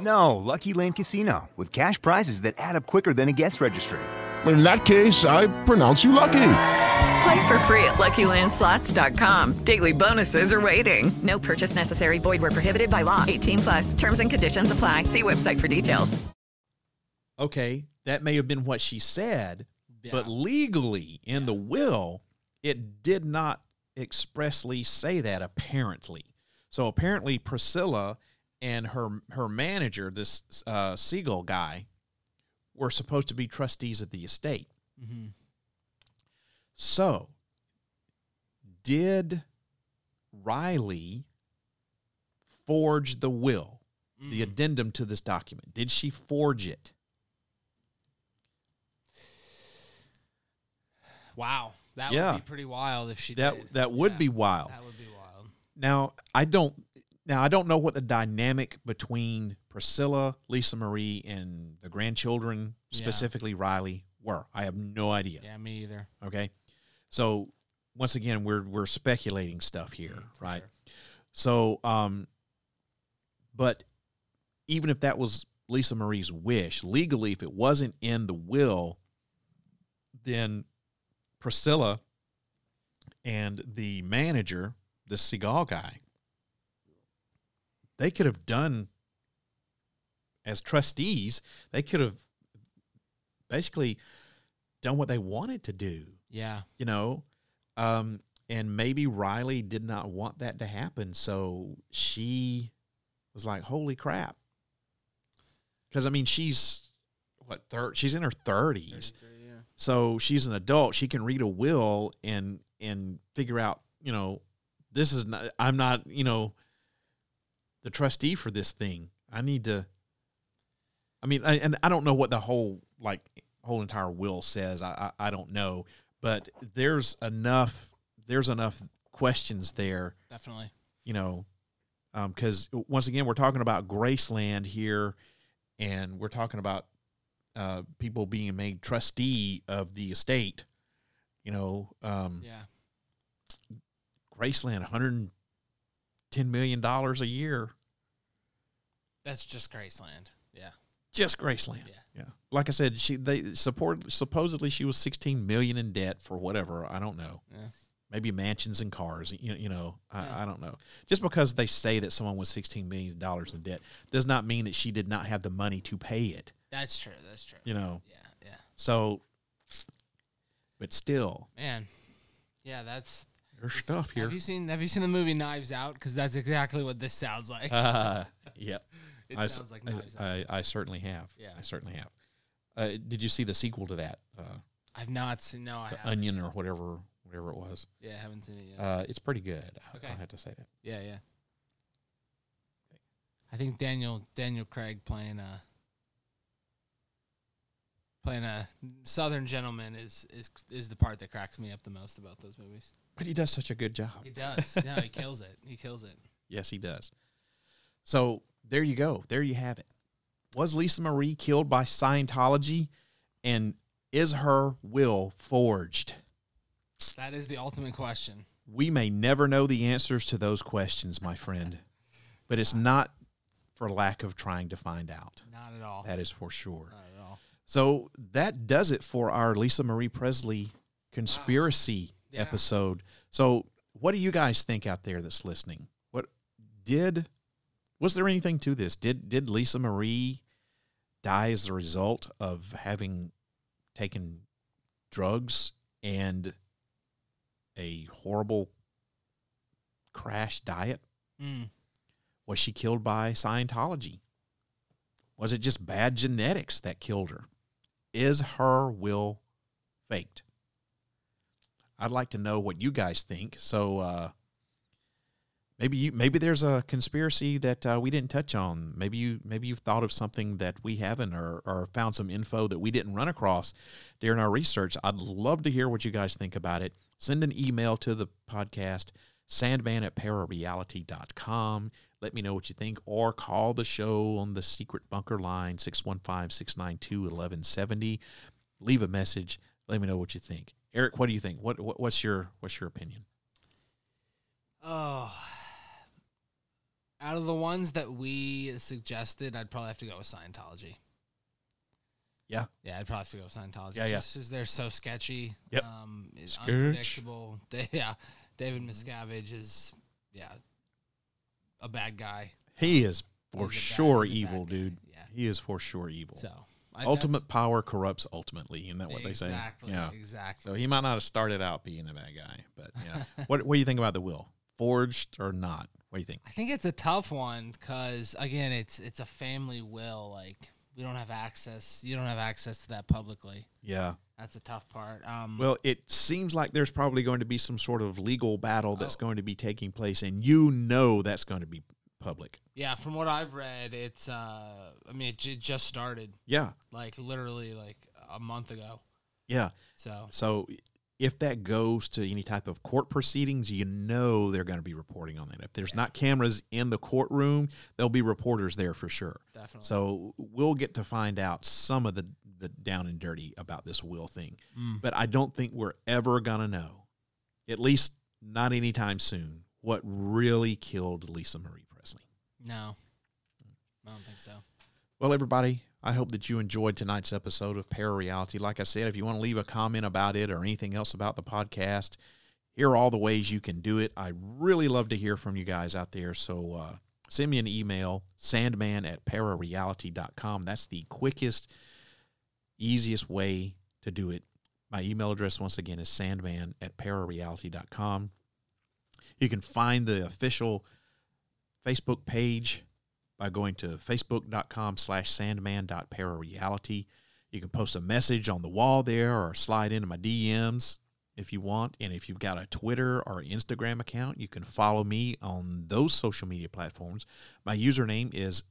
[0.00, 4.00] No, Lucky Land Casino, with cash prizes that add up quicker than a guest registry.
[4.46, 6.52] In that case, I pronounce you lucky.
[7.22, 9.64] Play for free at LuckyLandSlots.com.
[9.64, 11.12] Daily bonuses are waiting.
[11.22, 12.18] No purchase necessary.
[12.18, 13.24] Void where prohibited by law.
[13.28, 13.92] 18 plus.
[13.94, 15.04] Terms and conditions apply.
[15.04, 16.16] See website for details.
[17.38, 19.66] okay, that may have been what she said,
[20.10, 22.22] but legally in the will,
[22.62, 23.60] it did not
[23.98, 26.24] expressly say that apparently.
[26.70, 28.16] So apparently Priscilla
[28.62, 31.86] and her her manager, this uh, Siegel guy,
[32.74, 34.68] were supposed to be trustees of the estate.
[35.02, 35.26] Mm-hmm.
[36.74, 37.28] So,
[38.82, 39.42] did
[40.44, 41.24] Riley
[42.66, 43.80] forge the will,
[44.20, 45.74] the addendum to this document?
[45.74, 46.92] Did she forge it?
[51.36, 51.72] Wow.
[51.96, 52.32] That Yeah.
[52.32, 53.68] would be pretty wild if she that did.
[53.72, 54.70] that would be wild.
[54.70, 55.50] That would be wild.
[55.76, 56.74] Now I don't
[57.26, 62.96] now I don't know what the dynamic between Priscilla, Lisa Marie, and the grandchildren, Yeah.
[62.96, 64.46] specifically Riley, were.
[64.54, 65.40] I have no idea.
[65.42, 66.08] Yeah, me either.
[66.24, 66.50] Okay.
[67.10, 67.48] So
[67.96, 70.62] once again, we're we're speculating stuff here, right?
[71.32, 72.26] So um
[73.54, 73.84] but
[74.68, 78.98] even if that was Lisa Marie's wish, legally if it wasn't in the will,
[80.24, 80.64] then
[81.38, 82.00] Priscilla
[83.24, 84.74] and the manager,
[85.06, 86.00] the Seagal guy,
[88.00, 88.88] they could have done
[90.46, 92.16] as trustees, they could have
[93.50, 93.98] basically
[94.80, 96.06] done what they wanted to do.
[96.30, 96.62] Yeah.
[96.78, 97.24] You know,
[97.76, 102.72] um, and maybe Riley did not want that to happen, so she
[103.34, 104.36] was like, "Holy crap!"
[105.88, 106.88] Because I mean, she's
[107.46, 107.98] what third?
[107.98, 109.12] She's in her thirties,
[109.76, 110.94] so she's an adult.
[110.94, 114.40] She can read a will and and figure out, you know,
[114.90, 115.52] this is not.
[115.58, 116.54] I'm not, you know,
[117.82, 119.10] the trustee for this thing.
[119.32, 119.86] I need to.
[121.22, 123.20] I mean, I, and I don't know what the whole like
[123.62, 124.82] whole entire will says.
[124.82, 125.84] I, I I don't know,
[126.20, 127.90] but there's enough
[128.26, 128.80] there's enough
[129.12, 130.14] questions there.
[130.30, 130.70] Definitely.
[131.04, 131.44] You know,
[132.12, 135.14] because once again we're talking about Graceland here,
[135.78, 136.86] and we're talking about
[137.56, 140.64] uh, people being made trustee of the estate.
[141.44, 142.62] You know, um, Yeah.
[144.38, 144.84] Graceland,
[146.32, 147.70] 110 million dollars a year,
[149.24, 150.30] That's just Graceland.
[150.52, 150.70] Yeah.
[151.12, 151.88] just Graceland.
[152.16, 152.24] Yeah.
[152.52, 156.84] Like I said, she they support supposedly she was 16 million in debt for whatever
[156.90, 157.42] I don't know.
[157.52, 157.68] Yeah.
[158.10, 159.32] Maybe mansions and cars.
[159.38, 160.42] You, you know, I, Yeah.
[160.42, 160.74] I don't know.
[161.06, 163.80] Just because they say that someone was 16 million dollars in debt
[164.10, 166.52] does not mean that she did not have the money to pay it.
[166.72, 167.12] That's true.
[167.28, 167.58] That's true.
[167.64, 168.02] You know.
[168.08, 168.16] Yeah.
[168.46, 168.54] Yeah.
[168.76, 169.20] So,
[170.78, 171.86] but still, Man.
[172.64, 173.26] Yeah, that's
[173.60, 174.24] there's stuff here.
[174.24, 175.94] Have you seen Have you seen the movie Knives Out?
[175.94, 177.70] Because that's exactly what this sounds like.
[177.72, 178.24] Uh,
[178.56, 178.84] yep.
[179.28, 180.04] It I, sounds like I- Out.
[180.18, 181.30] I, I certainly have.
[181.38, 181.50] Yeah.
[181.56, 182.08] I certainly have.
[182.76, 184.18] Uh, did you see the sequel to that?
[184.38, 184.42] Uh,
[184.94, 185.64] I've not seen.
[185.64, 186.12] No, I the haven't.
[186.18, 187.86] Onion or whatever, whatever it was.
[188.00, 188.80] Yeah, I haven't seen it yet.
[188.80, 189.62] Uh, it's pretty good.
[189.62, 190.08] I- Okay.
[190.10, 190.66] I'll have to say that.
[190.82, 191.16] Yeah, yeah.
[193.52, 195.60] I think Daniel Daniel Craig playing a
[198.24, 198.68] playing a
[199.04, 202.58] Southern gentleman is is is the part that cracks me up the most about those
[202.58, 202.92] movies.
[203.16, 204.24] But he does such a good job.
[204.24, 204.76] He does.
[204.84, 205.56] no, he kills it.
[205.62, 206.16] He kills it.
[206.48, 207.12] Yes, he does.
[208.02, 209.24] So there you go.
[209.28, 209.86] There you have it.
[210.56, 212.88] Was Lisa Marie killed by Scientology?
[213.44, 213.74] And
[214.12, 216.14] is her will forged?
[217.16, 218.44] That is the ultimate question.
[218.66, 221.78] We may never know the answers to those questions, my friend,
[222.48, 223.10] but it's not
[223.74, 225.42] for lack of trying to find out.
[225.52, 226.02] Not at all.
[226.02, 226.92] That is for sure.
[227.74, 227.98] Not at all.
[228.04, 230.70] So that does it for our Lisa Marie Presley
[231.12, 232.42] conspiracy Yeah.
[232.42, 233.02] episode.
[233.30, 235.88] So what do you guys think out there that's listening?
[236.10, 236.26] What
[236.84, 237.28] did
[237.98, 238.96] was there anything to this?
[238.96, 240.40] Did did Lisa Marie
[241.22, 243.32] die as a result of having
[243.94, 244.46] taken
[245.10, 245.72] drugs
[246.02, 246.54] and
[247.76, 248.70] a horrible
[250.12, 251.00] crash diet?
[251.40, 251.70] Mm.
[252.46, 254.20] Was she killed by Scientology?
[255.36, 257.44] Was it just bad genetics that killed her?
[258.12, 259.40] Is her will
[260.08, 260.42] faked?
[261.98, 263.56] I'd like to know what you guys think.
[263.58, 264.30] So uh,
[265.78, 268.94] maybe you maybe there's a conspiracy that uh, we didn't touch on.
[268.96, 272.68] Maybe you maybe you've thought of something that we haven't, or or found some info
[272.68, 273.74] that we didn't run across
[274.18, 274.96] during our research.
[275.04, 276.94] I'd love to hear what you guys think about it.
[277.18, 279.10] Send an email to the podcast
[279.46, 281.90] sandman at parareality.com.
[282.20, 285.78] Let me know what you think, or call the show on the secret bunker line
[285.78, 288.20] 615 692 1170.
[288.80, 289.58] Leave a message.
[289.88, 290.74] Let me know what you think.
[290.92, 291.60] Eric, what do you think?
[291.60, 293.24] What, what what's your what's your opinion?
[294.82, 295.32] Oh.
[297.22, 300.96] Out of the ones that we suggested, I'd probably have to go with Scientology.
[302.48, 302.64] Yeah.
[302.82, 303.96] Yeah, I'd probably have to go with Scientology.
[303.96, 304.12] Yeah, yeah.
[304.14, 305.54] Just they're so sketchy.
[305.70, 305.84] Yep.
[305.84, 307.58] Um, it's unpredictable.
[307.70, 308.14] They, yeah.
[308.56, 309.92] David Miscavige is,
[310.32, 310.48] yeah,
[311.80, 312.52] a bad guy.
[312.76, 314.98] He um, is for He's sure evil, dude.
[315.34, 316.36] He is for sure evil.
[316.36, 316.50] So,
[316.94, 318.86] I- ultimate power corrupts ultimately.
[318.86, 319.46] Isn't that what they say?
[319.46, 320.10] Exactly, Yeah.
[320.12, 320.70] exactly.
[320.70, 323.24] So he might not have started out being a bad guy, but yeah.
[323.46, 324.48] what what do you think about the will?
[324.76, 325.88] Forged or not?
[326.08, 326.40] What do you think?
[326.46, 330.30] I think it's a tough one because again, it's it's a family will.
[330.32, 332.02] Like we don't have access.
[332.04, 333.66] You don't have access to that publicly.
[333.82, 334.14] Yeah.
[334.38, 335.26] That's a tough part.
[335.26, 338.92] Um, Well, it seems like there's probably going to be some sort of legal battle
[338.92, 338.96] Oh.
[338.96, 341.82] that's going to be taking place, and you know that's going to be
[342.20, 342.60] public.
[342.74, 344.28] yeah, from what I've read, it's.
[344.28, 346.32] Uh, I mean, it j- just started.
[346.46, 346.70] Yeah.
[346.92, 347.96] Like literally, like
[348.30, 349.00] a month ago.
[349.48, 349.70] Yeah.
[349.96, 350.66] So So
[351.20, 354.94] if that goes to any type of court proceedings, you know they're going to be
[354.94, 355.60] reporting on that.
[355.60, 359.38] If there's not cameras in the courtroom, there'll be reporters there for sure.
[359.54, 359.84] Definitely.
[359.84, 362.26] So we'll get to find out some of the
[362.58, 364.56] the down and dirty about this will thing.
[364.78, 365.00] Mm.
[365.00, 367.04] But I don't think we're ever going to know,
[367.68, 372.20] at least not anytime soon, what really killed Lisa Marie Presley.
[372.62, 372.96] no,
[374.06, 374.52] I don't think so.
[375.20, 378.58] Well, everybody, I hope that you enjoyed tonight's episode of Parareality.
[378.58, 381.12] Like I said, if you want to leave a comment about it or anything else
[381.12, 382.16] about the podcast,
[382.74, 384.12] here are all the ways you can do it.
[384.16, 386.32] I really love to hear from you guys out there.
[386.32, 386.92] So uh,
[387.28, 390.62] send me an email, sandman at parareality.com.
[390.62, 391.70] That's the quickest,
[392.78, 394.42] easiest way to do it.
[394.90, 398.30] My email address, once again, is sandman at parareality.com.
[399.38, 400.86] You can find the official
[401.86, 402.84] Facebook page
[403.40, 407.06] by going to facebook.com slash sandman.parareality.
[407.50, 410.98] You can post a message on the wall there or slide into my DMs
[411.36, 411.96] if you want.
[411.98, 416.12] And if you've got a Twitter or Instagram account, you can follow me on those
[416.12, 417.24] social media platforms.
[417.64, 418.62] My username is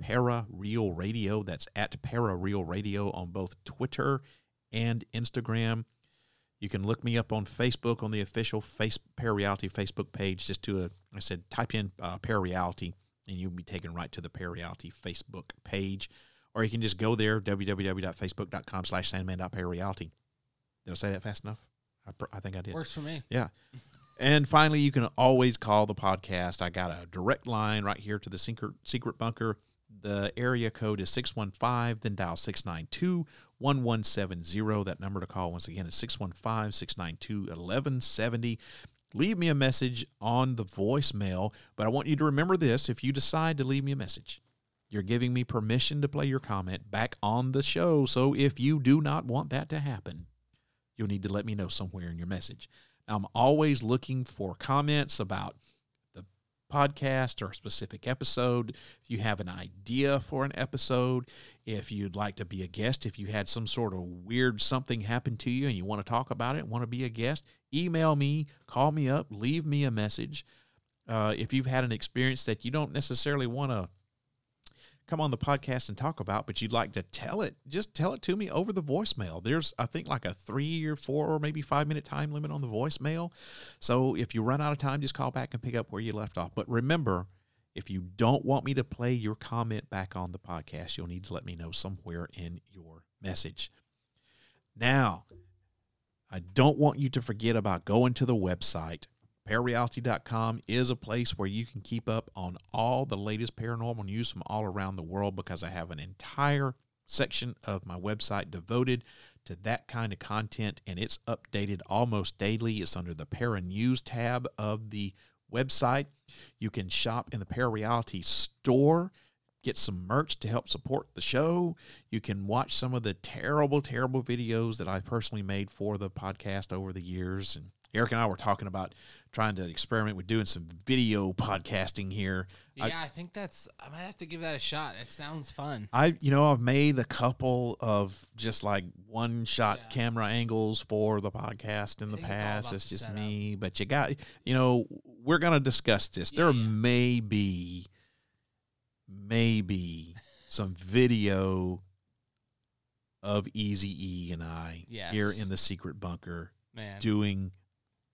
[0.00, 1.42] Para Real Radio.
[1.42, 4.22] That's at Para Real Radio on both Twitter
[4.72, 5.84] and Instagram.
[6.58, 10.46] You can look me up on Facebook on the official Face Parareality Facebook page.
[10.46, 12.94] Just to a, I said, type in uh, Parareality,
[13.28, 16.08] and you'll be taken right to the Parareality Facebook page.
[16.54, 20.10] Or you can just go there, www.facebook.com slash sandman.parareality.
[20.84, 21.58] Did I say that fast enough?
[22.06, 22.74] I, pr- I think I did.
[22.74, 23.22] Works for me.
[23.28, 23.48] Yeah.
[24.18, 26.62] And finally, you can always call the podcast.
[26.62, 29.58] I got a direct line right here to the secret, secret bunker.
[30.02, 33.26] The area code is 615, then dial 692
[33.58, 34.84] 1170.
[34.84, 38.58] That number to call once again is 615 692 1170.
[39.16, 43.02] Leave me a message on the voicemail, but I want you to remember this if
[43.02, 44.42] you decide to leave me a message.
[44.90, 48.04] You're giving me permission to play your comment back on the show.
[48.04, 50.26] So if you do not want that to happen,
[50.98, 52.68] you'll need to let me know somewhere in your message.
[53.08, 55.56] I'm always looking for comments about
[56.72, 58.70] podcast or a specific episode.
[58.70, 61.28] If you have an idea for an episode,
[61.64, 65.02] if you'd like to be a guest, if you had some sort of weird something
[65.02, 67.44] happen to you and you want to talk about it, want to be a guest,
[67.72, 70.44] email me, call me up, leave me a message.
[71.08, 73.88] Uh, if you've had an experience that you don't necessarily want to
[75.06, 78.12] come on the podcast and talk about, but you'd like to tell it, just tell
[78.12, 79.42] it to me over the voicemail.
[79.42, 82.60] There's, I think, like a three or four or maybe five minute time limit on
[82.60, 83.32] the voicemail.
[83.78, 86.12] So if you run out of time, just call back and pick up where you
[86.12, 86.52] left off.
[86.54, 87.26] But remember,
[87.74, 91.24] if you don't want me to play your comment back on the podcast, you'll need
[91.24, 93.70] to let me know somewhere in your message.
[94.74, 95.24] Now,
[96.30, 99.06] I don't want you to forget about going to the website
[99.48, 104.30] Parareality.com is a place where you can keep up on all the latest paranormal news
[104.30, 106.74] from all around the world because I have an entire
[107.06, 109.04] section of my website devoted
[109.44, 112.78] to that kind of content and it's updated almost daily.
[112.78, 115.14] It's under the Para News tab of the
[115.52, 116.06] website.
[116.58, 119.12] You can shop in the Parareality store,
[119.62, 121.76] get some merch to help support the show.
[122.10, 126.10] You can watch some of the terrible, terrible videos that I personally made for the
[126.10, 128.94] podcast over the years and Eric and I were talking about
[129.32, 132.46] trying to experiment with doing some video podcasting here.
[132.74, 133.68] Yeah, I, I, think that's.
[133.80, 134.94] I might have to give that a shot.
[135.00, 135.88] It sounds fun.
[135.92, 139.88] I, you know, I've made a couple of just like one shot yeah.
[139.88, 142.72] camera angles for the podcast in the past.
[142.72, 144.14] It's, it's just me, but you got,
[144.44, 144.86] you know,
[145.22, 146.32] we're gonna discuss this.
[146.32, 146.68] Yeah, there yeah.
[146.68, 147.86] may be,
[149.08, 150.14] maybe
[150.48, 151.82] some video
[153.22, 155.12] of Easy E and I yes.
[155.12, 157.00] here in the secret bunker Man.
[157.00, 157.50] doing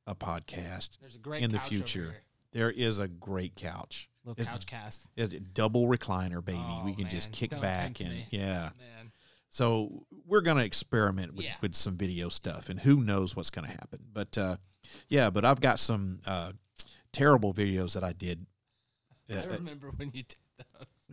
[0.07, 2.03] a podcast There's a great in the couch future.
[2.03, 2.23] over here.
[2.53, 4.09] There is a great couch.
[4.25, 5.07] Little It's- couch cast.
[5.17, 6.59] It's a double recliner, baby.
[6.63, 7.33] Oh, we can just man.
[7.35, 8.27] kick Don't back tempt and me.
[8.31, 8.71] yeah.
[8.79, 9.13] Man.
[9.49, 11.57] So we're gonna experiment with, Yeah.
[11.61, 14.01] with some video stuff, and who knows what's gonna happen.
[14.13, 14.57] But uh,
[15.09, 16.53] yeah, but I've got some uh,
[17.13, 18.47] terrible videos that I did.
[19.31, 20.67] I Uh, remember when you did those.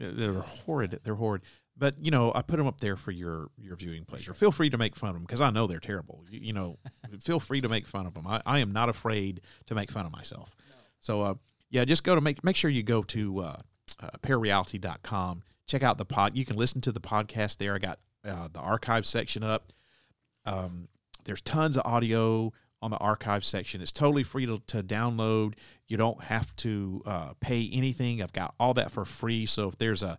[0.09, 0.99] uh, They're horrid.
[1.03, 1.41] They're horrid.
[1.79, 4.33] But you know, I put them up there for your your viewing pleasure.
[4.33, 6.25] Feel free to make fun of them because I know they're terrible.
[6.29, 6.77] You, you know,
[7.21, 8.27] feel free to make fun of them.
[8.27, 10.55] I, I am not afraid to make fun of myself.
[10.99, 11.33] So uh,
[11.69, 13.57] yeah, just go to make make sure you go to uh,
[14.01, 15.43] uh, parareality.com.
[15.67, 16.35] Check out the pod.
[16.35, 17.75] You can listen to the podcast there.
[17.75, 19.71] I got uh, the archive section up.
[20.45, 20.89] Um,
[21.23, 22.51] there's tons of audio
[22.81, 23.81] on the archive section.
[23.81, 25.53] It's totally free to, to download.
[25.87, 28.21] You don't have to uh, pay anything.
[28.21, 29.45] I've got all that for free.
[29.45, 30.17] So if there's a,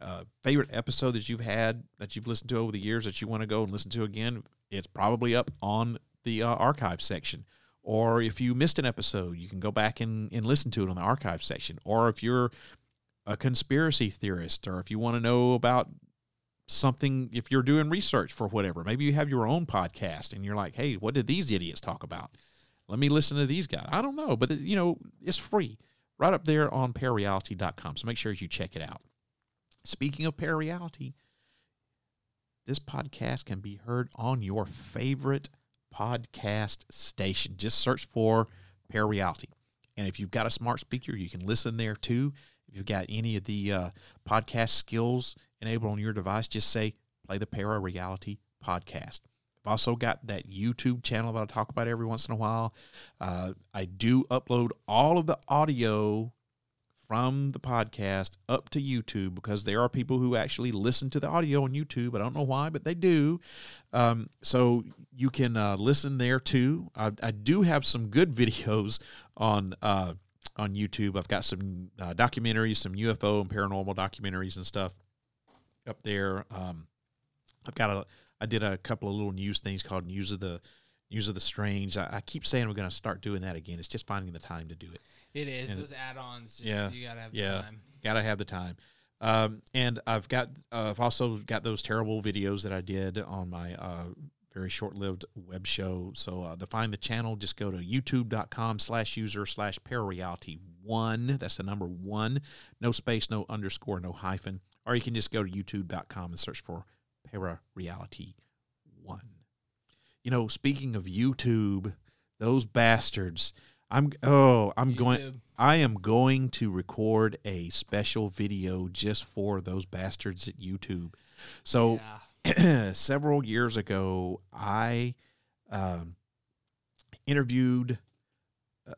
[0.00, 3.28] a favorite episode that you've had that you've listened to over the years that you
[3.28, 7.44] want to go and listen to again, it's probably up on the uh, archive section.
[7.82, 10.90] Or if you missed an episode, you can go back and, and listen to it
[10.90, 11.78] on the archive section.
[11.84, 12.50] Or if you're
[13.26, 15.88] a conspiracy theorist, or if you want to know about
[16.66, 20.56] something, if you're doing research for whatever, maybe you have your own podcast and you're
[20.56, 22.30] like, hey, what did these idiots talk about?
[22.88, 23.86] Let me listen to these guys.
[23.88, 25.78] I don't know, but you know, it's free
[26.18, 27.96] right up there on parareality.com.
[27.96, 29.00] So make sure you check it out.
[29.86, 31.14] Speaking of parareality,
[32.66, 35.48] this podcast can be heard on your favorite
[35.94, 37.54] podcast station.
[37.56, 38.48] Just search for
[38.92, 39.50] Parareality.
[39.96, 42.32] And if you've got a smart speaker, you can listen there too.
[42.68, 43.90] If you've got any of the uh,
[44.28, 46.94] podcast skills enabled on your device, just say
[47.24, 49.20] play the Parareality podcast.
[49.64, 52.74] I've also got that YouTube channel that I talk about every once in a while.
[53.20, 56.32] Uh, I do upload all of the audio
[57.08, 61.28] from the podcast up to YouTube because there are people who actually listen to the
[61.28, 62.14] audio on YouTube.
[62.14, 63.40] I don't know why, but they do.
[63.92, 64.84] Um, so
[65.14, 66.90] you can uh, listen there too.
[66.96, 69.00] I, I do have some good videos
[69.36, 70.14] on uh,
[70.56, 71.16] on YouTube.
[71.16, 74.94] I've got some uh, documentaries, some UFO and paranormal documentaries and stuff
[75.86, 76.44] up there.
[76.50, 76.86] Um,
[77.66, 78.06] I've got a
[78.40, 80.60] I did a couple of little news things called News of the
[81.10, 81.96] News of the Strange.
[81.96, 83.78] I, I keep saying we're going to start doing that again.
[83.78, 85.00] It's just finding the time to do it.
[85.36, 86.56] It is And- those add-ons.
[86.58, 87.80] Just, yeah, you gotta have yeah, the time.
[88.02, 88.76] gotta have the time.
[89.20, 93.50] Um, and I've got uh, I've also got those terrible videos that I did on
[93.50, 94.04] my uh,
[94.52, 96.12] very short-lived web show.
[96.14, 101.36] So uh, to find the channel, just go to youtube.com slash user slash parareality one.
[101.38, 102.40] That's the number one.
[102.80, 104.60] No space, no underscore, no hyphen.
[104.86, 106.84] Or you can just go to youtube.com and search for
[107.30, 108.34] parareality
[109.02, 109.28] one.
[110.22, 111.94] You know, speaking of YouTube,
[112.38, 113.52] those bastards.
[113.90, 119.86] I'm oh, I'm going I am going to record a special video just for those
[119.86, 121.14] bastards at YouTube.
[121.64, 122.00] So
[122.92, 125.14] several years ago, I
[125.70, 126.16] um,
[127.26, 127.98] interviewed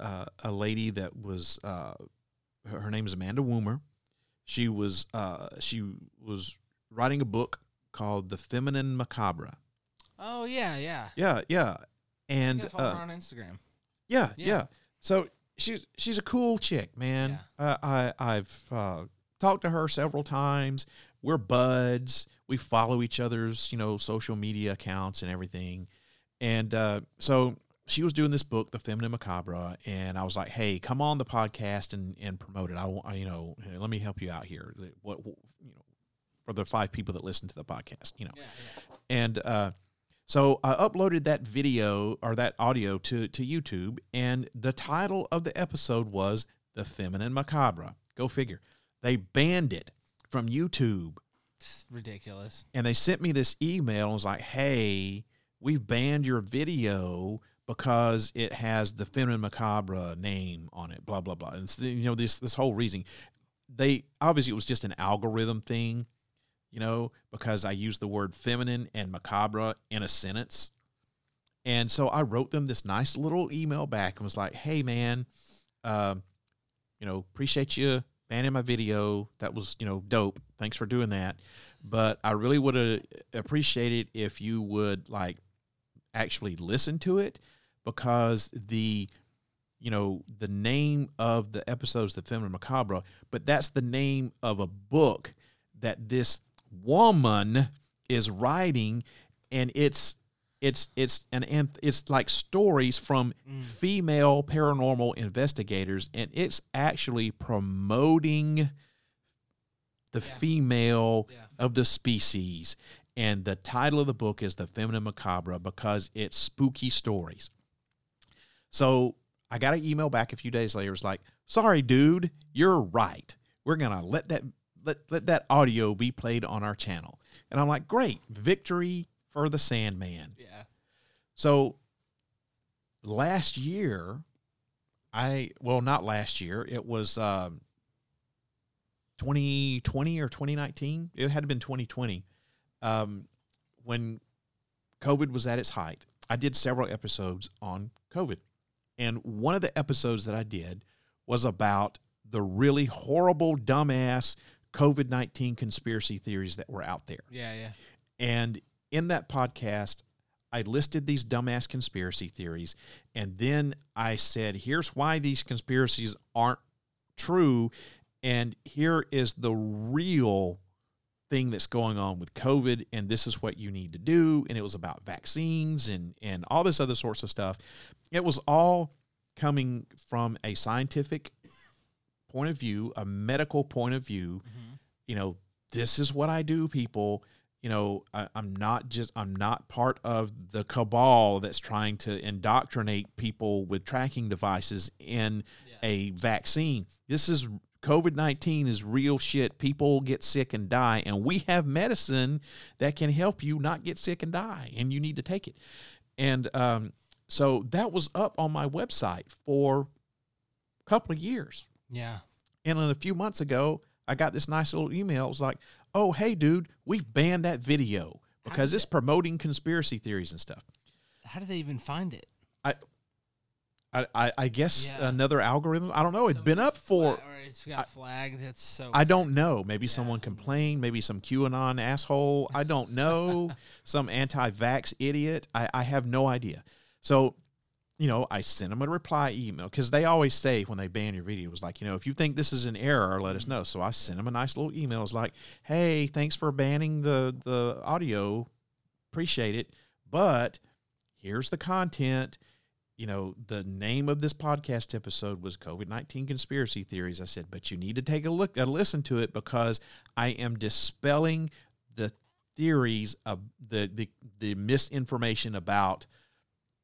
[0.01, 1.95] uh, a lady that was uh,
[2.69, 3.81] her name is Amanda Woomer.
[4.45, 5.85] She was uh, she
[6.25, 6.57] was
[6.91, 7.61] writing a book
[7.93, 9.55] called The Feminine Macabre.
[10.19, 11.09] Oh yeah, yeah.
[11.17, 11.77] Yeah, yeah,
[12.29, 13.59] and follow uh, her on Instagram.
[14.09, 14.47] Yeah, Yeah.
[14.47, 14.67] yeah.
[15.01, 17.39] So she's she's a cool chick, man.
[17.59, 19.05] Uh, I I've uh,
[19.41, 20.87] talked to her several times.
[21.23, 22.27] We're buds.
[22.49, 25.89] We follow each other's you know social media accounts and everything.
[26.41, 27.57] And uh, so
[27.87, 31.19] she was doing this book, The Feminine Macabre, and I was like, "Hey, come on
[31.19, 32.77] the podcast and and promote it.
[32.77, 34.75] I want you know, let me help you out here.
[35.03, 35.83] What what- you know
[36.45, 38.33] for the five people that listen to the podcast, you know."
[39.11, 39.71] And uh,
[40.29, 45.45] so I uploaded that video or that audio to, to YouTube, and the title of
[45.45, 47.95] the episode was The Feminine Macabre.
[48.15, 48.61] Go figure.
[49.03, 49.91] They banned it
[50.31, 51.17] from YouTube.
[51.59, 52.67] It's ridiculous.
[52.75, 55.25] And they sent me this email and was like, hey,
[55.61, 61.35] we've banned your video because it has the Feminine Macabre name on it, blah, blah,
[61.35, 61.51] blah.
[61.51, 63.05] And, you know, this, this whole reason.
[63.75, 66.07] They obviously it was just an algorithm thing
[66.71, 70.71] you know, because I used the word feminine and macabre in a sentence.
[71.65, 75.27] And so I wrote them this nice little email back and was like, hey, man,
[75.85, 76.23] um,
[77.01, 79.29] you know, appreciate you banning my video.
[79.39, 80.41] That was, you know, dope.
[80.59, 81.37] Thanks for doing that.
[81.83, 85.37] But I really would have appreciated if you would like
[86.15, 87.39] actually listen to it
[87.85, 89.09] because the
[89.79, 94.59] you know the name of the episodes the feminine macabre but that's the name of
[94.59, 95.33] a book
[95.81, 96.41] that this
[96.71, 97.69] woman
[98.09, 99.05] is writing
[99.51, 100.17] and it's
[100.61, 103.63] it's it's an anth- it's like stories from mm.
[103.63, 108.71] female paranormal investigators and it's actually promoting
[110.13, 111.29] the female
[111.59, 112.77] of the species.
[113.17, 117.51] And the title of the book is the feminine macabre because it's spooky stories.
[118.71, 119.15] So
[119.51, 120.89] i got an email back a few days later.
[120.89, 123.35] It was like sorry dude you're right.
[123.65, 124.43] We're gonna let that
[124.89, 127.19] let, let that audio be played on our channel
[127.51, 130.63] and i'm like great victory for the sandman Yeah.
[131.35, 131.77] so
[133.05, 134.21] last year,
[135.13, 136.67] I well not last year.
[136.69, 137.61] It was um,
[139.19, 141.11] 2020 or 2019.
[141.15, 142.25] It had been 2020
[142.83, 143.27] um,
[143.85, 144.21] when
[145.01, 146.07] COVID was at its height.
[146.31, 148.37] I did several episodes on COVID,
[148.99, 150.85] and one of the episodes that I did
[151.27, 151.99] was about
[152.31, 154.37] the really horrible, dumbass
[154.73, 157.21] COVID 19 conspiracy theories that were out there.
[157.31, 157.71] Yeah, yeah.
[158.19, 160.03] And in that podcast,
[160.53, 162.75] I listed these dumbass conspiracy theories.
[163.15, 166.59] And then I said, here's why these conspiracies aren't
[167.17, 167.71] true.
[168.23, 170.59] And here is the real
[171.31, 172.87] thing that's going on with COVID.
[172.93, 174.47] And this is what you need to do.
[174.49, 177.59] And it was about vaccines and, and all this other sorts of stuff.
[178.11, 178.91] It was all
[179.37, 181.31] coming from a scientific
[182.29, 184.41] point of view, a medical point of view.
[185.07, 185.37] You know,
[185.73, 187.25] this is what I do, people.
[187.63, 192.25] You know I, i'm not just i'm not part of the cabal that's trying to
[192.25, 195.43] indoctrinate people with tracking devices in
[195.83, 196.87] a vaccine.
[197.09, 197.49] This is
[197.83, 199.59] covid-19 is real shit.
[199.59, 202.41] People get sick and die and we have medicine
[202.79, 205.57] that can help you not get sick and die and you need to take it.
[206.17, 206.93] And um,
[207.29, 209.89] so that was up on my website for
[210.81, 212.19] a couple of years Yeah.
[212.65, 215.27] and then a few months ago, I got this nice little email.
[215.27, 215.59] It was like,
[215.95, 220.65] oh, hey, dude, we've banned that video because it's promoting conspiracy theories and stuff.
[221.25, 222.27] How do they even find it?
[222.65, 222.75] I
[223.93, 225.91] I, I, I guess another algorithm.
[225.95, 226.29] I don't know.
[226.29, 227.15] It's been up for.
[227.15, 228.43] Or it's got flagged.
[228.43, 228.91] It's so.
[228.93, 229.65] I don't know.
[229.67, 230.81] Maybe someone complained.
[230.81, 232.51] Maybe some QAnon asshole.
[232.55, 233.51] I don't know.
[233.85, 235.49] some anti-vax idiot.
[235.55, 236.65] I, I have no idea.
[237.01, 237.35] So,
[237.99, 241.15] you know, I sent them a reply email because they always say when they ban
[241.15, 243.65] your videos, like, you know, if you think this is an error, let us know.
[243.65, 245.03] So I sent them a nice little email.
[245.03, 245.33] It's like,
[245.65, 248.47] hey, thanks for banning the the audio.
[249.13, 249.73] Appreciate it,
[250.11, 250.59] but
[251.21, 252.39] here's the content
[252.99, 257.21] you know, the name of this podcast episode was COVID 19 conspiracy theories.
[257.21, 259.81] I said, but you need to take a look, a listen to it because
[260.17, 261.51] I am dispelling
[261.95, 262.13] the
[262.57, 263.39] theories of
[263.69, 264.11] the, the,
[264.41, 266.07] the misinformation about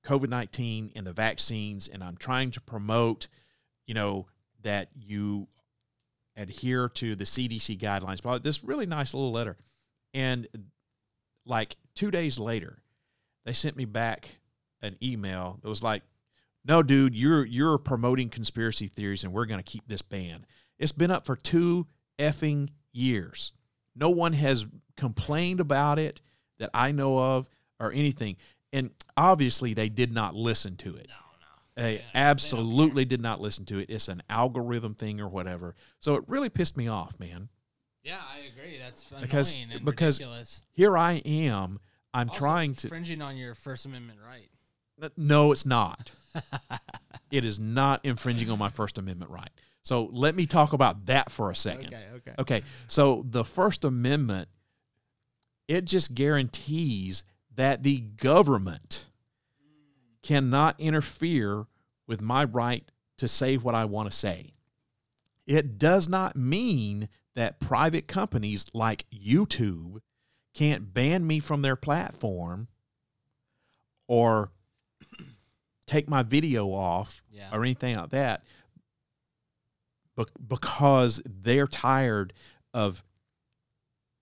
[0.05, 1.89] COVID 19 and the vaccines.
[1.89, 3.29] And I'm trying to promote,
[3.87, 4.27] you know,
[4.63, 5.49] that you
[6.37, 8.23] adhere to the CDC guidelines.
[8.23, 9.57] But this really nice little letter.
[10.13, 10.47] And
[11.47, 12.79] like two days later,
[13.45, 14.37] they sent me back
[14.83, 16.03] an email that was like,
[16.65, 20.47] "No, dude, you're you're promoting conspiracy theories, and we're going to keep this ban."
[20.79, 21.87] It's been up for two
[22.19, 23.53] effing years.
[23.95, 24.67] No one has
[24.97, 26.21] complained about it
[26.59, 27.49] that I know of
[27.81, 28.37] or anything,
[28.75, 31.09] and obviously they did not listen to it.
[31.09, 31.15] No,
[31.83, 33.89] no, they absolutely did not listen to it.
[33.89, 35.75] It's an algorithm thing or whatever.
[36.01, 37.49] So it really pissed me off, man.
[38.03, 38.79] Yeah, I agree.
[38.79, 40.63] That's Because and because ridiculous.
[40.73, 41.81] here I am.
[42.13, 42.87] I'm Also trying to.
[42.87, 44.49] infringing on your First Amendment right.
[45.17, 46.13] No, it's not.
[47.31, 49.51] it is not infringing on my First Amendment right.
[49.83, 51.89] So let me talk about that for a second.
[51.89, 52.35] Okay, okay.
[52.39, 52.63] Okay.
[52.89, 54.49] So the First Amendment,
[55.67, 57.25] it just guarantees
[57.57, 59.07] that the government
[60.23, 61.67] cannot interfere
[62.07, 64.55] with my right to say what I want to say.
[65.47, 69.99] It does not mean that private companies like YouTube
[70.55, 72.69] can't ban me from their platform
[74.07, 74.51] or
[75.87, 77.49] take my video off Yeah.
[77.53, 78.45] or anything like that
[80.49, 82.33] because they're tired
[82.73, 83.05] of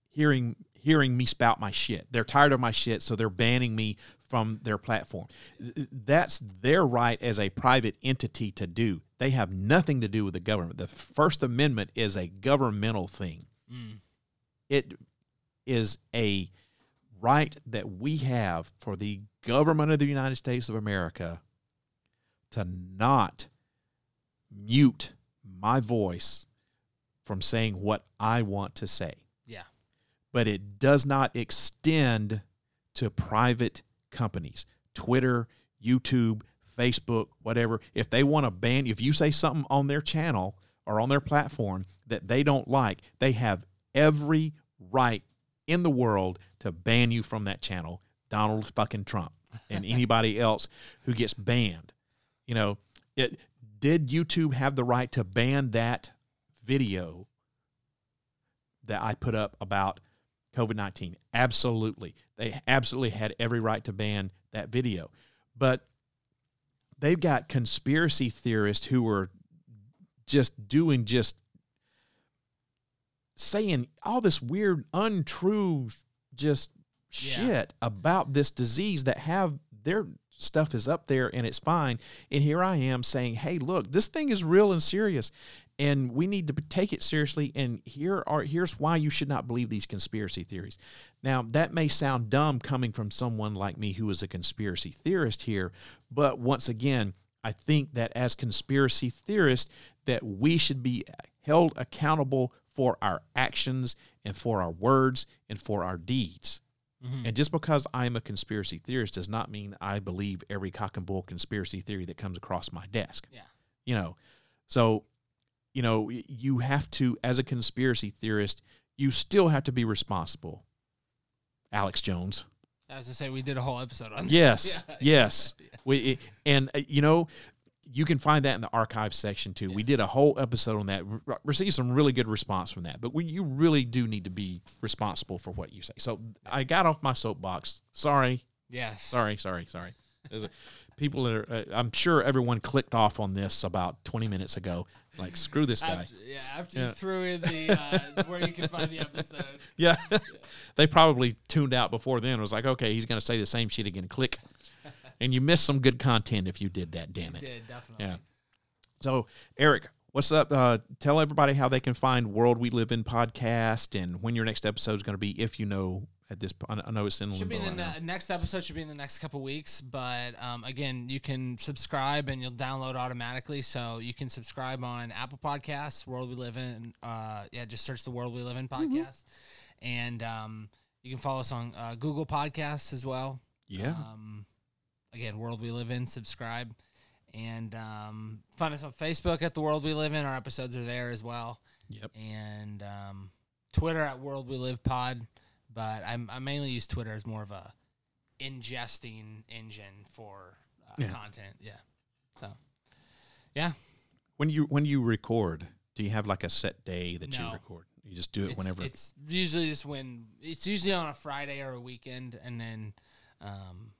[0.09, 2.09] hearing hearing me spout my shit.
[2.11, 3.97] They're tired of my shit, so they're banning me
[4.29, 5.29] from their platform.
[5.59, 9.01] That's their right as a private entity to do.
[9.19, 10.79] They have nothing to do with the government.
[10.79, 13.47] The First Amendment is a governmental thing.
[13.73, 13.99] Mm.
[14.69, 14.95] It
[15.67, 16.51] is a
[17.21, 21.41] right that we have for the government of the United States of America
[22.51, 22.67] to
[22.99, 23.47] not
[24.51, 25.13] mute
[25.61, 26.47] my voice
[27.25, 29.15] from saying what I want to say.
[30.33, 32.43] But it does not extend
[32.95, 35.49] to private companies, Twitter,
[35.85, 36.43] YouTube,
[36.79, 37.81] Facebook, whatever.
[37.95, 40.57] If they want to ban, if you say something on their channel
[40.87, 43.65] or on their platform that they don't like, they have
[43.95, 44.55] every
[44.91, 45.23] right
[45.67, 48.03] in the world to ban you from that channel.
[48.29, 49.33] Donald fucking Trump
[49.69, 50.69] and anybody else
[51.05, 51.93] who gets banned.
[52.47, 52.79] You know,
[53.17, 53.39] it
[53.79, 56.11] did YouTube have the right to ban that
[56.65, 57.27] video
[58.85, 60.01] that I put up about
[60.57, 61.16] COVID 19?
[61.35, 62.15] Absolutely.
[62.37, 65.11] They absolutely had every right to ban that video.
[65.57, 65.87] But
[66.99, 69.31] they've got conspiracy theorists who are
[70.27, 71.37] just doing just
[73.37, 75.89] saying all this weird, untrue,
[76.35, 76.70] just
[77.11, 81.99] shit about this disease that have their stuff is up there and it's fine.
[82.31, 85.31] And here I am saying, hey, look, this thing is real and serious.
[85.83, 87.51] And we need to take it seriously.
[87.57, 90.79] And here are here's why you should not believe these conspiracy theories.
[91.23, 95.43] Now that may sound dumb coming from someone like me who is a conspiracy theorist
[95.43, 95.73] here,
[96.11, 99.71] but once again, I think that as conspiracy theorists,
[100.05, 101.05] that we should be
[101.41, 106.61] held accountable for our actions and for our words and for our deeds.
[107.05, 107.27] Mhm.
[107.27, 111.05] And just because I'm a conspiracy theorist does not mean I believe every cock and
[111.05, 113.27] bull conspiracy theory that comes across my desk.
[113.33, 113.41] Yeah.
[113.85, 114.17] You know,
[114.69, 115.05] so,
[115.74, 118.62] you know, you have to, as a conspiracy theorist,
[118.97, 120.65] you still have to be responsible.
[121.73, 122.44] Alex Jones.
[122.90, 124.32] I was to say we did a whole episode on this.
[124.32, 124.97] Yes, Yeah.
[125.01, 125.55] yes.
[125.85, 127.28] We and uh, you know,
[127.90, 129.70] you can find that in the archive section too.
[129.73, 131.03] We did a whole episode on that.
[131.07, 133.01] Re- received some really good response from that.
[133.01, 135.94] But we, you really do need to be responsible for what you say.
[135.99, 137.81] So I got off my soapbox.
[137.93, 138.44] Sorry.
[138.69, 139.03] Yes.
[139.03, 139.36] Sorry.
[139.39, 139.65] Sorry.
[139.66, 139.93] Sorry.
[141.03, 141.47] People that are.
[141.51, 144.87] Uh, I'm sure everyone clicked off on this about 20 minutes ago.
[145.19, 145.89] Like screw this guy.
[145.89, 149.45] After, yeah, after you threw in the uh, where you can find the episode.
[149.77, 149.97] Yeah.
[150.77, 152.39] they probably tuned out before then.
[152.39, 154.07] It was like, okay, he's going to say the same shit again.
[154.07, 154.39] Click.
[155.20, 157.41] and you missed some good content if you did that, damn it.
[157.41, 158.07] did, definitely.
[158.07, 158.16] Yeah.
[159.01, 159.27] So,
[159.59, 160.53] Eric, what's up?
[160.53, 164.45] Uh, tell everybody how they can find World We Live in podcast and when your
[164.45, 166.81] next episode is going to be, if you know at this point?
[166.85, 167.93] I know it's in Should limbo be in the now.
[167.93, 168.65] ne- next episode.
[168.65, 169.81] Should be in the next couple weeks.
[169.81, 173.63] But um, again, you can subscribe and you'll download automatically.
[173.63, 176.95] So you can subscribe on Apple Podcasts, World We Live in.
[177.03, 179.25] Uh, yeah, just search the World We Live in podcast,
[179.81, 180.69] and um,
[181.03, 183.39] you can follow us on uh, Google Podcasts as well.
[183.69, 183.91] Yeah.
[183.91, 184.47] Um,
[185.15, 186.07] again, World We Live in.
[186.07, 186.75] Subscribe
[187.35, 190.27] and um, find us on Facebook at the World We Live in.
[190.27, 191.61] Our episodes are there as well.
[191.89, 192.11] Yep.
[192.15, 193.31] And um,
[193.73, 195.27] Twitter at World We Live Pod.
[195.74, 197.73] But I'm, I mainly use Twitter as more of a
[198.40, 200.59] ingesting engine for
[200.89, 201.09] uh, Yeah.
[201.11, 201.57] content.
[201.61, 201.78] Yeah.
[202.39, 202.49] So,
[203.55, 203.73] yeah.
[204.36, 207.53] When you when you record, do you have like a set day that you No.
[207.53, 207.86] record?
[208.05, 208.82] You just do it It's, whenever.
[208.82, 212.94] It's usually just when it's usually on a Friday or a weekend, and then,
[213.40, 213.93] um,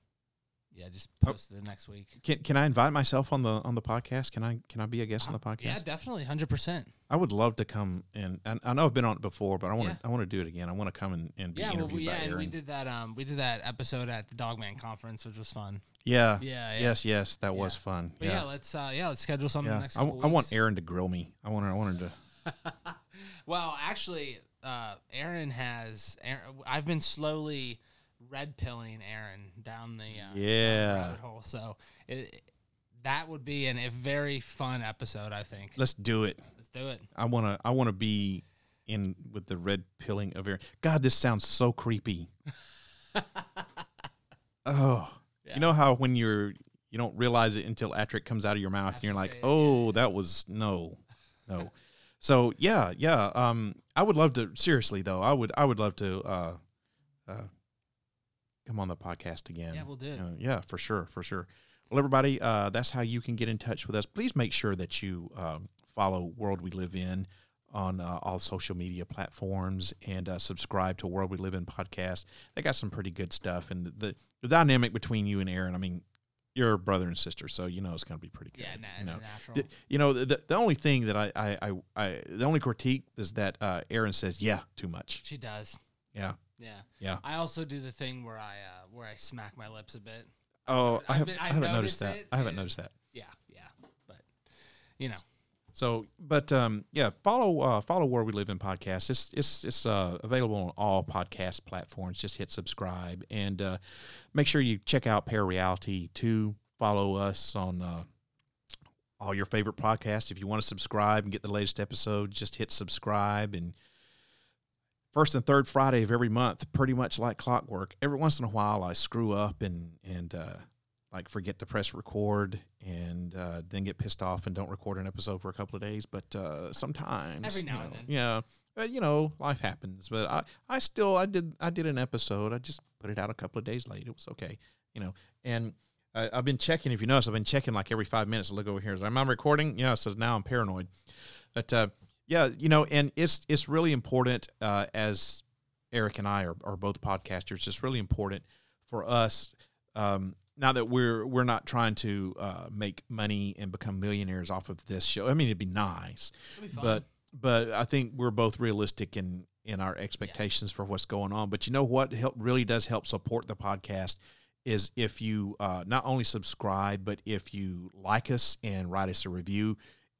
[0.75, 1.27] yeah, just Oh.
[1.31, 2.07] post it the next week.
[2.23, 4.31] Can can I invite myself on the on the podcast?
[4.31, 5.65] Can I can I be a guest on the podcast?
[5.65, 6.91] Uh, Yeah, definitely, hundred percent.
[7.09, 9.67] I would love to come and, and I know I've been on it before, but
[9.69, 10.07] I want to Yeah.
[10.07, 10.67] I want to do it again.
[10.69, 12.37] I want to come and, and be Yeah, well, interviewed we, by yeah, and we
[12.43, 12.49] Erin.
[12.49, 12.87] did that.
[12.87, 15.81] Um, we did that episode at the Dogman conference, which was fun.
[16.05, 16.39] Yeah.
[16.41, 16.73] Yeah.
[16.73, 16.79] yeah.
[16.79, 17.05] Yes.
[17.05, 17.35] Yes.
[17.37, 18.11] That was fun.
[18.17, 19.79] But yeah, let's uh, yeah, let's schedule something Yeah.
[19.79, 19.95] next.
[19.95, 20.51] I, couple w- I want.
[20.51, 21.33] Erin to grill me.
[21.43, 22.11] I want I wanted to.
[23.45, 26.17] Well, actually, uh, Erin has.
[26.23, 27.79] Erin, I've been slowly
[28.29, 30.95] red pilling Erin down the uh, down the Yeah.
[31.03, 31.41] rabbit hole.
[31.43, 31.77] So
[32.07, 32.41] it,
[33.03, 35.31] that would be an, a very fun episode.
[35.31, 35.71] I think.
[35.77, 36.39] Let's do it.
[36.57, 37.01] Let's do it.
[37.15, 38.43] I want to I want to be
[38.87, 40.59] in with the red pilling of Erin.
[40.81, 42.27] God, this sounds so creepy.
[44.65, 45.09] oh,
[45.53, 46.53] you know how when you're
[46.89, 49.37] you don't realize it until after it comes out of your mouth, and you're like,
[49.43, 50.97] oh, that was no,
[51.47, 51.71] no.
[52.19, 53.31] So yeah, yeah.
[53.35, 54.51] Um, I would love to.
[54.55, 56.21] Seriously though, I would I would love to.
[56.21, 56.53] Uh,
[57.27, 57.41] uh,
[58.67, 59.73] come on the podcast again.
[59.75, 60.11] Yeah, we'll do.
[60.11, 61.47] Uh, yeah, for sure, for sure.
[61.89, 64.05] Well, everybody, uh, that's how you can get in touch with us.
[64.05, 67.27] Please make sure that you um, follow World We Live In
[67.73, 72.25] on uh, all social media platforms and uh, subscribe to World We Live In podcast.
[72.55, 75.75] They got some pretty good stuff, and the, the dynamic between you and Erin.
[75.75, 76.01] I mean,
[76.55, 78.61] you're brother and sister, so you know it's going to be pretty good.
[78.65, 79.55] Yeah, you know, natural.
[79.55, 83.03] The- you know, the, the only thing that I, I, I, I the only critique
[83.17, 85.21] is that uh, Erin says yeah too much.
[85.25, 85.77] She does.
[86.13, 86.33] Yeah.
[86.59, 86.69] Yeah.
[86.99, 87.17] Yeah.
[87.23, 90.27] I also do the thing where I uh, where I smack my lips a bit.
[90.67, 92.15] Oh, I, have, been- I I haven't noticed notice that.
[92.21, 92.91] it, I haven't noticed that.
[93.11, 93.67] Yeah, yeah,
[94.07, 94.17] but
[94.97, 95.15] you know.
[95.75, 99.09] So, but um, yeah, follow uh, follow where we live in podcast.
[99.09, 102.19] It's it's it's uh, available on all podcast platforms.
[102.19, 103.77] Just hit subscribe and uh,
[104.33, 106.55] make sure you check out Parareality too.
[106.79, 108.03] Follow us on uh,
[109.19, 110.29] all your favorite podcasts.
[110.31, 113.73] If you want to subscribe and get the latest episode, just hit subscribe and.
[115.13, 117.95] First and third Friday of every month, pretty much like clockwork.
[118.01, 120.55] Every once in a while, I screw up and and uh,
[121.11, 125.05] like forget to press record and uh, then get pissed off and don't record an
[125.05, 126.07] episode for a couple of days.
[126.07, 128.03] But uh, sometimes, Every you now and then.
[128.07, 128.41] yeah,
[128.75, 130.09] uh, you know, life happens.
[130.09, 132.51] But I, I still, I did, I did an episode.
[132.51, 134.07] I just put it out a couple of days late.
[134.07, 134.57] It was okay,
[134.95, 135.13] you know.
[135.43, 135.73] And
[136.15, 136.91] I, I've been checking.
[136.91, 138.51] If you notice, I've been checking like every five minutes.
[138.51, 138.97] I look over here.
[138.99, 139.77] Am I recording?
[139.77, 139.93] Yeah.
[139.93, 140.87] Says now I'm paranoid.
[141.53, 141.87] But uh,
[142.33, 145.43] yeah, you know, and it's it's really important uh, as
[145.91, 147.67] Eric and I are, are both podcasters.
[147.67, 148.43] It's really important
[148.89, 149.53] for us
[149.95, 154.69] um, now that we're we're not trying to uh, make money and become millionaires off
[154.69, 155.27] of this show.
[155.27, 157.03] I mean, it'd be nice, It'd be but
[157.39, 161.51] but I think we're both realistic in in our expectations for what's going on.
[161.51, 164.17] But you know what help really does help support the podcast
[164.65, 169.23] is if you uh, not only subscribe, but if you like us and write us
[169.27, 169.77] a review.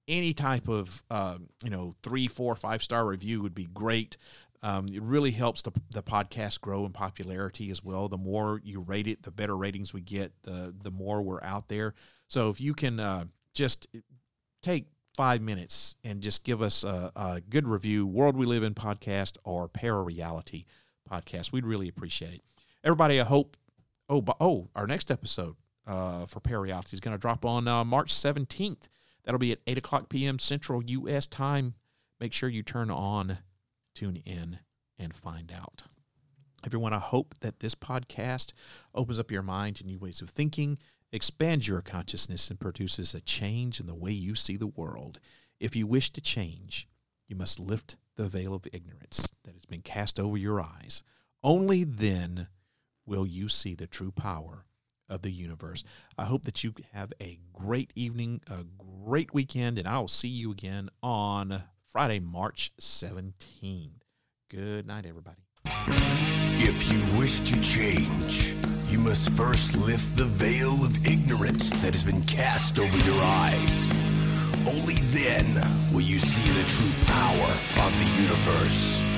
[0.07, 4.17] Any type of uh, you know three, four, five star review would be great.
[4.61, 8.07] Um, it really helps the, the podcast grow in popularity as well.
[8.07, 11.67] The more you rate it, the better ratings we get, the the more we're out
[11.67, 11.93] there.
[12.27, 13.87] So if you can uh, just
[14.61, 18.73] take five minutes and just give us a, a good review, World We Live in
[18.73, 20.65] podcast or Parareality
[21.09, 22.41] podcast, we'd really appreciate it.
[22.83, 23.57] Everybody, I hope.
[24.09, 25.55] Oh, oh, our next episode
[25.87, 28.89] uh, for Parareality is going to drop on uh, March seventeenth.
[29.23, 30.39] That'll be at eight o'clock p.m.
[30.39, 31.27] Central U.S.
[31.27, 31.75] time.
[32.19, 33.39] Make sure you turn on
[33.93, 34.59] tune in
[34.97, 35.83] and find out.
[36.65, 38.53] Everyone, I hope that this podcast
[38.95, 40.77] opens up your mind to new ways of thinking,
[41.11, 45.19] expands your consciousness, and produces a change in the way you see the world.
[45.59, 46.87] If you wish to change,
[47.27, 51.03] you must lift the veil of ignorance that has been cast over your eyes.
[51.43, 52.47] Only then
[53.05, 54.65] will you see the true power
[55.13, 55.83] of the universe.
[56.17, 58.65] I hope that you have a great evening, a
[59.05, 64.01] great weekend, and I will see you again on Friday, March 17th.
[64.49, 65.37] Good night, everybody.
[65.65, 68.53] If you wish to change,
[68.89, 73.91] you must first lift the veil of ignorance that has been cast over your eyes.
[74.67, 75.61] Only then
[75.93, 77.51] will you see the true power
[77.85, 79.12] of the universe.